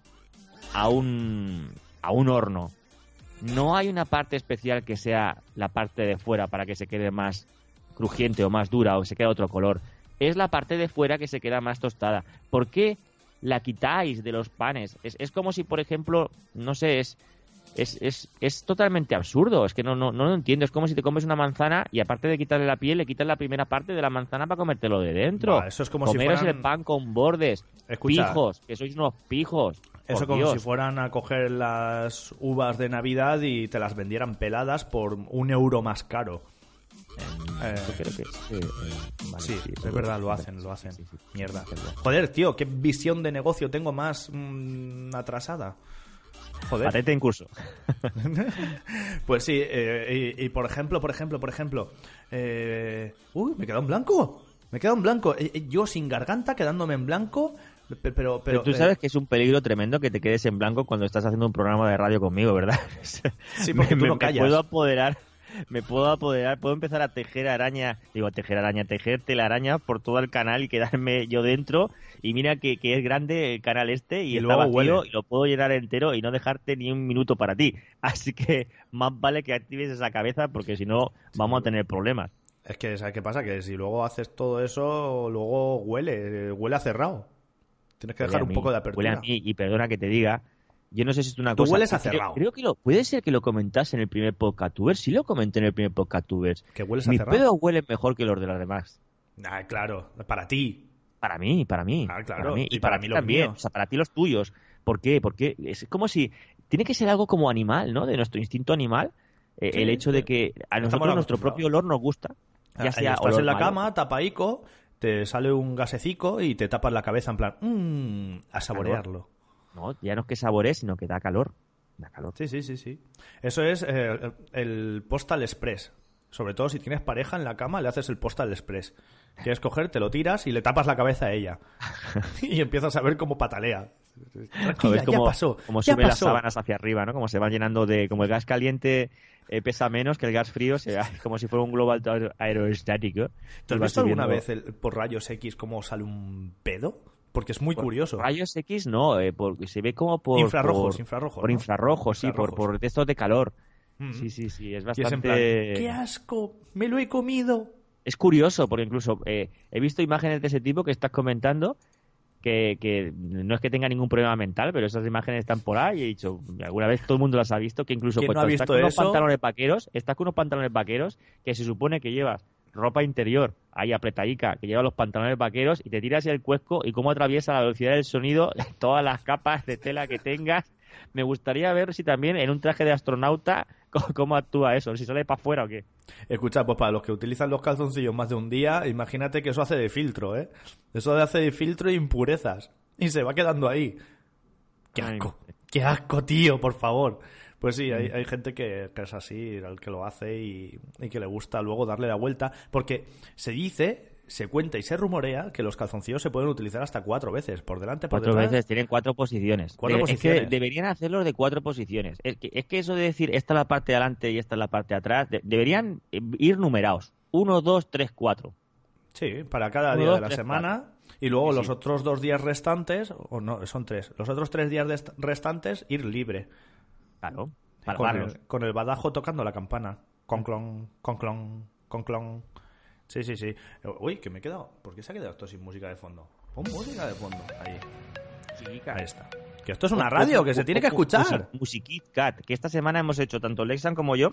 a 0.74 0.90
un, 0.90 1.72
a 2.02 2.12
un 2.12 2.30
horno, 2.30 2.72
no 3.42 3.76
hay 3.76 3.88
una 3.88 4.06
parte 4.06 4.36
especial 4.36 4.84
que 4.84 4.98
sea 4.98 5.38
la 5.56 5.68
parte 5.68 6.04
de 6.04 6.18
fuera 6.18 6.48
para 6.48 6.66
que 6.66 6.76
se 6.76 6.88
quede 6.88 7.12
más 7.12 7.48
crujiente 7.96 8.44
o 8.44 8.50
más 8.50 8.70
dura 8.70 8.98
o 8.98 9.06
se 9.06 9.16
quede 9.16 9.28
otro 9.28 9.48
color. 9.48 9.82
Es 10.20 10.36
la 10.36 10.48
parte 10.48 10.78
de 10.78 10.88
fuera 10.88 11.18
que 11.18 11.28
se 11.28 11.40
queda 11.40 11.62
más 11.62 11.80
tostada. 11.80 12.24
¿Por 12.50 12.68
qué 12.68 12.98
la 13.42 13.60
quitáis 13.60 14.24
de 14.24 14.32
los 14.32 14.50
panes? 14.50 14.98
Es, 15.04 15.16
es 15.20 15.32
como 15.32 15.52
si, 15.52 15.64
por 15.64 15.80
ejemplo, 15.80 16.32
no 16.54 16.74
sé, 16.74 17.00
es, 17.00 17.18
es, 17.78 17.98
es, 18.02 18.30
es 18.42 18.64
totalmente 18.66 19.16
absurdo. 19.16 19.66
Es 19.66 19.74
que 19.74 19.84
no, 19.84 19.96
no, 19.96 20.12
no 20.12 20.26
lo 20.26 20.34
entiendo. 20.34 20.66
Es 20.66 20.72
como 20.72 20.88
si 20.88 20.96
te 20.96 21.02
comes 21.02 21.24
una 21.26 21.36
manzana 21.36 21.86
y 21.92 22.00
aparte 22.00 22.28
de 22.28 22.38
quitarle 22.38 22.66
la 22.66 22.76
piel, 22.78 22.98
le 22.98 23.06
quitas 23.06 23.26
la 23.28 23.36
primera 23.36 23.66
parte 23.66 23.94
de 23.94 24.02
la 24.02 24.10
manzana 24.10 24.48
para 24.48 24.58
comértelo 24.58 25.00
de 25.00 25.14
dentro. 25.14 25.64
Eso 25.64 25.84
es 25.84 25.90
como 25.90 26.08
si 26.08 26.18
fueran- 26.18 26.48
el 26.48 26.62
pan 26.62 26.84
con 26.84 27.14
bordes. 27.14 27.64
Escucha. 27.88 28.28
Pijos, 28.30 28.60
que 28.68 28.76
sois 28.76 28.96
unos 28.96 29.14
pijos. 29.28 29.82
Eso 30.08 30.26
como 30.26 30.38
Dios. 30.38 30.54
si 30.54 30.60
fueran 30.60 31.00
a 31.00 31.10
coger 31.12 31.52
las 31.52 32.34
uvas 32.40 32.78
de 32.78 32.88
Navidad 32.90 33.42
y 33.42 33.68
te 33.68 33.78
las 33.80 33.96
vendieran 33.96 34.36
peladas 34.36 34.86
por 34.86 35.14
un 35.14 35.52
euro 35.52 35.82
más 35.82 36.04
caro. 36.04 36.42
Eh, 37.64 37.76
Yo 37.88 37.94
creo 37.94 38.16
que 38.16 38.22
es, 38.22 38.52
eh, 38.52 38.60
eh, 38.60 38.94
vale, 39.32 39.44
sí, 39.44 39.58
sí, 39.64 39.72
es 39.76 39.92
verdad, 39.94 40.20
lo 40.20 40.32
hacen, 40.32 40.62
lo 40.62 40.72
hacen. 40.72 40.92
sí, 40.94 41.04
sí, 41.10 41.18
sí. 41.18 41.24
Mierda. 41.34 41.64
Joder, 42.04 42.28
tío, 42.30 42.56
qué 42.56 42.66
visión 42.66 43.24
de 43.24 43.32
negocio 43.32 43.70
tengo 43.72 43.92
más 43.92 44.30
mm, 44.32 45.16
atrasada. 45.16 45.76
Joder. 46.70 46.86
Patente 46.88 47.12
en 47.12 47.20
curso. 47.20 47.48
Pues 49.26 49.44
sí, 49.44 49.60
eh, 49.64 50.34
y, 50.38 50.46
y 50.46 50.50
por 50.50 50.66
ejemplo, 50.66 51.00
por 51.02 51.10
ejemplo, 51.12 51.40
por 51.40 51.50
ejemplo. 51.50 51.92
eh, 52.32 53.14
uy, 53.34 53.54
me 53.58 53.64
he 53.64 53.68
quedado 53.68 53.82
en 53.82 53.88
blanco. 53.88 54.42
Me 54.72 54.78
he 54.78 54.80
quedado 54.82 54.98
en 54.98 55.04
blanco. 55.04 55.36
Eh, 55.38 55.52
eh, 55.54 55.66
yo 55.68 55.86
sin 55.86 56.08
garganta, 56.10 56.56
quedándome 56.56 56.94
en 56.94 57.06
blanco. 57.06 57.56
pe- 57.90 57.96
Pero, 57.96 58.14
pero, 58.14 58.42
Pero 58.44 58.64
tú 58.64 58.72
eh, 58.72 58.74
sabes 58.76 58.98
que 58.98 59.08
es 59.08 59.16
un 59.16 59.28
peligro 59.28 59.62
tremendo 59.62 60.00
que 60.00 60.12
te 60.12 60.20
quedes 60.22 60.46
en 60.46 60.58
blanco 60.58 60.86
cuando 60.86 61.06
estás 61.06 61.26
haciendo 61.26 61.46
un 61.46 61.54
programa 61.54 61.90
de 61.90 61.98
radio 61.98 62.20
conmigo, 62.20 62.54
¿verdad? 62.54 62.80
Sí, 63.58 63.74
porque 63.74 63.96
me, 63.96 64.02
tú 64.02 64.08
no 64.08 64.14
me 64.16 64.20
callas. 64.20 64.40
puedo 64.40 64.58
apoderar, 64.60 65.18
me 65.70 65.82
puedo 65.82 66.10
apoderar, 66.10 66.60
puedo 66.60 66.74
empezar 66.74 67.02
a 67.02 67.14
tejer 67.14 67.48
araña, 67.48 68.00
digo 68.14 68.32
tejer 68.32 68.58
araña, 68.58 68.86
tejer 68.86 69.22
telaraña 69.22 69.80
por 69.80 70.00
todo 70.02 70.20
el 70.20 70.30
canal 70.30 70.64
y 70.64 70.68
quedarme 70.70 71.28
yo 71.28 71.42
dentro. 71.44 71.92
Y 72.22 72.34
mira 72.34 72.56
que, 72.58 72.78
que 72.78 72.96
es 72.98 73.04
grande 73.04 73.56
el 73.56 73.62
canal 73.62 73.90
este 73.90 74.24
y, 74.24 74.36
Y 74.36 74.38
está 74.38 74.56
luego 74.56 74.58
vacío 74.58 75.02
huele. 75.02 75.02
y 75.04 75.10
lo 75.10 75.24
puedo 75.24 75.46
llenar 75.46 75.72
entero 75.72 76.14
y 76.14 76.22
no 76.22 76.32
dejarte 76.32 76.76
ni 76.76 76.92
un 76.92 77.08
minuto 77.08 77.36
para 77.36 77.56
ti. 77.56 77.76
Así 78.02 78.34
que 78.34 78.68
más 78.92 79.12
vale 79.20 79.44
que 79.44 79.54
actives 79.54 79.90
esa 79.90 80.12
cabeza 80.12 80.48
porque 80.48 80.76
si 80.78 80.86
no 80.86 81.12
vamos 81.36 81.60
a 81.60 81.64
tener 81.64 81.86
problemas. 81.86 82.32
Es 82.64 82.78
que, 82.78 82.98
¿sabes 82.98 83.14
qué 83.14 83.22
pasa? 83.22 83.44
Que 83.44 83.62
si 83.62 83.76
luego 83.78 84.04
haces 84.04 84.36
todo 84.36 84.64
eso, 84.64 85.30
luego 85.30 85.78
huele, 85.78 86.48
eh, 86.50 86.52
huele 86.52 86.76
a 86.76 86.80
cerrado. 86.80 87.28
Tienes 87.98 88.16
que 88.16 88.24
Huele 88.24 88.32
dejar 88.32 88.42
a 88.42 88.44
un 88.44 88.52
poco 88.52 88.70
de 88.72 88.76
Huele 88.94 89.10
apertura. 89.10 89.14
a 89.14 89.22
mí 89.22 89.42
y 89.44 89.54
perdona 89.54 89.88
que 89.88 89.98
te 89.98 90.08
diga. 90.08 90.42
Yo 90.92 91.04
no 91.06 91.12
sé 91.14 91.22
si 91.24 91.30
es 91.32 91.38
una 91.40 91.54
Tú 91.56 91.64
cosa. 91.64 91.74
hueles 91.74 91.94
a 91.94 92.00
creo- 92.00 92.12
cerrado. 92.14 92.34
Creo, 92.34 92.52
que 92.52 92.62
lo 92.62 92.76
puede 92.76 93.04
ser 93.04 93.22
que 93.22 93.32
lo 93.32 93.42
comentaste 93.42 93.98
en 93.98 94.02
el 94.02 94.08
primer 94.08 94.34
podcast 94.34 94.74
tuber. 94.74 94.96
Sí 94.96 95.12
lo 95.12 95.24
comenté 95.24 95.60
en 95.60 95.66
el 95.66 95.74
primer 95.74 95.92
podcast 95.92 96.26
tubers. 96.28 96.64
Que 96.74 96.84
hueles 96.84 97.08
a 97.08 97.12
Mis 97.12 97.20
cerrado. 97.20 97.38
pedos 97.38 97.58
huelen 97.62 97.86
mejor 97.88 98.16
que 98.16 98.24
los 98.26 98.40
de 98.40 98.48
los 98.48 98.58
demás. 98.58 99.02
Ah, 99.46 99.64
claro, 99.68 100.10
para 100.28 100.48
ti. 100.48 100.86
Para 101.20 101.38
mí, 101.38 101.66
para 101.66 101.84
mí. 101.84 102.08
Ah, 102.10 102.24
claro, 102.24 102.44
Para 102.44 102.56
mí. 102.56 102.68
y 102.70 102.76
Y, 102.76 102.80
para 102.80 102.94
para, 102.96 103.02
mí 103.02 103.08
los 103.10 103.18
también. 103.18 103.42
míos. 103.48 103.58
O 103.58 103.60
sea, 103.60 103.70
para 103.70 103.86
ti 103.88 103.98
los 103.98 104.10
tuyos. 104.12 104.54
¿Por 104.84 105.02
qué? 105.02 105.20
Porque 105.20 105.56
es 105.64 105.86
como 105.90 106.08
si. 106.08 106.32
Tiene 106.70 106.84
que 106.86 106.94
ser 106.94 107.10
algo 107.10 107.28
como 107.28 107.50
animal, 107.50 107.94
¿no? 107.94 108.06
De 108.06 108.16
nuestro 108.16 108.40
instinto 108.40 108.72
animal. 108.74 109.12
Eh, 109.60 109.72
Sí, 109.74 109.82
el 109.82 109.90
hecho 109.90 110.12
de 110.12 110.24
que 110.24 110.54
a 110.70 110.80
nosotros 110.80 111.14
nuestro 111.16 111.38
propio 111.38 111.68
olor 111.68 111.84
nos 111.84 112.00
gusta. 112.00 112.36
Ya 112.78 112.90
Ah, 112.90 112.92
sea 112.92 113.04
y 113.04 113.06
estás 113.08 113.26
olor 113.26 113.40
en 113.40 113.46
la 113.48 113.54
malo. 113.54 113.66
cama, 113.66 113.94
tapaico, 113.94 114.64
te 115.00 115.26
sale 115.26 115.52
un 115.52 115.76
gasecico 115.76 116.40
y 116.42 116.54
te 116.56 116.68
tapas 116.68 116.94
la 116.94 117.02
cabeza 117.02 117.32
en 117.32 117.38
plan, 117.38 117.56
mmm, 117.62 118.38
a 118.52 118.62
saborearlo. 118.62 119.28
No, 119.76 119.96
ya 120.02 120.16
no 120.16 120.22
es 120.22 120.28
que 120.28 120.36
saboree, 120.36 120.74
sino 120.74 120.98
que 120.98 121.08
da 121.08 121.20
calor. 121.20 121.54
Da 121.98 122.10
calor. 122.10 122.34
Sí, 122.38 122.48
sí, 122.48 122.62
sí, 122.64 122.78
sí. 122.78 123.00
Eso 123.42 123.64
es 123.64 123.86
eh, 123.88 124.32
el 124.54 125.04
Postal 125.08 125.42
Express. 125.42 125.94
Sobre 126.30 126.54
todo 126.54 126.68
si 126.70 126.80
tienes 126.80 127.02
pareja 127.02 127.38
en 127.38 127.44
la 127.44 127.56
cama, 127.56 127.82
le 127.82 127.88
haces 127.88 128.10
el 128.10 128.18
Postal 128.18 128.50
Express. 128.52 128.94
Quieres 129.36 129.60
coger, 129.60 129.90
te 129.90 130.00
lo 130.00 130.10
tiras 130.12 130.46
y 130.48 130.52
le 130.52 130.62
tapas 130.62 130.88
la 130.88 130.96
cabeza 130.96 131.28
a 131.28 131.32
ella. 131.34 131.60
y 132.42 132.60
empiezas 132.60 132.96
a 132.96 133.02
ver 133.02 133.18
cómo 133.18 133.38
patalea. 133.38 133.92
Tranquila, 134.52 135.06
cómo, 135.06 135.18
ya 135.20 135.24
pasó. 135.24 135.58
cómo 135.66 135.82
ya 135.82 135.94
sube 135.94 136.04
las 136.04 136.14
pasó. 136.14 136.26
sábanas 136.26 136.58
hacia 136.58 136.76
arriba, 136.76 137.06
¿no? 137.06 137.14
Como 137.14 137.28
se 137.28 137.38
van 137.40 137.52
llenando 137.52 137.86
de... 137.86 138.10
Como 138.10 138.24
el 138.24 138.30
gas 138.30 138.46
caliente 138.46 139.12
eh, 139.48 139.62
pesa 139.62 139.90
menos 139.90 140.18
que 140.18 140.26
el 140.26 140.34
gas 140.34 140.52
frío, 140.52 140.80
se, 140.80 140.98
como 141.24 141.38
si 141.38 141.48
fuera 141.48 141.64
un 141.64 141.72
globo 141.72 141.94
aer- 141.94 142.34
aerostático. 142.40 143.30
¿Te 143.66 143.76
has 143.76 143.80
va 143.80 143.86
visto 143.86 144.02
alguna 144.02 144.26
vez 144.26 144.50
el- 144.50 144.74
por 144.74 144.96
rayos 144.96 145.30
X 145.30 145.56
cómo 145.56 145.82
sale 145.84 146.04
un 146.04 146.54
pedo? 146.64 147.04
Porque 147.38 147.52
es 147.52 147.62
muy 147.62 147.76
curioso. 147.76 148.18
Rayos 148.18 148.56
X 148.56 148.88
no, 148.88 149.20
eh, 149.20 149.32
porque 149.32 149.68
se 149.68 149.84
ve 149.84 149.94
como 149.94 150.18
por... 150.18 150.40
Infrarrojos, 150.40 150.96
por, 150.96 151.00
infrarrojos, 151.02 151.40
Por 151.42 151.50
¿no? 151.50 151.54
infrarrojos, 151.54 152.18
sí, 152.18 152.28
por, 152.32 152.50
Infrarrojos. 152.50 152.56
por 152.56 152.80
textos 152.80 153.06
de 153.06 153.16
calor. 153.16 153.54
Mm. 154.00 154.14
Sí, 154.14 154.32
sí, 154.32 154.50
sí, 154.50 154.74
es 154.74 154.74
Y 154.74 154.76
es 154.76 154.82
en 154.82 154.86
bastante... 154.88 155.28
plan, 155.28 155.38
¡qué 155.76 155.90
asco! 155.92 156.56
¡Me 156.74 156.88
lo 156.88 156.98
he 156.98 157.08
comido! 157.08 157.72
Es 158.06 158.18
curioso, 158.18 158.68
porque 158.68 158.86
incluso 158.86 159.20
eh, 159.26 159.52
he 159.70 159.80
visto 159.80 160.02
imágenes 160.02 160.42
de 160.42 160.48
ese 160.48 160.62
tipo 160.62 160.84
que 160.84 160.90
estás 160.90 161.12
comentando, 161.12 161.78
que, 162.42 162.80
que 162.82 163.14
no 163.16 163.54
es 163.54 163.62
que 163.62 163.70
tenga 163.70 163.88
ningún 163.88 164.10
problema 164.10 164.36
mental, 164.36 164.74
pero 164.74 164.88
esas 164.88 165.06
imágenes 165.06 165.42
están 165.42 165.60
por 165.60 165.78
ahí 165.78 166.00
y 166.00 166.02
he 166.02 166.06
dicho, 166.08 166.40
alguna 166.64 166.88
vez 166.88 167.02
todo 167.04 167.18
el 167.18 167.20
mundo 167.20 167.38
las 167.38 167.52
ha 167.52 167.60
visto, 167.60 167.86
que 167.86 167.94
incluso 167.94 168.20
¿Quién 168.20 168.30
no 168.30 168.34
cuando 168.34 168.50
ha 168.50 168.54
estás 168.54 168.66
con 168.66 168.78
unos 168.80 168.96
pantalones 168.96 169.40
vaqueros, 169.40 169.92
estás 169.94 170.16
con 170.16 170.26
unos 170.26 170.34
pantalones 170.34 170.74
vaqueros 170.74 171.20
que 171.46 171.54
se 171.54 171.64
supone 171.64 172.02
que 172.02 172.12
llevas 172.12 172.48
ropa 172.74 173.04
interior, 173.04 173.54
ahí 173.72 173.94
apretadica, 173.94 174.56
que 174.58 174.68
lleva 174.68 174.84
los 174.84 174.94
pantalones 174.94 175.38
vaqueros 175.38 175.82
y 175.84 175.90
te 175.90 176.02
tiras 176.02 176.26
el 176.26 176.42
cuesco 176.42 176.82
y 176.84 176.92
cómo 176.92 177.12
atraviesa 177.12 177.54
la 177.54 177.62
velocidad 177.62 177.94
del 177.94 178.04
sonido 178.04 178.52
todas 178.80 179.04
las 179.04 179.22
capas 179.22 179.66
de 179.66 179.78
tela 179.78 180.08
que 180.08 180.20
tengas. 180.20 180.74
Me 181.14 181.24
gustaría 181.24 181.72
ver 181.74 181.94
si 181.94 182.04
también 182.04 182.38
en 182.38 182.50
un 182.50 182.60
traje 182.60 182.84
de 182.84 182.92
astronauta 182.92 183.68
¿Cómo, 184.14 184.36
actúa 184.36 184.76
eso? 184.76 184.96
¿Si 184.96 185.06
sale 185.06 185.26
para 185.26 185.40
afuera 185.40 185.64
o 185.64 185.68
qué? 185.68 185.86
Escucha, 186.30 186.66
pues 186.66 186.78
para 186.78 186.92
los 186.92 187.02
que 187.02 187.12
utilizan 187.12 187.50
los 187.50 187.62
calzoncillos 187.62 188.14
más 188.14 188.30
de 188.30 188.36
un 188.36 188.50
día, 188.50 188.88
imagínate 188.88 189.42
que 189.42 189.50
eso 189.50 189.62
hace 189.62 189.76
de 189.76 189.90
filtro, 189.90 190.36
¿eh? 190.36 190.50
Eso 190.94 191.16
hace 191.16 191.40
de 191.40 191.52
filtro 191.52 191.90
e 191.90 191.94
impurezas. 191.94 192.72
Y 192.98 193.10
se 193.10 193.24
va 193.24 193.34
quedando 193.34 193.68
ahí. 193.68 193.98
¡Qué 194.94 195.02
Ay, 195.02 195.16
asco! 195.16 195.38
¡Qué 195.70 195.84
asco, 195.84 196.24
tío! 196.24 196.60
Por 196.60 196.74
favor. 196.74 197.20
Pues 197.60 197.76
sí, 197.76 197.92
hay, 197.92 198.08
hay 198.08 198.26
gente 198.26 198.54
que, 198.54 198.92
que 198.94 199.02
es 199.02 199.14
así, 199.14 199.56
el 199.56 199.80
que 199.80 199.90
lo 199.90 200.06
hace 200.06 200.40
y, 200.42 200.80
y 201.00 201.10
que 201.10 201.20
le 201.20 201.26
gusta 201.26 201.62
luego 201.62 201.86
darle 201.86 202.08
la 202.08 202.16
vuelta. 202.16 202.52
Porque 202.70 203.06
se 203.36 203.52
dice, 203.52 204.10
se 204.28 204.48
cuenta 204.48 204.78
y 204.78 204.84
se 204.84 204.96
rumorea 204.96 205.52
que 205.52 205.64
los 205.64 205.76
calzoncillos 205.76 206.22
se 206.22 206.30
pueden 206.30 206.50
utilizar 206.50 206.84
hasta 206.84 207.02
cuatro 207.02 207.32
veces. 207.32 207.62
Por 207.64 207.80
delante, 207.80 208.08
por 208.10 208.20
Cuatro 208.20 208.36
detrás. 208.36 208.52
veces, 208.52 208.66
tienen 208.68 208.86
cuatro 208.86 209.16
posiciones. 209.16 209.76
Cuatro 209.76 209.98
Eh, 209.98 210.02
posiciones. 210.02 210.42
Es 210.42 210.46
que 210.46 210.50
deberían 210.56 210.86
hacerlo 210.86 211.24
de 211.24 211.34
cuatro 211.34 211.62
posiciones. 211.64 212.20
Es 212.24 212.38
que, 212.38 212.52
es 212.54 212.66
que 212.66 212.78
eso 212.78 212.94
de 212.94 213.02
decir 213.02 213.34
esta 213.34 213.54
es 213.54 213.58
la 213.58 213.68
parte 213.68 213.92
de 213.92 213.96
adelante 213.96 214.30
y 214.30 214.38
esta 214.38 214.54
es 214.54 214.60
la 214.60 214.68
parte 214.68 214.94
de 214.94 214.98
atrás, 215.00 215.30
de- 215.30 215.42
deberían 215.44 216.02
eh, 216.12 216.20
ir 216.38 216.60
numerados. 216.60 217.14
Uno, 217.32 217.62
dos, 217.62 217.90
tres, 217.90 218.12
cuatro. 218.12 218.54
Sí, 219.14 219.44
para 219.50 219.72
cada 219.72 219.94
Uno, 219.94 219.98
día 220.02 220.08
dos, 220.12 220.16
de 220.18 220.22
la 220.22 220.28
tres, 220.28 220.36
semana. 220.38 220.92
Y 221.20 221.30
luego 221.30 221.50
Sí, 221.52 221.58
los 221.58 221.66
sí. 221.66 221.72
otros 221.72 222.04
dos 222.04 222.22
días 222.22 222.40
restantes, 222.40 223.12
o 223.18 223.42
no, 223.42 223.66
son 223.66 223.86
tres. 223.86 224.12
Los 224.18 224.30
otros 224.30 224.52
tres 224.52 224.70
días 224.70 225.06
restantes, 225.18 225.88
ir 225.90 226.06
libre. 226.06 226.48
Claro, 227.20 227.52
para 227.86 227.98
Con 227.98 228.16
el, 228.16 228.40
con 228.48 228.64
el 228.64 228.74
badajo 228.74 229.12
tocando 229.12 229.44
la 229.44 229.52
campana. 229.52 230.00
Conclon, 230.26 230.90
conclon, 231.02 231.70
conclon. 231.88 232.44
Sí, 233.08 233.24
sí, 233.24 233.38
sí. 233.38 233.56
Uy, 234.00 234.18
que 234.18 234.30
me 234.30 234.40
he 234.40 234.42
quedado. 234.42 234.70
¿Por 234.82 234.94
qué 234.94 235.02
se 235.02 235.12
ha 235.12 235.16
quedado 235.16 235.32
esto 235.32 235.48
sin 235.48 235.64
música 235.64 235.88
de 235.88 235.96
fondo? 235.96 236.28
Pon 236.54 236.66
música 236.72 237.08
de 237.08 237.14
fondo. 237.14 237.38
Ahí. 237.66 237.80
Ahí 238.66 239.04
está. 239.04 239.30
Que 239.64 239.72
esto 239.72 239.86
es 239.86 239.92
una 239.92 240.10
radio, 240.10 240.44
que 240.44 240.54
se 240.54 240.64
tiene 240.64 240.82
que 240.82 240.88
escuchar. 240.88 241.50
Musiquit 241.54 242.12
Cat, 242.12 242.42
que 242.46 242.54
esta 242.54 242.70
semana 242.70 243.00
hemos 243.00 243.20
hecho, 243.20 243.40
tanto 243.40 243.66
Lexan 243.66 243.96
como 243.96 244.16
yo, 244.16 244.32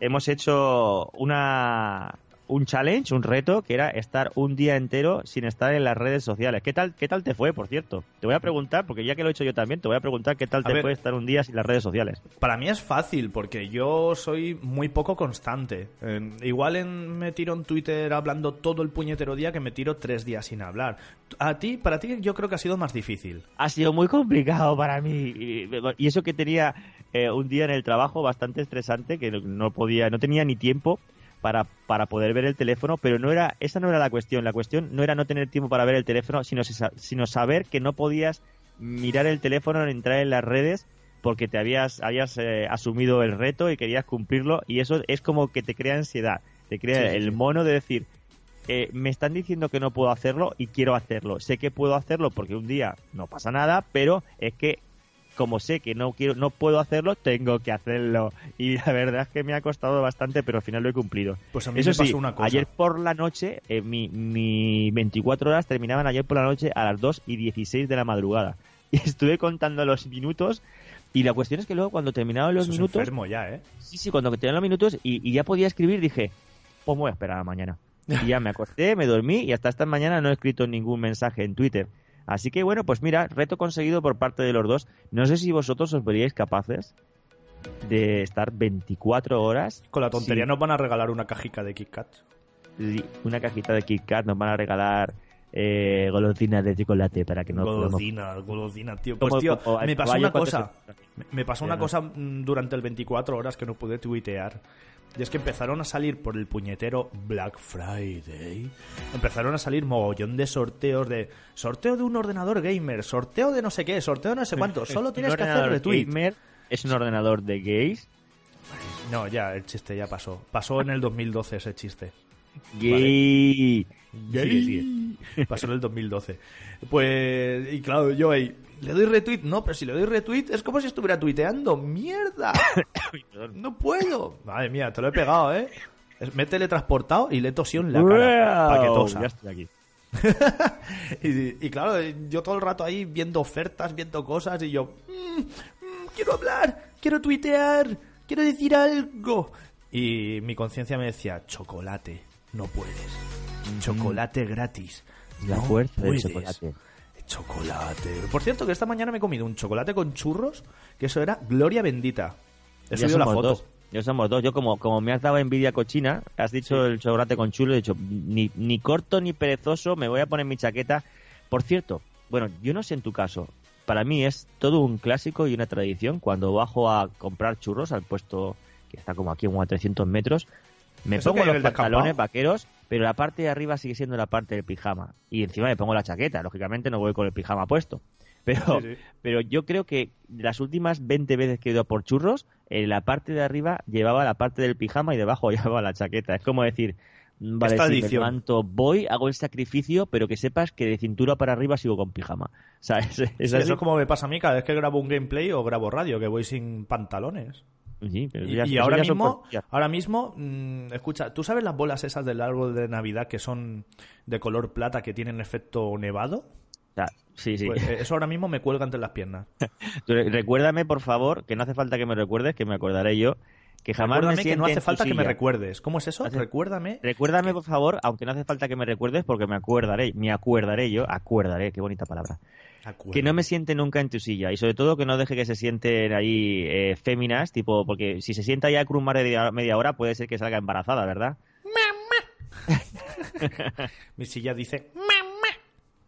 hemos 0.00 0.28
hecho 0.28 1.08
una 1.14 2.18
un 2.48 2.64
challenge, 2.64 3.12
un 3.14 3.22
reto, 3.22 3.62
que 3.62 3.74
era 3.74 3.88
estar 3.90 4.30
un 4.36 4.54
día 4.56 4.76
entero 4.76 5.22
sin 5.24 5.44
estar 5.44 5.74
en 5.74 5.82
las 5.84 5.96
redes 5.96 6.22
sociales. 6.24 6.62
¿Qué 6.62 6.72
tal, 6.72 6.94
qué 6.94 7.08
tal 7.08 7.24
te 7.24 7.34
fue, 7.34 7.52
por 7.52 7.66
cierto? 7.66 8.04
Te 8.20 8.26
voy 8.26 8.36
a 8.36 8.40
preguntar, 8.40 8.86
porque 8.86 9.04
ya 9.04 9.14
que 9.16 9.22
lo 9.22 9.28
he 9.28 9.32
hecho 9.32 9.44
yo 9.44 9.52
también, 9.54 9.80
te 9.80 9.88
voy 9.88 9.96
a 9.96 10.00
preguntar 10.00 10.36
qué 10.36 10.46
tal 10.46 10.62
A 10.64 10.68
te 10.68 10.74
ver. 10.74 10.82
fue 10.82 10.92
estar 10.92 11.12
un 11.14 11.26
día 11.26 11.42
sin 11.42 11.56
las 11.56 11.66
redes 11.66 11.82
sociales. 11.82 12.22
Para 12.38 12.56
mí 12.56 12.68
es 12.68 12.80
fácil, 12.80 13.30
porque 13.30 13.68
yo 13.68 14.14
soy 14.14 14.56
muy 14.62 14.88
poco 14.88 15.16
constante. 15.16 15.88
Eh, 16.02 16.30
igual 16.42 16.76
en- 16.76 17.18
me 17.18 17.32
tiro 17.32 17.52
en 17.54 17.64
Twitter 17.64 18.12
hablando 18.12 18.54
todo 18.54 18.82
el 18.82 18.90
puñetero 18.90 19.34
día 19.36 19.50
que 19.52 19.60
me 19.60 19.70
tiro 19.72 19.96
tres 19.96 20.24
días 20.24 20.46
sin 20.46 20.62
hablar. 20.62 20.98
A 21.38 21.58
ti, 21.58 21.76
para 21.76 21.98
ti, 21.98 22.18
yo 22.20 22.34
creo 22.34 22.48
que 22.48 22.54
ha 22.54 22.58
sido 22.58 22.76
más 22.76 22.92
difícil. 22.92 23.42
Ha 23.56 23.68
sido 23.68 23.92
muy 23.92 24.06
complicado 24.08 24.76
para 24.76 25.00
mí. 25.00 25.10
Y, 25.36 25.68
y 25.98 26.06
eso 26.06 26.22
que 26.22 26.32
tenía 26.32 26.74
eh, 27.12 27.30
un 27.30 27.48
día 27.48 27.64
en 27.64 27.70
el 27.70 27.82
trabajo 27.82 28.22
bastante 28.22 28.60
estresante, 28.60 29.18
que 29.18 29.30
no- 29.30 29.40
no 29.40 29.70
podía, 29.72 30.10
no 30.10 30.18
tenía 30.18 30.44
ni 30.44 30.54
tiempo 30.54 31.00
para, 31.46 31.62
para 31.86 32.06
poder 32.06 32.34
ver 32.34 32.44
el 32.44 32.56
teléfono, 32.56 32.96
pero 32.96 33.20
no 33.20 33.30
era, 33.30 33.54
esa 33.60 33.78
no 33.78 33.88
era 33.88 34.00
la 34.00 34.10
cuestión. 34.10 34.42
La 34.42 34.52
cuestión 34.52 34.88
no 34.90 35.04
era 35.04 35.14
no 35.14 35.26
tener 35.26 35.48
tiempo 35.48 35.68
para 35.68 35.84
ver 35.84 35.94
el 35.94 36.04
teléfono, 36.04 36.42
sino, 36.42 36.62
sino 36.64 37.26
saber 37.28 37.66
que 37.66 37.78
no 37.78 37.92
podías 37.92 38.42
mirar 38.80 39.26
el 39.26 39.38
teléfono, 39.38 39.86
entrar 39.86 40.18
en 40.18 40.30
las 40.30 40.42
redes, 40.42 40.88
porque 41.22 41.46
te 41.46 41.56
habías, 41.56 42.02
habías 42.02 42.36
eh, 42.38 42.66
asumido 42.68 43.22
el 43.22 43.38
reto 43.38 43.70
y 43.70 43.76
querías 43.76 44.04
cumplirlo, 44.04 44.62
y 44.66 44.80
eso 44.80 45.02
es 45.06 45.20
como 45.20 45.52
que 45.52 45.62
te 45.62 45.76
crea 45.76 45.94
ansiedad, 45.94 46.40
te 46.68 46.80
crea 46.80 47.12
sí, 47.12 47.16
el 47.16 47.26
sí. 47.26 47.30
mono 47.30 47.62
de 47.62 47.74
decir, 47.74 48.06
eh, 48.66 48.88
me 48.92 49.10
están 49.10 49.32
diciendo 49.32 49.68
que 49.68 49.78
no 49.78 49.92
puedo 49.92 50.10
hacerlo 50.10 50.52
y 50.58 50.66
quiero 50.66 50.96
hacerlo. 50.96 51.38
Sé 51.38 51.58
que 51.58 51.70
puedo 51.70 51.94
hacerlo 51.94 52.32
porque 52.32 52.56
un 52.56 52.66
día 52.66 52.96
no 53.12 53.28
pasa 53.28 53.52
nada, 53.52 53.84
pero 53.92 54.24
es 54.40 54.52
que 54.54 54.80
como 55.36 55.60
sé 55.60 55.80
que 55.80 55.94
no 55.94 56.12
quiero, 56.12 56.34
no 56.34 56.50
puedo 56.50 56.80
hacerlo, 56.80 57.14
tengo 57.14 57.60
que 57.60 57.70
hacerlo. 57.70 58.32
Y 58.58 58.76
la 58.78 58.92
verdad 58.92 59.22
es 59.22 59.28
que 59.28 59.44
me 59.44 59.54
ha 59.54 59.60
costado 59.60 60.02
bastante, 60.02 60.42
pero 60.42 60.58
al 60.58 60.62
final 60.62 60.82
lo 60.82 60.88
he 60.88 60.92
cumplido. 60.92 61.36
Pues 61.52 61.68
a 61.68 61.72
mí 61.72 61.80
Eso 61.80 61.90
me 61.90 61.94
sí, 61.94 61.98
pasó 62.02 62.16
una 62.16 62.34
cosa. 62.34 62.46
ayer 62.46 62.66
por 62.66 62.98
la 62.98 63.14
noche, 63.14 63.62
eh, 63.68 63.82
mi, 63.82 64.08
mi 64.08 64.90
24 64.90 65.50
horas 65.50 65.66
terminaban 65.66 66.06
ayer 66.06 66.24
por 66.24 66.38
la 66.38 66.44
noche 66.44 66.72
a 66.74 66.84
las 66.84 67.00
2 67.00 67.22
y 67.26 67.36
16 67.36 67.88
de 67.88 67.96
la 67.96 68.04
madrugada. 68.04 68.56
Y 68.92 68.98
estuve 68.98 69.36
contando 69.36 69.84
los 69.84 70.06
minutos. 70.06 70.62
Y 71.12 71.22
la 71.24 71.32
cuestión 71.32 71.60
es 71.60 71.66
que 71.66 71.74
luego 71.74 71.90
cuando 71.90 72.12
terminaban 72.12 72.54
los 72.54 72.64
Eso 72.64 72.72
es 72.72 72.78
minutos, 72.78 72.96
enfermo 73.00 73.26
ya, 73.26 73.50
¿eh? 73.50 73.60
Sí, 73.80 73.96
sí, 73.98 74.10
cuando 74.10 74.30
terminaron 74.30 74.56
los 74.56 74.62
minutos 74.62 74.98
y, 75.02 75.28
y 75.28 75.32
ya 75.32 75.42
podía 75.44 75.66
escribir, 75.66 76.00
dije, 76.00 76.30
pues 76.84 76.96
me 76.96 77.00
voy 77.00 77.08
a 77.08 77.12
esperar 77.12 77.38
a 77.38 77.44
mañana. 77.44 77.78
Y 78.06 78.26
ya 78.26 78.38
me 78.38 78.50
acosté, 78.50 78.94
me 78.94 79.06
dormí 79.06 79.40
y 79.40 79.52
hasta 79.52 79.68
esta 79.68 79.86
mañana 79.86 80.20
no 80.20 80.28
he 80.28 80.32
escrito 80.32 80.66
ningún 80.68 81.00
mensaje 81.00 81.42
en 81.42 81.56
Twitter. 81.56 81.88
Así 82.26 82.50
que 82.50 82.62
bueno, 82.62 82.84
pues 82.84 83.02
mira, 83.02 83.28
reto 83.28 83.56
conseguido 83.56 84.02
por 84.02 84.16
parte 84.16 84.42
de 84.42 84.52
los 84.52 84.66
dos. 84.66 84.88
No 85.10 85.26
sé 85.26 85.36
si 85.36 85.52
vosotros 85.52 85.92
os 85.94 86.04
veríais 86.04 86.34
capaces 86.34 86.94
de 87.88 88.22
estar 88.22 88.50
24 88.52 89.42
horas. 89.42 89.82
Con 89.90 90.02
la 90.02 90.10
tontería 90.10 90.44
sin- 90.44 90.48
nos 90.48 90.58
van 90.58 90.70
a 90.72 90.76
regalar 90.76 91.10
una 91.10 91.26
cajica 91.26 91.62
de 91.62 91.74
Kit 91.74 91.90
Kat. 91.90 92.08
Una 93.24 93.40
cajita 93.40 93.72
de 93.72 93.82
Kit 93.82 94.04
Kat, 94.04 94.26
nos 94.26 94.36
van 94.36 94.50
a 94.50 94.56
regalar 94.56 95.14
eh, 95.58 96.10
golosinas 96.12 96.62
de 96.62 96.76
chocolate 96.76 97.24
para 97.24 97.42
que 97.42 97.54
no 97.54 97.64
Golosina, 97.64 98.34
golosina, 98.40 98.94
tío. 98.96 99.18
Pues 99.18 99.34
tío, 99.40 99.58
me 99.86 99.96
pasó 99.96 100.16
una 100.18 100.30
cosa. 100.30 100.70
Me- 101.16 101.24
Me 101.32 101.44
pasó 101.46 101.64
una 101.64 101.78
cosa 101.78 102.02
mm, 102.02 102.44
durante 102.44 102.76
el 102.76 102.82
24 102.82 103.36
horas 103.38 103.56
que 103.56 103.64
no 103.64 103.72
pude 103.72 103.98
tuitear. 103.98 104.60
Y 105.18 105.22
es 105.22 105.30
que 105.30 105.38
empezaron 105.38 105.80
a 105.80 105.84
salir 105.84 106.20
por 106.20 106.36
el 106.36 106.46
puñetero 106.46 107.08
Black 107.26 107.58
Friday. 107.58 108.68
Empezaron 109.14 109.54
a 109.54 109.58
salir 109.58 109.86
mogollón 109.86 110.36
de 110.36 110.46
sorteos 110.46 111.08
de 111.08 111.30
sorteo 111.54 111.96
de 111.96 112.02
un 112.02 112.16
ordenador 112.16 112.60
gamer, 112.60 113.02
sorteo 113.02 113.50
de 113.50 113.62
no 113.62 113.70
sé 113.70 113.86
qué, 113.86 113.98
sorteo 114.02 114.32
de 114.32 114.36
no 114.36 114.44
sé 114.44 114.56
cuánto. 114.58 114.84
Solo 114.84 115.14
tienes 115.14 115.34
que 115.36 115.42
hacer 115.44 115.70
retweet. 115.70 116.04
gamer 116.04 116.34
es 116.68 116.84
un 116.84 116.92
ordenador 116.92 117.40
de 117.42 117.60
gays. 117.60 118.08
No, 119.10 119.26
ya, 119.26 119.54
el 119.54 119.64
chiste 119.64 119.96
ya 119.96 120.06
pasó. 120.06 120.42
Pasó 120.50 120.82
en 120.82 120.90
el 120.90 121.00
2012 121.00 121.56
ese 121.56 121.74
chiste. 121.74 122.12
Gay. 122.78 122.90
Gay. 122.90 123.86
Sigue, 124.32 124.50
sigue. 124.62 125.46
Pasó 125.48 125.66
en 125.66 125.72
el 125.72 125.80
2012. 125.80 126.38
Pues, 126.90 127.72
y 127.72 127.80
claro, 127.80 128.10
yo 128.12 128.30
ahí, 128.30 128.54
¿le 128.82 128.92
doy 128.92 129.06
retweet? 129.06 129.40
No, 129.42 129.62
pero 129.64 129.74
si 129.74 129.84
le 129.86 129.92
doy 129.92 130.04
retweet 130.04 130.46
es 130.50 130.62
como 130.62 130.80
si 130.80 130.86
estuviera 130.86 131.18
tuiteando. 131.18 131.76
¡Mierda! 131.76 132.52
No 133.54 133.76
puedo. 133.76 134.38
Madre 134.44 134.70
mía, 134.70 134.92
te 134.92 135.00
lo 135.02 135.08
he 135.08 135.12
pegado, 135.12 135.54
¿eh? 135.54 135.68
Me 136.34 136.44
he 136.44 136.46
teletransportado 136.46 137.28
y 137.30 137.40
le 137.40 137.50
he 137.50 137.52
tosido 137.52 137.82
en 137.84 137.92
la 137.92 138.02
cara. 138.04 138.68
Para 138.68 138.80
que 138.82 138.86
tosa. 138.88 139.20
Ya 139.20 139.26
estoy 139.26 139.52
aquí. 139.52 139.68
y, 141.22 141.66
y 141.66 141.70
claro, 141.70 142.00
yo 142.30 142.42
todo 142.42 142.54
el 142.54 142.60
rato 142.62 142.84
ahí 142.84 143.04
viendo 143.04 143.40
ofertas, 143.40 143.94
viendo 143.94 144.24
cosas 144.24 144.62
y 144.62 144.70
yo, 144.70 144.94
"Mm, 145.08 145.40
mm, 145.40 145.46
quiero 146.14 146.32
hablar, 146.34 146.90
quiero 147.00 147.20
tuitear, 147.20 147.98
quiero 148.26 148.42
decir 148.42 148.74
algo. 148.74 149.52
Y 149.92 150.40
mi 150.42 150.54
conciencia 150.54 150.96
me 150.96 151.06
decía, 151.06 151.44
chocolate, 151.46 152.22
no 152.54 152.64
puedes. 152.66 152.96
Chocolate 153.80 154.44
gratis. 154.46 155.04
La 155.46 155.56
no 155.56 155.62
fuerza 155.62 156.00
del 156.02 156.10
puedes". 156.10 156.22
chocolate. 156.22 156.74
Chocolate. 157.26 158.10
Por 158.30 158.42
cierto, 158.42 158.66
que 158.66 158.72
esta 158.72 158.86
mañana 158.86 159.10
me 159.12 159.18
he 159.18 159.20
comido 159.20 159.44
un 159.44 159.54
chocolate 159.56 159.94
con 159.94 160.14
churros, 160.14 160.62
que 160.98 161.06
eso 161.06 161.20
era 161.22 161.38
gloria 161.48 161.82
bendita. 161.82 162.34
He 162.88 162.96
Ya 162.96 163.08
subido 163.08 163.18
la 163.18 163.24
foto. 163.24 163.42
dos. 163.42 163.64
Ya 163.92 164.02
somos 164.02 164.28
dos. 164.30 164.42
Yo 164.42 164.52
como, 164.52 164.78
como 164.78 165.00
me 165.00 165.12
has 165.12 165.22
dado 165.22 165.38
envidia 165.38 165.72
cochina, 165.72 166.22
has 166.36 166.50
dicho 166.52 166.86
el 166.86 166.98
chocolate 166.98 167.36
con 167.36 167.50
chulo, 167.50 167.72
he 167.72 167.76
dicho, 167.76 167.96
ni, 167.98 168.50
ni 168.54 168.78
corto 168.78 169.20
ni 169.20 169.32
perezoso, 169.32 169.96
me 169.96 170.08
voy 170.08 170.20
a 170.20 170.26
poner 170.26 170.46
mi 170.46 170.56
chaqueta. 170.56 171.02
Por 171.48 171.62
cierto, 171.62 172.00
bueno, 172.28 172.48
yo 172.62 172.74
no 172.74 172.82
sé 172.82 172.94
en 172.94 173.02
tu 173.02 173.12
caso, 173.12 173.48
para 173.86 174.04
mí 174.04 174.24
es 174.24 174.46
todo 174.58 174.80
un 174.80 174.98
clásico 174.98 175.46
y 175.46 175.54
una 175.54 175.66
tradición. 175.66 176.20
Cuando 176.20 176.52
bajo 176.52 176.90
a 176.90 177.08
comprar 177.18 177.58
churros 177.58 177.92
al 177.92 178.02
puesto 178.02 178.56
que 178.90 178.96
está 178.98 179.14
como 179.14 179.30
aquí 179.32 179.46
como 179.46 179.62
a 179.62 179.66
300 179.66 180.06
metros, 180.06 180.46
me 181.04 181.16
¿Eso 181.16 181.30
pongo 181.30 181.44
los 181.44 181.54
descampado? 181.54 181.84
pantalones 181.84 182.16
vaqueros, 182.16 182.66
pero 182.88 183.04
la 183.04 183.14
parte 183.14 183.42
de 183.42 183.48
arriba 183.48 183.76
sigue 183.76 183.94
siendo 183.94 184.16
la 184.16 184.26
parte 184.26 184.54
del 184.54 184.64
pijama. 184.64 185.14
Y 185.30 185.42
encima 185.42 185.66
me 185.66 185.76
pongo 185.76 185.94
la 185.94 186.02
chaqueta. 186.02 186.42
Lógicamente 186.42 186.90
no 186.90 186.98
voy 186.98 187.12
con 187.12 187.26
el 187.26 187.32
pijama 187.32 187.66
puesto. 187.66 188.00
Pero, 188.44 188.80
Sí, 188.80 188.94
sí. 188.94 189.00
pero 189.22 189.40
yo 189.40 189.64
creo 189.64 189.84
que 189.84 190.12
las 190.28 190.60
últimas 190.60 191.04
20 191.04 191.36
veces 191.36 191.58
que 191.58 191.70
he 191.70 191.72
ido 191.72 191.84
por 191.84 192.04
churros, 192.04 192.46
en 192.70 192.88
la 192.88 193.00
parte 193.00 193.32
de 193.32 193.42
arriba 193.42 193.80
llevaba 193.86 194.24
la 194.24 194.34
parte 194.34 194.62
del 194.62 194.76
pijama 194.76 195.14
y 195.14 195.18
debajo 195.18 195.50
llevaba 195.50 195.82
la 195.82 195.92
chaqueta. 195.92 196.36
Es 196.36 196.44
como 196.44 196.62
decir, 196.62 196.94
mm, 197.40 197.58
vale, 197.58 197.76
me 197.76 198.08
levanto, 198.08 198.62
voy, 198.62 199.06
hago 199.10 199.26
el 199.26 199.34
sacrificio, 199.34 200.06
pero 200.06 200.28
que 200.28 200.36
sepas 200.36 200.70
que 200.70 200.86
de 200.86 200.96
cintura 200.96 201.34
para 201.34 201.54
arriba 201.54 201.76
sigo 201.76 201.96
con 201.96 202.12
pijama. 202.12 202.50
Sea, 202.80 202.98
es, 202.98 203.16
Sí, 203.16 203.24
eso 203.38 203.58
es 203.58 203.72
como 203.72 203.96
me 203.96 204.06
pasa 204.06 204.26
a 204.26 204.28
mí 204.28 204.38
cada 204.38 204.54
vez 204.54 204.64
que 204.64 204.74
grabo 204.74 205.00
un 205.00 205.08
gameplay 205.08 205.50
o 205.50 205.64
grabo 205.64 205.90
radio, 205.90 206.20
que 206.20 206.28
voy 206.28 206.44
sin 206.44 206.86
pantalones. 206.86 207.64
Sí, 208.00 208.28
pero 208.32 208.44
Y, 208.46 208.56
ya- 208.56 208.66
y 208.66 208.74
eso 208.74 208.82
ahora 208.84 208.98
mismo, 208.98 209.42
ahora 209.70 209.88
mismo, 209.88 210.34
mm, 210.36 210.92
escucha, 210.92 211.32
¿tú 211.32 211.42
sabes 211.42 211.64
las 211.64 211.76
bolas 211.76 212.04
esas 212.04 212.24
del 212.24 212.40
árbol 212.40 212.74
de 212.74 212.88
Navidad 212.88 213.26
que 213.28 213.38
son 213.38 213.84
de 214.26 214.38
color 214.40 214.72
plata 214.74 215.02
que 215.02 215.14
tienen 215.14 215.40
efecto 215.40 215.96
nevado? 215.98 216.44
Sea, 216.94 217.06
sí, 217.34 217.56
sí. 217.58 217.66
Pues 217.66 217.82
eh, 217.88 217.96
eso 218.00 218.14
ahora 218.14 218.26
mismo 218.26 218.48
me 218.48 218.60
cuelga 218.60 218.84
entre 218.84 219.00
las 219.00 219.10
piernas. 219.10 219.46
Re- 220.06 220.28
Recuérdame, 220.30 220.84
por 220.84 221.00
favor, 221.00 221.44
que 221.44 221.56
no 221.56 221.62
hace 221.62 221.74
falta 221.74 221.96
que 221.98 222.06
me 222.06 222.14
recuerdes, 222.14 222.54
que 222.54 222.64
me 222.66 222.74
acordaré 222.74 223.16
yo, 223.16 223.36
que 223.82 223.94
jamás 223.94 224.16
me 224.20 224.26
Recuérdame 224.26 224.42
que 224.50 224.56
no 224.56 224.64
hace 224.66 224.80
falta 224.80 225.04
que 225.04 225.14
me 225.14 225.24
recuerdes. 225.24 225.80
¿Cómo 225.80 225.98
es 225.98 226.08
eso? 226.08 226.24
Hace- 226.24 226.38
Recuérdame. 226.38 227.00
Recuérdame, 227.02 227.52
por 227.54 227.62
favor, 227.64 227.98
aunque 228.02 228.24
no 228.26 228.32
hace 228.32 228.44
falta 228.44 228.68
que 228.68 228.76
me 228.76 228.84
recuerdes, 228.84 229.24
porque 229.24 229.46
me 229.46 229.54
acordaré, 229.56 230.12
me 230.14 230.32
acuerdaré 230.32 230.90
yo, 230.90 231.04
acuerdaré, 231.08 231.72
qué 231.72 231.80
bonita 231.80 232.04
palabra. 232.04 232.40
Acuerdo. 232.86 233.12
que 233.12 233.22
no 233.22 233.32
me 233.34 233.42
siente 233.42 233.74
nunca 233.74 234.00
en 234.00 234.08
tu 234.10 234.20
silla 234.20 234.52
y 234.52 234.56
sobre 234.56 234.74
todo 234.74 234.96
que 234.96 235.04
no 235.06 235.16
deje 235.18 235.34
que 235.34 235.44
se 235.44 235.56
sienten 235.56 236.12
ahí 236.12 236.62
eh, 236.66 236.96
féminas, 236.96 237.50
tipo, 237.52 237.84
porque 237.84 238.20
si 238.22 238.32
se 238.32 238.42
sienta 238.42 238.70
ya 238.70 238.80
a 238.80 238.84
cruz 238.84 239.02
más 239.02 239.14
de 239.16 239.24
media- 239.24 239.50
media 239.50 239.76
hora 239.76 239.94
puede 239.96 240.14
ser 240.14 240.28
que 240.28 240.38
salga 240.38 240.58
embarazada, 240.58 241.04
¿verdad? 241.04 241.36
Mi 244.16 244.24
silla 244.26 244.54
dice... 244.54 244.90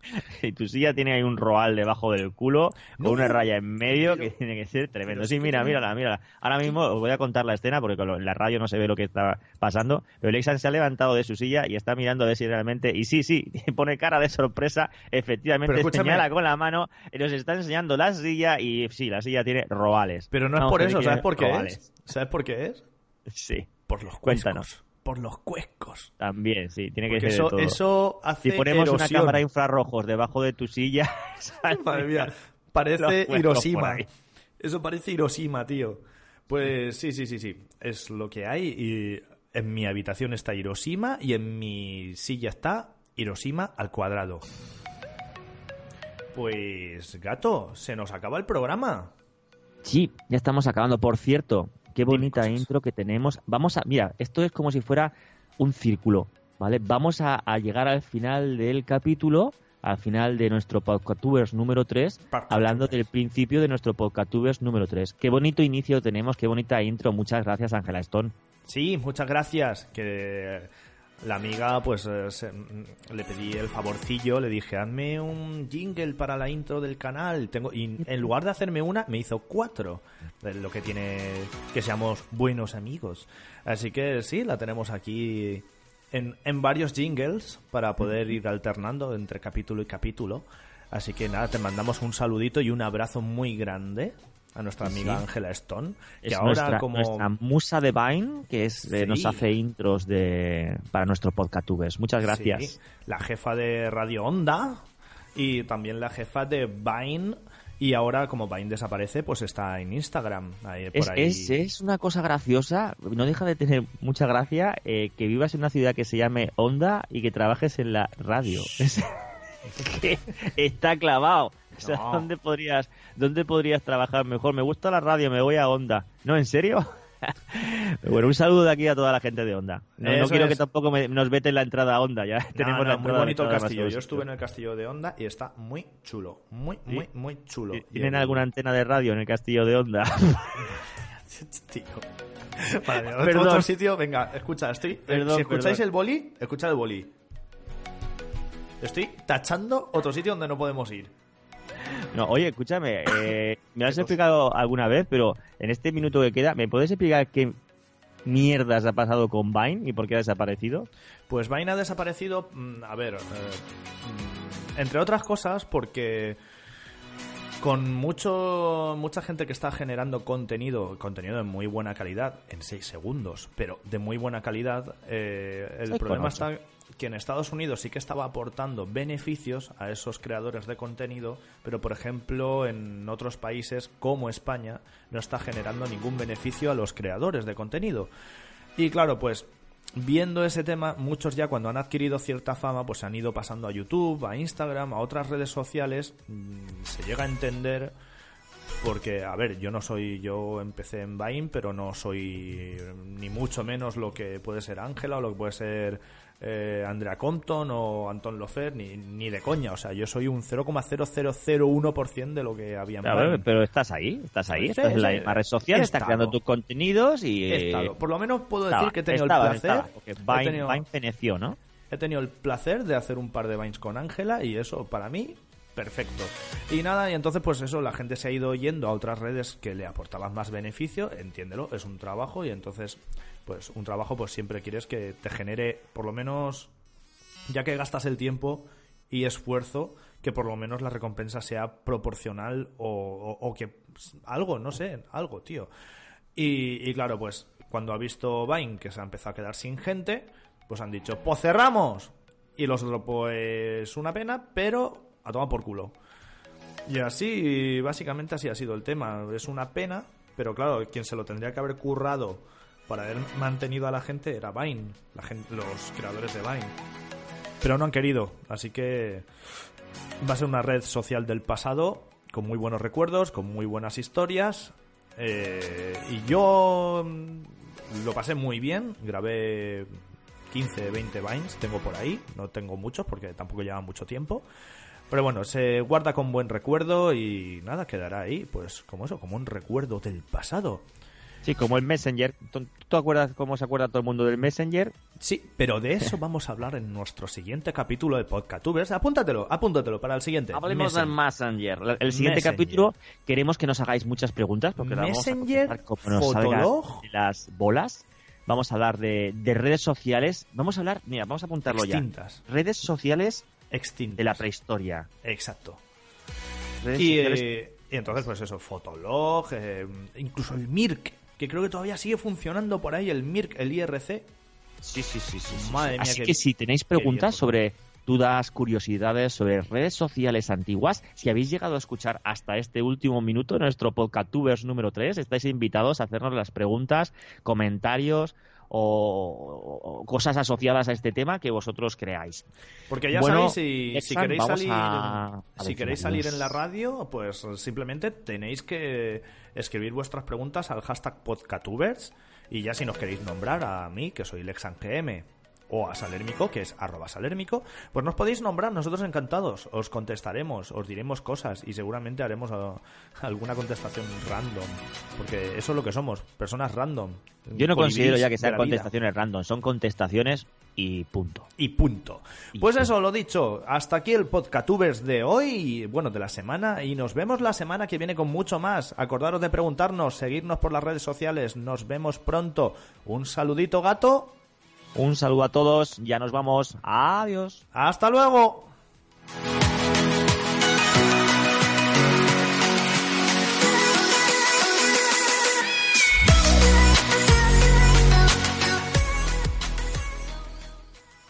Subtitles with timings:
[0.43, 3.07] Y tu silla tiene ahí un roal debajo del culo No.
[3.07, 5.25] con una raya en medio Pero- que tiene que ser tremendo.
[5.25, 6.21] Sí, mira, mírala, mírala.
[6.41, 8.87] Ahora mismo os voy a contar la escena porque con la radio no se ve
[8.89, 10.05] lo que está pasando.
[10.21, 12.93] Pero Lexan se ha levantado de su silla y está mirando a ver si realmente.
[12.97, 14.91] Y sí, sí, pone cara de sorpresa.
[15.11, 16.89] Efectivamente, señala con la mano.
[17.19, 20.29] Nos está enseñando la silla y sí, la silla tiene roales.
[20.31, 21.77] Pero no es por eso, ¿sabes por qué roales.
[21.79, 21.93] es?
[22.05, 22.85] ¿Sabes por qué es?
[23.27, 24.19] Sí, Por los.
[24.19, 24.85] Cuéntanos.
[25.09, 26.13] Por los cuescos.
[26.19, 27.61] también, sí, tiene que Porque ser eso, de todo.
[27.61, 31.11] eso hace si ponemos una cámara infrarrojos debajo de tu silla,
[31.83, 32.29] Madre mía,
[32.73, 33.97] parece Hiroshima.
[34.59, 36.03] Eso parece Hiroshima, tío.
[36.47, 37.57] Pues sí, sí, sí, sí.
[37.81, 38.67] Es lo que hay.
[38.69, 39.23] Y
[39.55, 44.41] en mi habitación está Hiroshima y en mi silla está Hiroshima al cuadrado.
[46.35, 49.15] Pues, gato, se nos acaba el programa.
[49.81, 50.99] Sí, ya estamos acabando.
[50.99, 52.61] Por cierto, qué bonita cosas.
[52.61, 53.41] intro que tenemos.
[53.47, 55.13] Vamos a, mira, esto es como si fuera
[55.59, 56.29] un círculo,
[56.59, 56.79] ¿vale?
[56.81, 62.19] Vamos a, a llegar al final del capítulo, al final de nuestro Podcastubers número 3,
[62.19, 62.53] Podcastubers.
[62.53, 65.13] hablando del principio de nuestro Podcastubers número 3.
[65.15, 67.13] Qué bonito inicio tenemos, qué bonita intro.
[67.13, 68.31] Muchas gracias, Ángela Stone.
[68.65, 69.87] Sí, muchas gracias.
[69.93, 70.69] Que
[71.27, 76.37] la amiga, pues eh, mm, le pedí el favorcillo, le dije, hazme un jingle para
[76.37, 77.49] la intro del canal.
[77.49, 80.01] Tengo y en lugar de hacerme una, me hizo cuatro.
[80.43, 81.19] Lo que tiene
[81.75, 83.29] que seamos buenos amigos.
[83.65, 85.63] Así que sí, la tenemos aquí
[86.13, 90.45] en, en varios jingles para poder ir alternando entre capítulo y capítulo.
[90.91, 94.15] Así que nada, te mandamos un saludito y un abrazo muy grande
[94.55, 95.23] a nuestra amiga sí.
[95.23, 95.93] Ángela Stone.
[96.21, 96.97] Que Es ahora nuestra, como...
[96.97, 102.01] nuestra musa de Vine, que es, eh, nos hace intros de, para nuestro Podcastubers.
[102.01, 102.65] Muchas gracias.
[102.65, 104.83] Sí, la jefa de Radio Onda
[105.37, 107.37] y también la jefa de Vine.
[107.81, 110.53] Y ahora, como Vine desaparece, pues está en Instagram.
[110.65, 111.23] Ahí, por Es, ahí.
[111.23, 115.61] es, es una cosa graciosa, no deja de tener mucha gracia eh, que vivas en
[115.61, 118.63] una ciudad que se llame Onda y que trabajes en la radio.
[120.01, 120.19] Que
[120.57, 121.53] está clavado.
[121.85, 122.13] O sea, No.
[122.13, 124.55] ¿dónde podrías, ¿dónde podrías trabajar mejor?
[124.55, 126.05] Me gusta la radio, me voy a Onda.
[126.25, 126.87] ¿No, en serio?
[128.09, 129.83] Bueno, un saludo de aquí a toda la gente de Onda.
[129.97, 130.51] No, quiero es.
[130.51, 133.11] que tampoco me- nos veten la entrada a Onda, ya No, tenemos no, la muy
[133.11, 133.89] bonito el castillo.
[133.89, 136.43] Yo estuve en el castillo de Onda y está muy chulo.
[136.51, 137.11] Muy, muy, Sí.
[137.15, 137.73] muy chulo.
[137.91, 140.05] ¿Tienen Y el- alguna antena de radio en el castillo de Onda?
[141.73, 141.83] Tío.
[142.87, 143.97] Vale, otro- sitio.
[143.97, 144.93] Venga, escucha, estoy.
[144.93, 145.83] eh, Perdón, si escucháis perdón.
[145.83, 147.13] el boli, escuchad el boli.
[148.81, 151.11] Estoy tachando otro sitio donde no podemos ir.
[152.15, 156.33] No, oye, escúchame, eh, me lo has explicado alguna vez, pero en este minuto que
[156.33, 157.53] queda, ¿me puedes explicar qué
[158.25, 160.89] mierdas ha pasado con Vine y por qué ha desaparecido?
[161.29, 163.19] Pues Vine ha desaparecido, mm, a ver, eh,
[164.77, 166.37] mm, entre otras cosas porque
[167.61, 172.87] con mucho mucha gente que está generando contenido, contenido de muy buena calidad, en 6
[172.87, 176.59] segundos, pero de muy buena calidad, eh, el problema está
[176.97, 181.81] que en Estados Unidos sí que estaba aportando beneficios a esos creadores de contenido, pero
[181.81, 184.81] por ejemplo en otros países como España
[185.11, 188.09] no está generando ningún beneficio a los creadores de contenido.
[188.77, 189.45] Y claro, pues
[189.95, 193.69] viendo ese tema, muchos ya cuando han adquirido cierta fama, pues se han ido pasando
[193.69, 196.15] a YouTube, a Instagram, a otras redes sociales.
[196.29, 197.93] Mm, Se llega a entender
[198.85, 203.65] porque, a ver, yo no soy, yo empecé en Vine, pero no soy ni mucho
[203.65, 206.01] menos lo que puede ser Ángela o lo que puede ser
[206.41, 209.73] eh, Andrea Compton o Anton Lofer, ni, ni de coña.
[209.73, 213.39] O sea, yo soy un 0,0001% de lo que había en ver, Vine.
[213.41, 216.43] pero estás ahí, estás ahí, Sí, estás en la misma red social, estás creando tus
[216.43, 217.53] contenidos y...
[217.53, 217.95] Estado.
[217.95, 219.71] Por lo menos puedo estaba, decir que he tenido estaba, el placer.
[219.71, 221.57] estaba, porque he Vine, tenido- Vine feneció, ¿no?
[221.91, 225.09] He tenido el placer de hacer un par de Vines con Ángela y eso para
[225.09, 225.35] mí
[225.75, 226.25] perfecto.
[226.73, 229.57] Y nada, y entonces pues eso, la gente se ha ido yendo a otras redes
[229.63, 232.99] que le aportaban más beneficio, entiéndelo, es un trabajo y entonces
[233.49, 236.69] pues un trabajo pues siempre quieres que te genere por lo menos
[237.51, 238.67] ya que gastas el tiempo
[239.09, 244.71] y esfuerzo, que por lo menos la recompensa sea proporcional o, que pues, algo, no
[244.71, 245.71] sé, algo, tío.
[246.35, 249.79] Y, y claro, pues cuando ha visto Vine que se ha empezado a quedar sin
[249.79, 250.27] gente,
[250.69, 252.13] pues han dicho, pues cerramos.
[252.55, 255.91] Y los otros, pues una pena, pero a tomar por culo.
[256.87, 259.27] Y así, básicamente así ha sido el tema.
[259.35, 260.05] Es una pena,
[260.37, 262.37] pero claro, quien se lo tendría que haber currado
[262.89, 266.67] para haber mantenido a la gente era Vine, la gente, los creadores de Vine.
[267.63, 269.23] Pero no han querido, así que
[270.29, 273.99] va a ser una red social del pasado con muy buenos recuerdos, con muy buenas
[273.99, 274.73] historias.
[275.17, 279.87] eh, y yo mm, lo pasé muy bien, grabé
[280.53, 284.43] 15, 20 Vines, tengo por ahí, no tengo muchos porque tampoco lleva mucho tiempo.
[285.11, 289.37] Pero bueno, se guarda con buen recuerdo y nada, quedará ahí, pues como eso, como
[289.37, 290.83] un recuerdo del pasado.
[291.43, 292.35] Sí, como el Messenger.
[292.51, 294.93] ¿Tú te acuerdas cómo se acuerda todo el mundo del Messenger?
[295.19, 298.91] Sí, pero de eso vamos a hablar en nuestro siguiente capítulo de Podcatubers.
[298.93, 300.53] Apúntatelo, apúntatelo para el siguiente.
[300.55, 301.97] Hablemos del Messenger.
[302.01, 302.43] El siguiente Messenger.
[302.43, 302.95] capítulo
[303.27, 307.01] queremos que nos hagáis muchas preguntas porque ahora vamos a Messenger, como nos Fotolog.
[307.03, 308.05] de las bolas.
[308.47, 310.47] Vamos a hablar de, de redes sociales.
[310.53, 312.43] Vamos a hablar, mira, vamos a apuntarlo Extintas.
[312.47, 312.53] ya.
[312.55, 314.17] Redes sociales Extintas.
[314.19, 315.09] de la prehistoria.
[315.23, 315.79] Exacto.
[316.85, 319.87] Redes Y, sociales- eh, y entonces, pues eso, Fotolog, eh,
[320.17, 324.23] incluso el MIRC, que creo que todavía sigue funcionando por ahí, el MIRC, el IRC.
[324.81, 326.01] Sí, sí, sí, sí, Madre sí.
[326.01, 327.73] mía, Así que si tenéis preguntas sobre
[328.09, 333.53] dudas, curiosidades sobre redes sociales antiguas, si habéis llegado a escuchar hasta este último minuto
[333.55, 338.35] de nuestro Podcastubers número 3, estáis invitados a hacernos las preguntas, comentarios
[338.71, 342.47] o, cosas asociadas a este tema que vosotros creáis.
[342.89, 347.09] Porque ya Bueno, sabéis, si, queréis salir, a- a si queréis salir en la radio,
[347.11, 349.23] pues simplemente tenéis que
[349.55, 352.15] escribir vuestras preguntas al hashtag Podcatubers
[352.51, 355.25] y ya si nos queréis nombrar a mí, que soy LexanGM,
[355.71, 357.63] o a Salérmico, que es arroba salérmico,
[357.93, 362.81] pues nos podéis nombrar, nosotros encantados, os contestaremos, os diremos cosas y seguramente haremos ah,
[363.23, 364.65] alguna contestación random,
[365.17, 367.11] porque eso es lo que somos, personas random.
[367.57, 368.59] Yo no considero ya que sean vida.
[368.59, 370.47] contestaciones random, son contestaciones
[370.77, 371.47] y punto.
[371.57, 372.21] Y punto.
[372.53, 372.83] Y Pues punto.
[372.83, 373.65] eso, lo dicho.
[373.67, 376.85] Hasta aquí el Podcatubers de hoy, bueno, de la semana.
[376.85, 378.95] Y nos vemos la semana que viene con mucho más.
[378.97, 381.57] Acordaros de preguntarnos, seguirnos por las redes sociales.
[381.57, 382.75] Nos vemos pronto.
[383.07, 384.33] Un saludito, gato.
[384.95, 386.77] Un saludo a todos, ya nos vamos.
[386.83, 387.67] Adiós.
[387.73, 388.65] Hasta luego.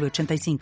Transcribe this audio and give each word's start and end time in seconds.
906985. 0.00 0.58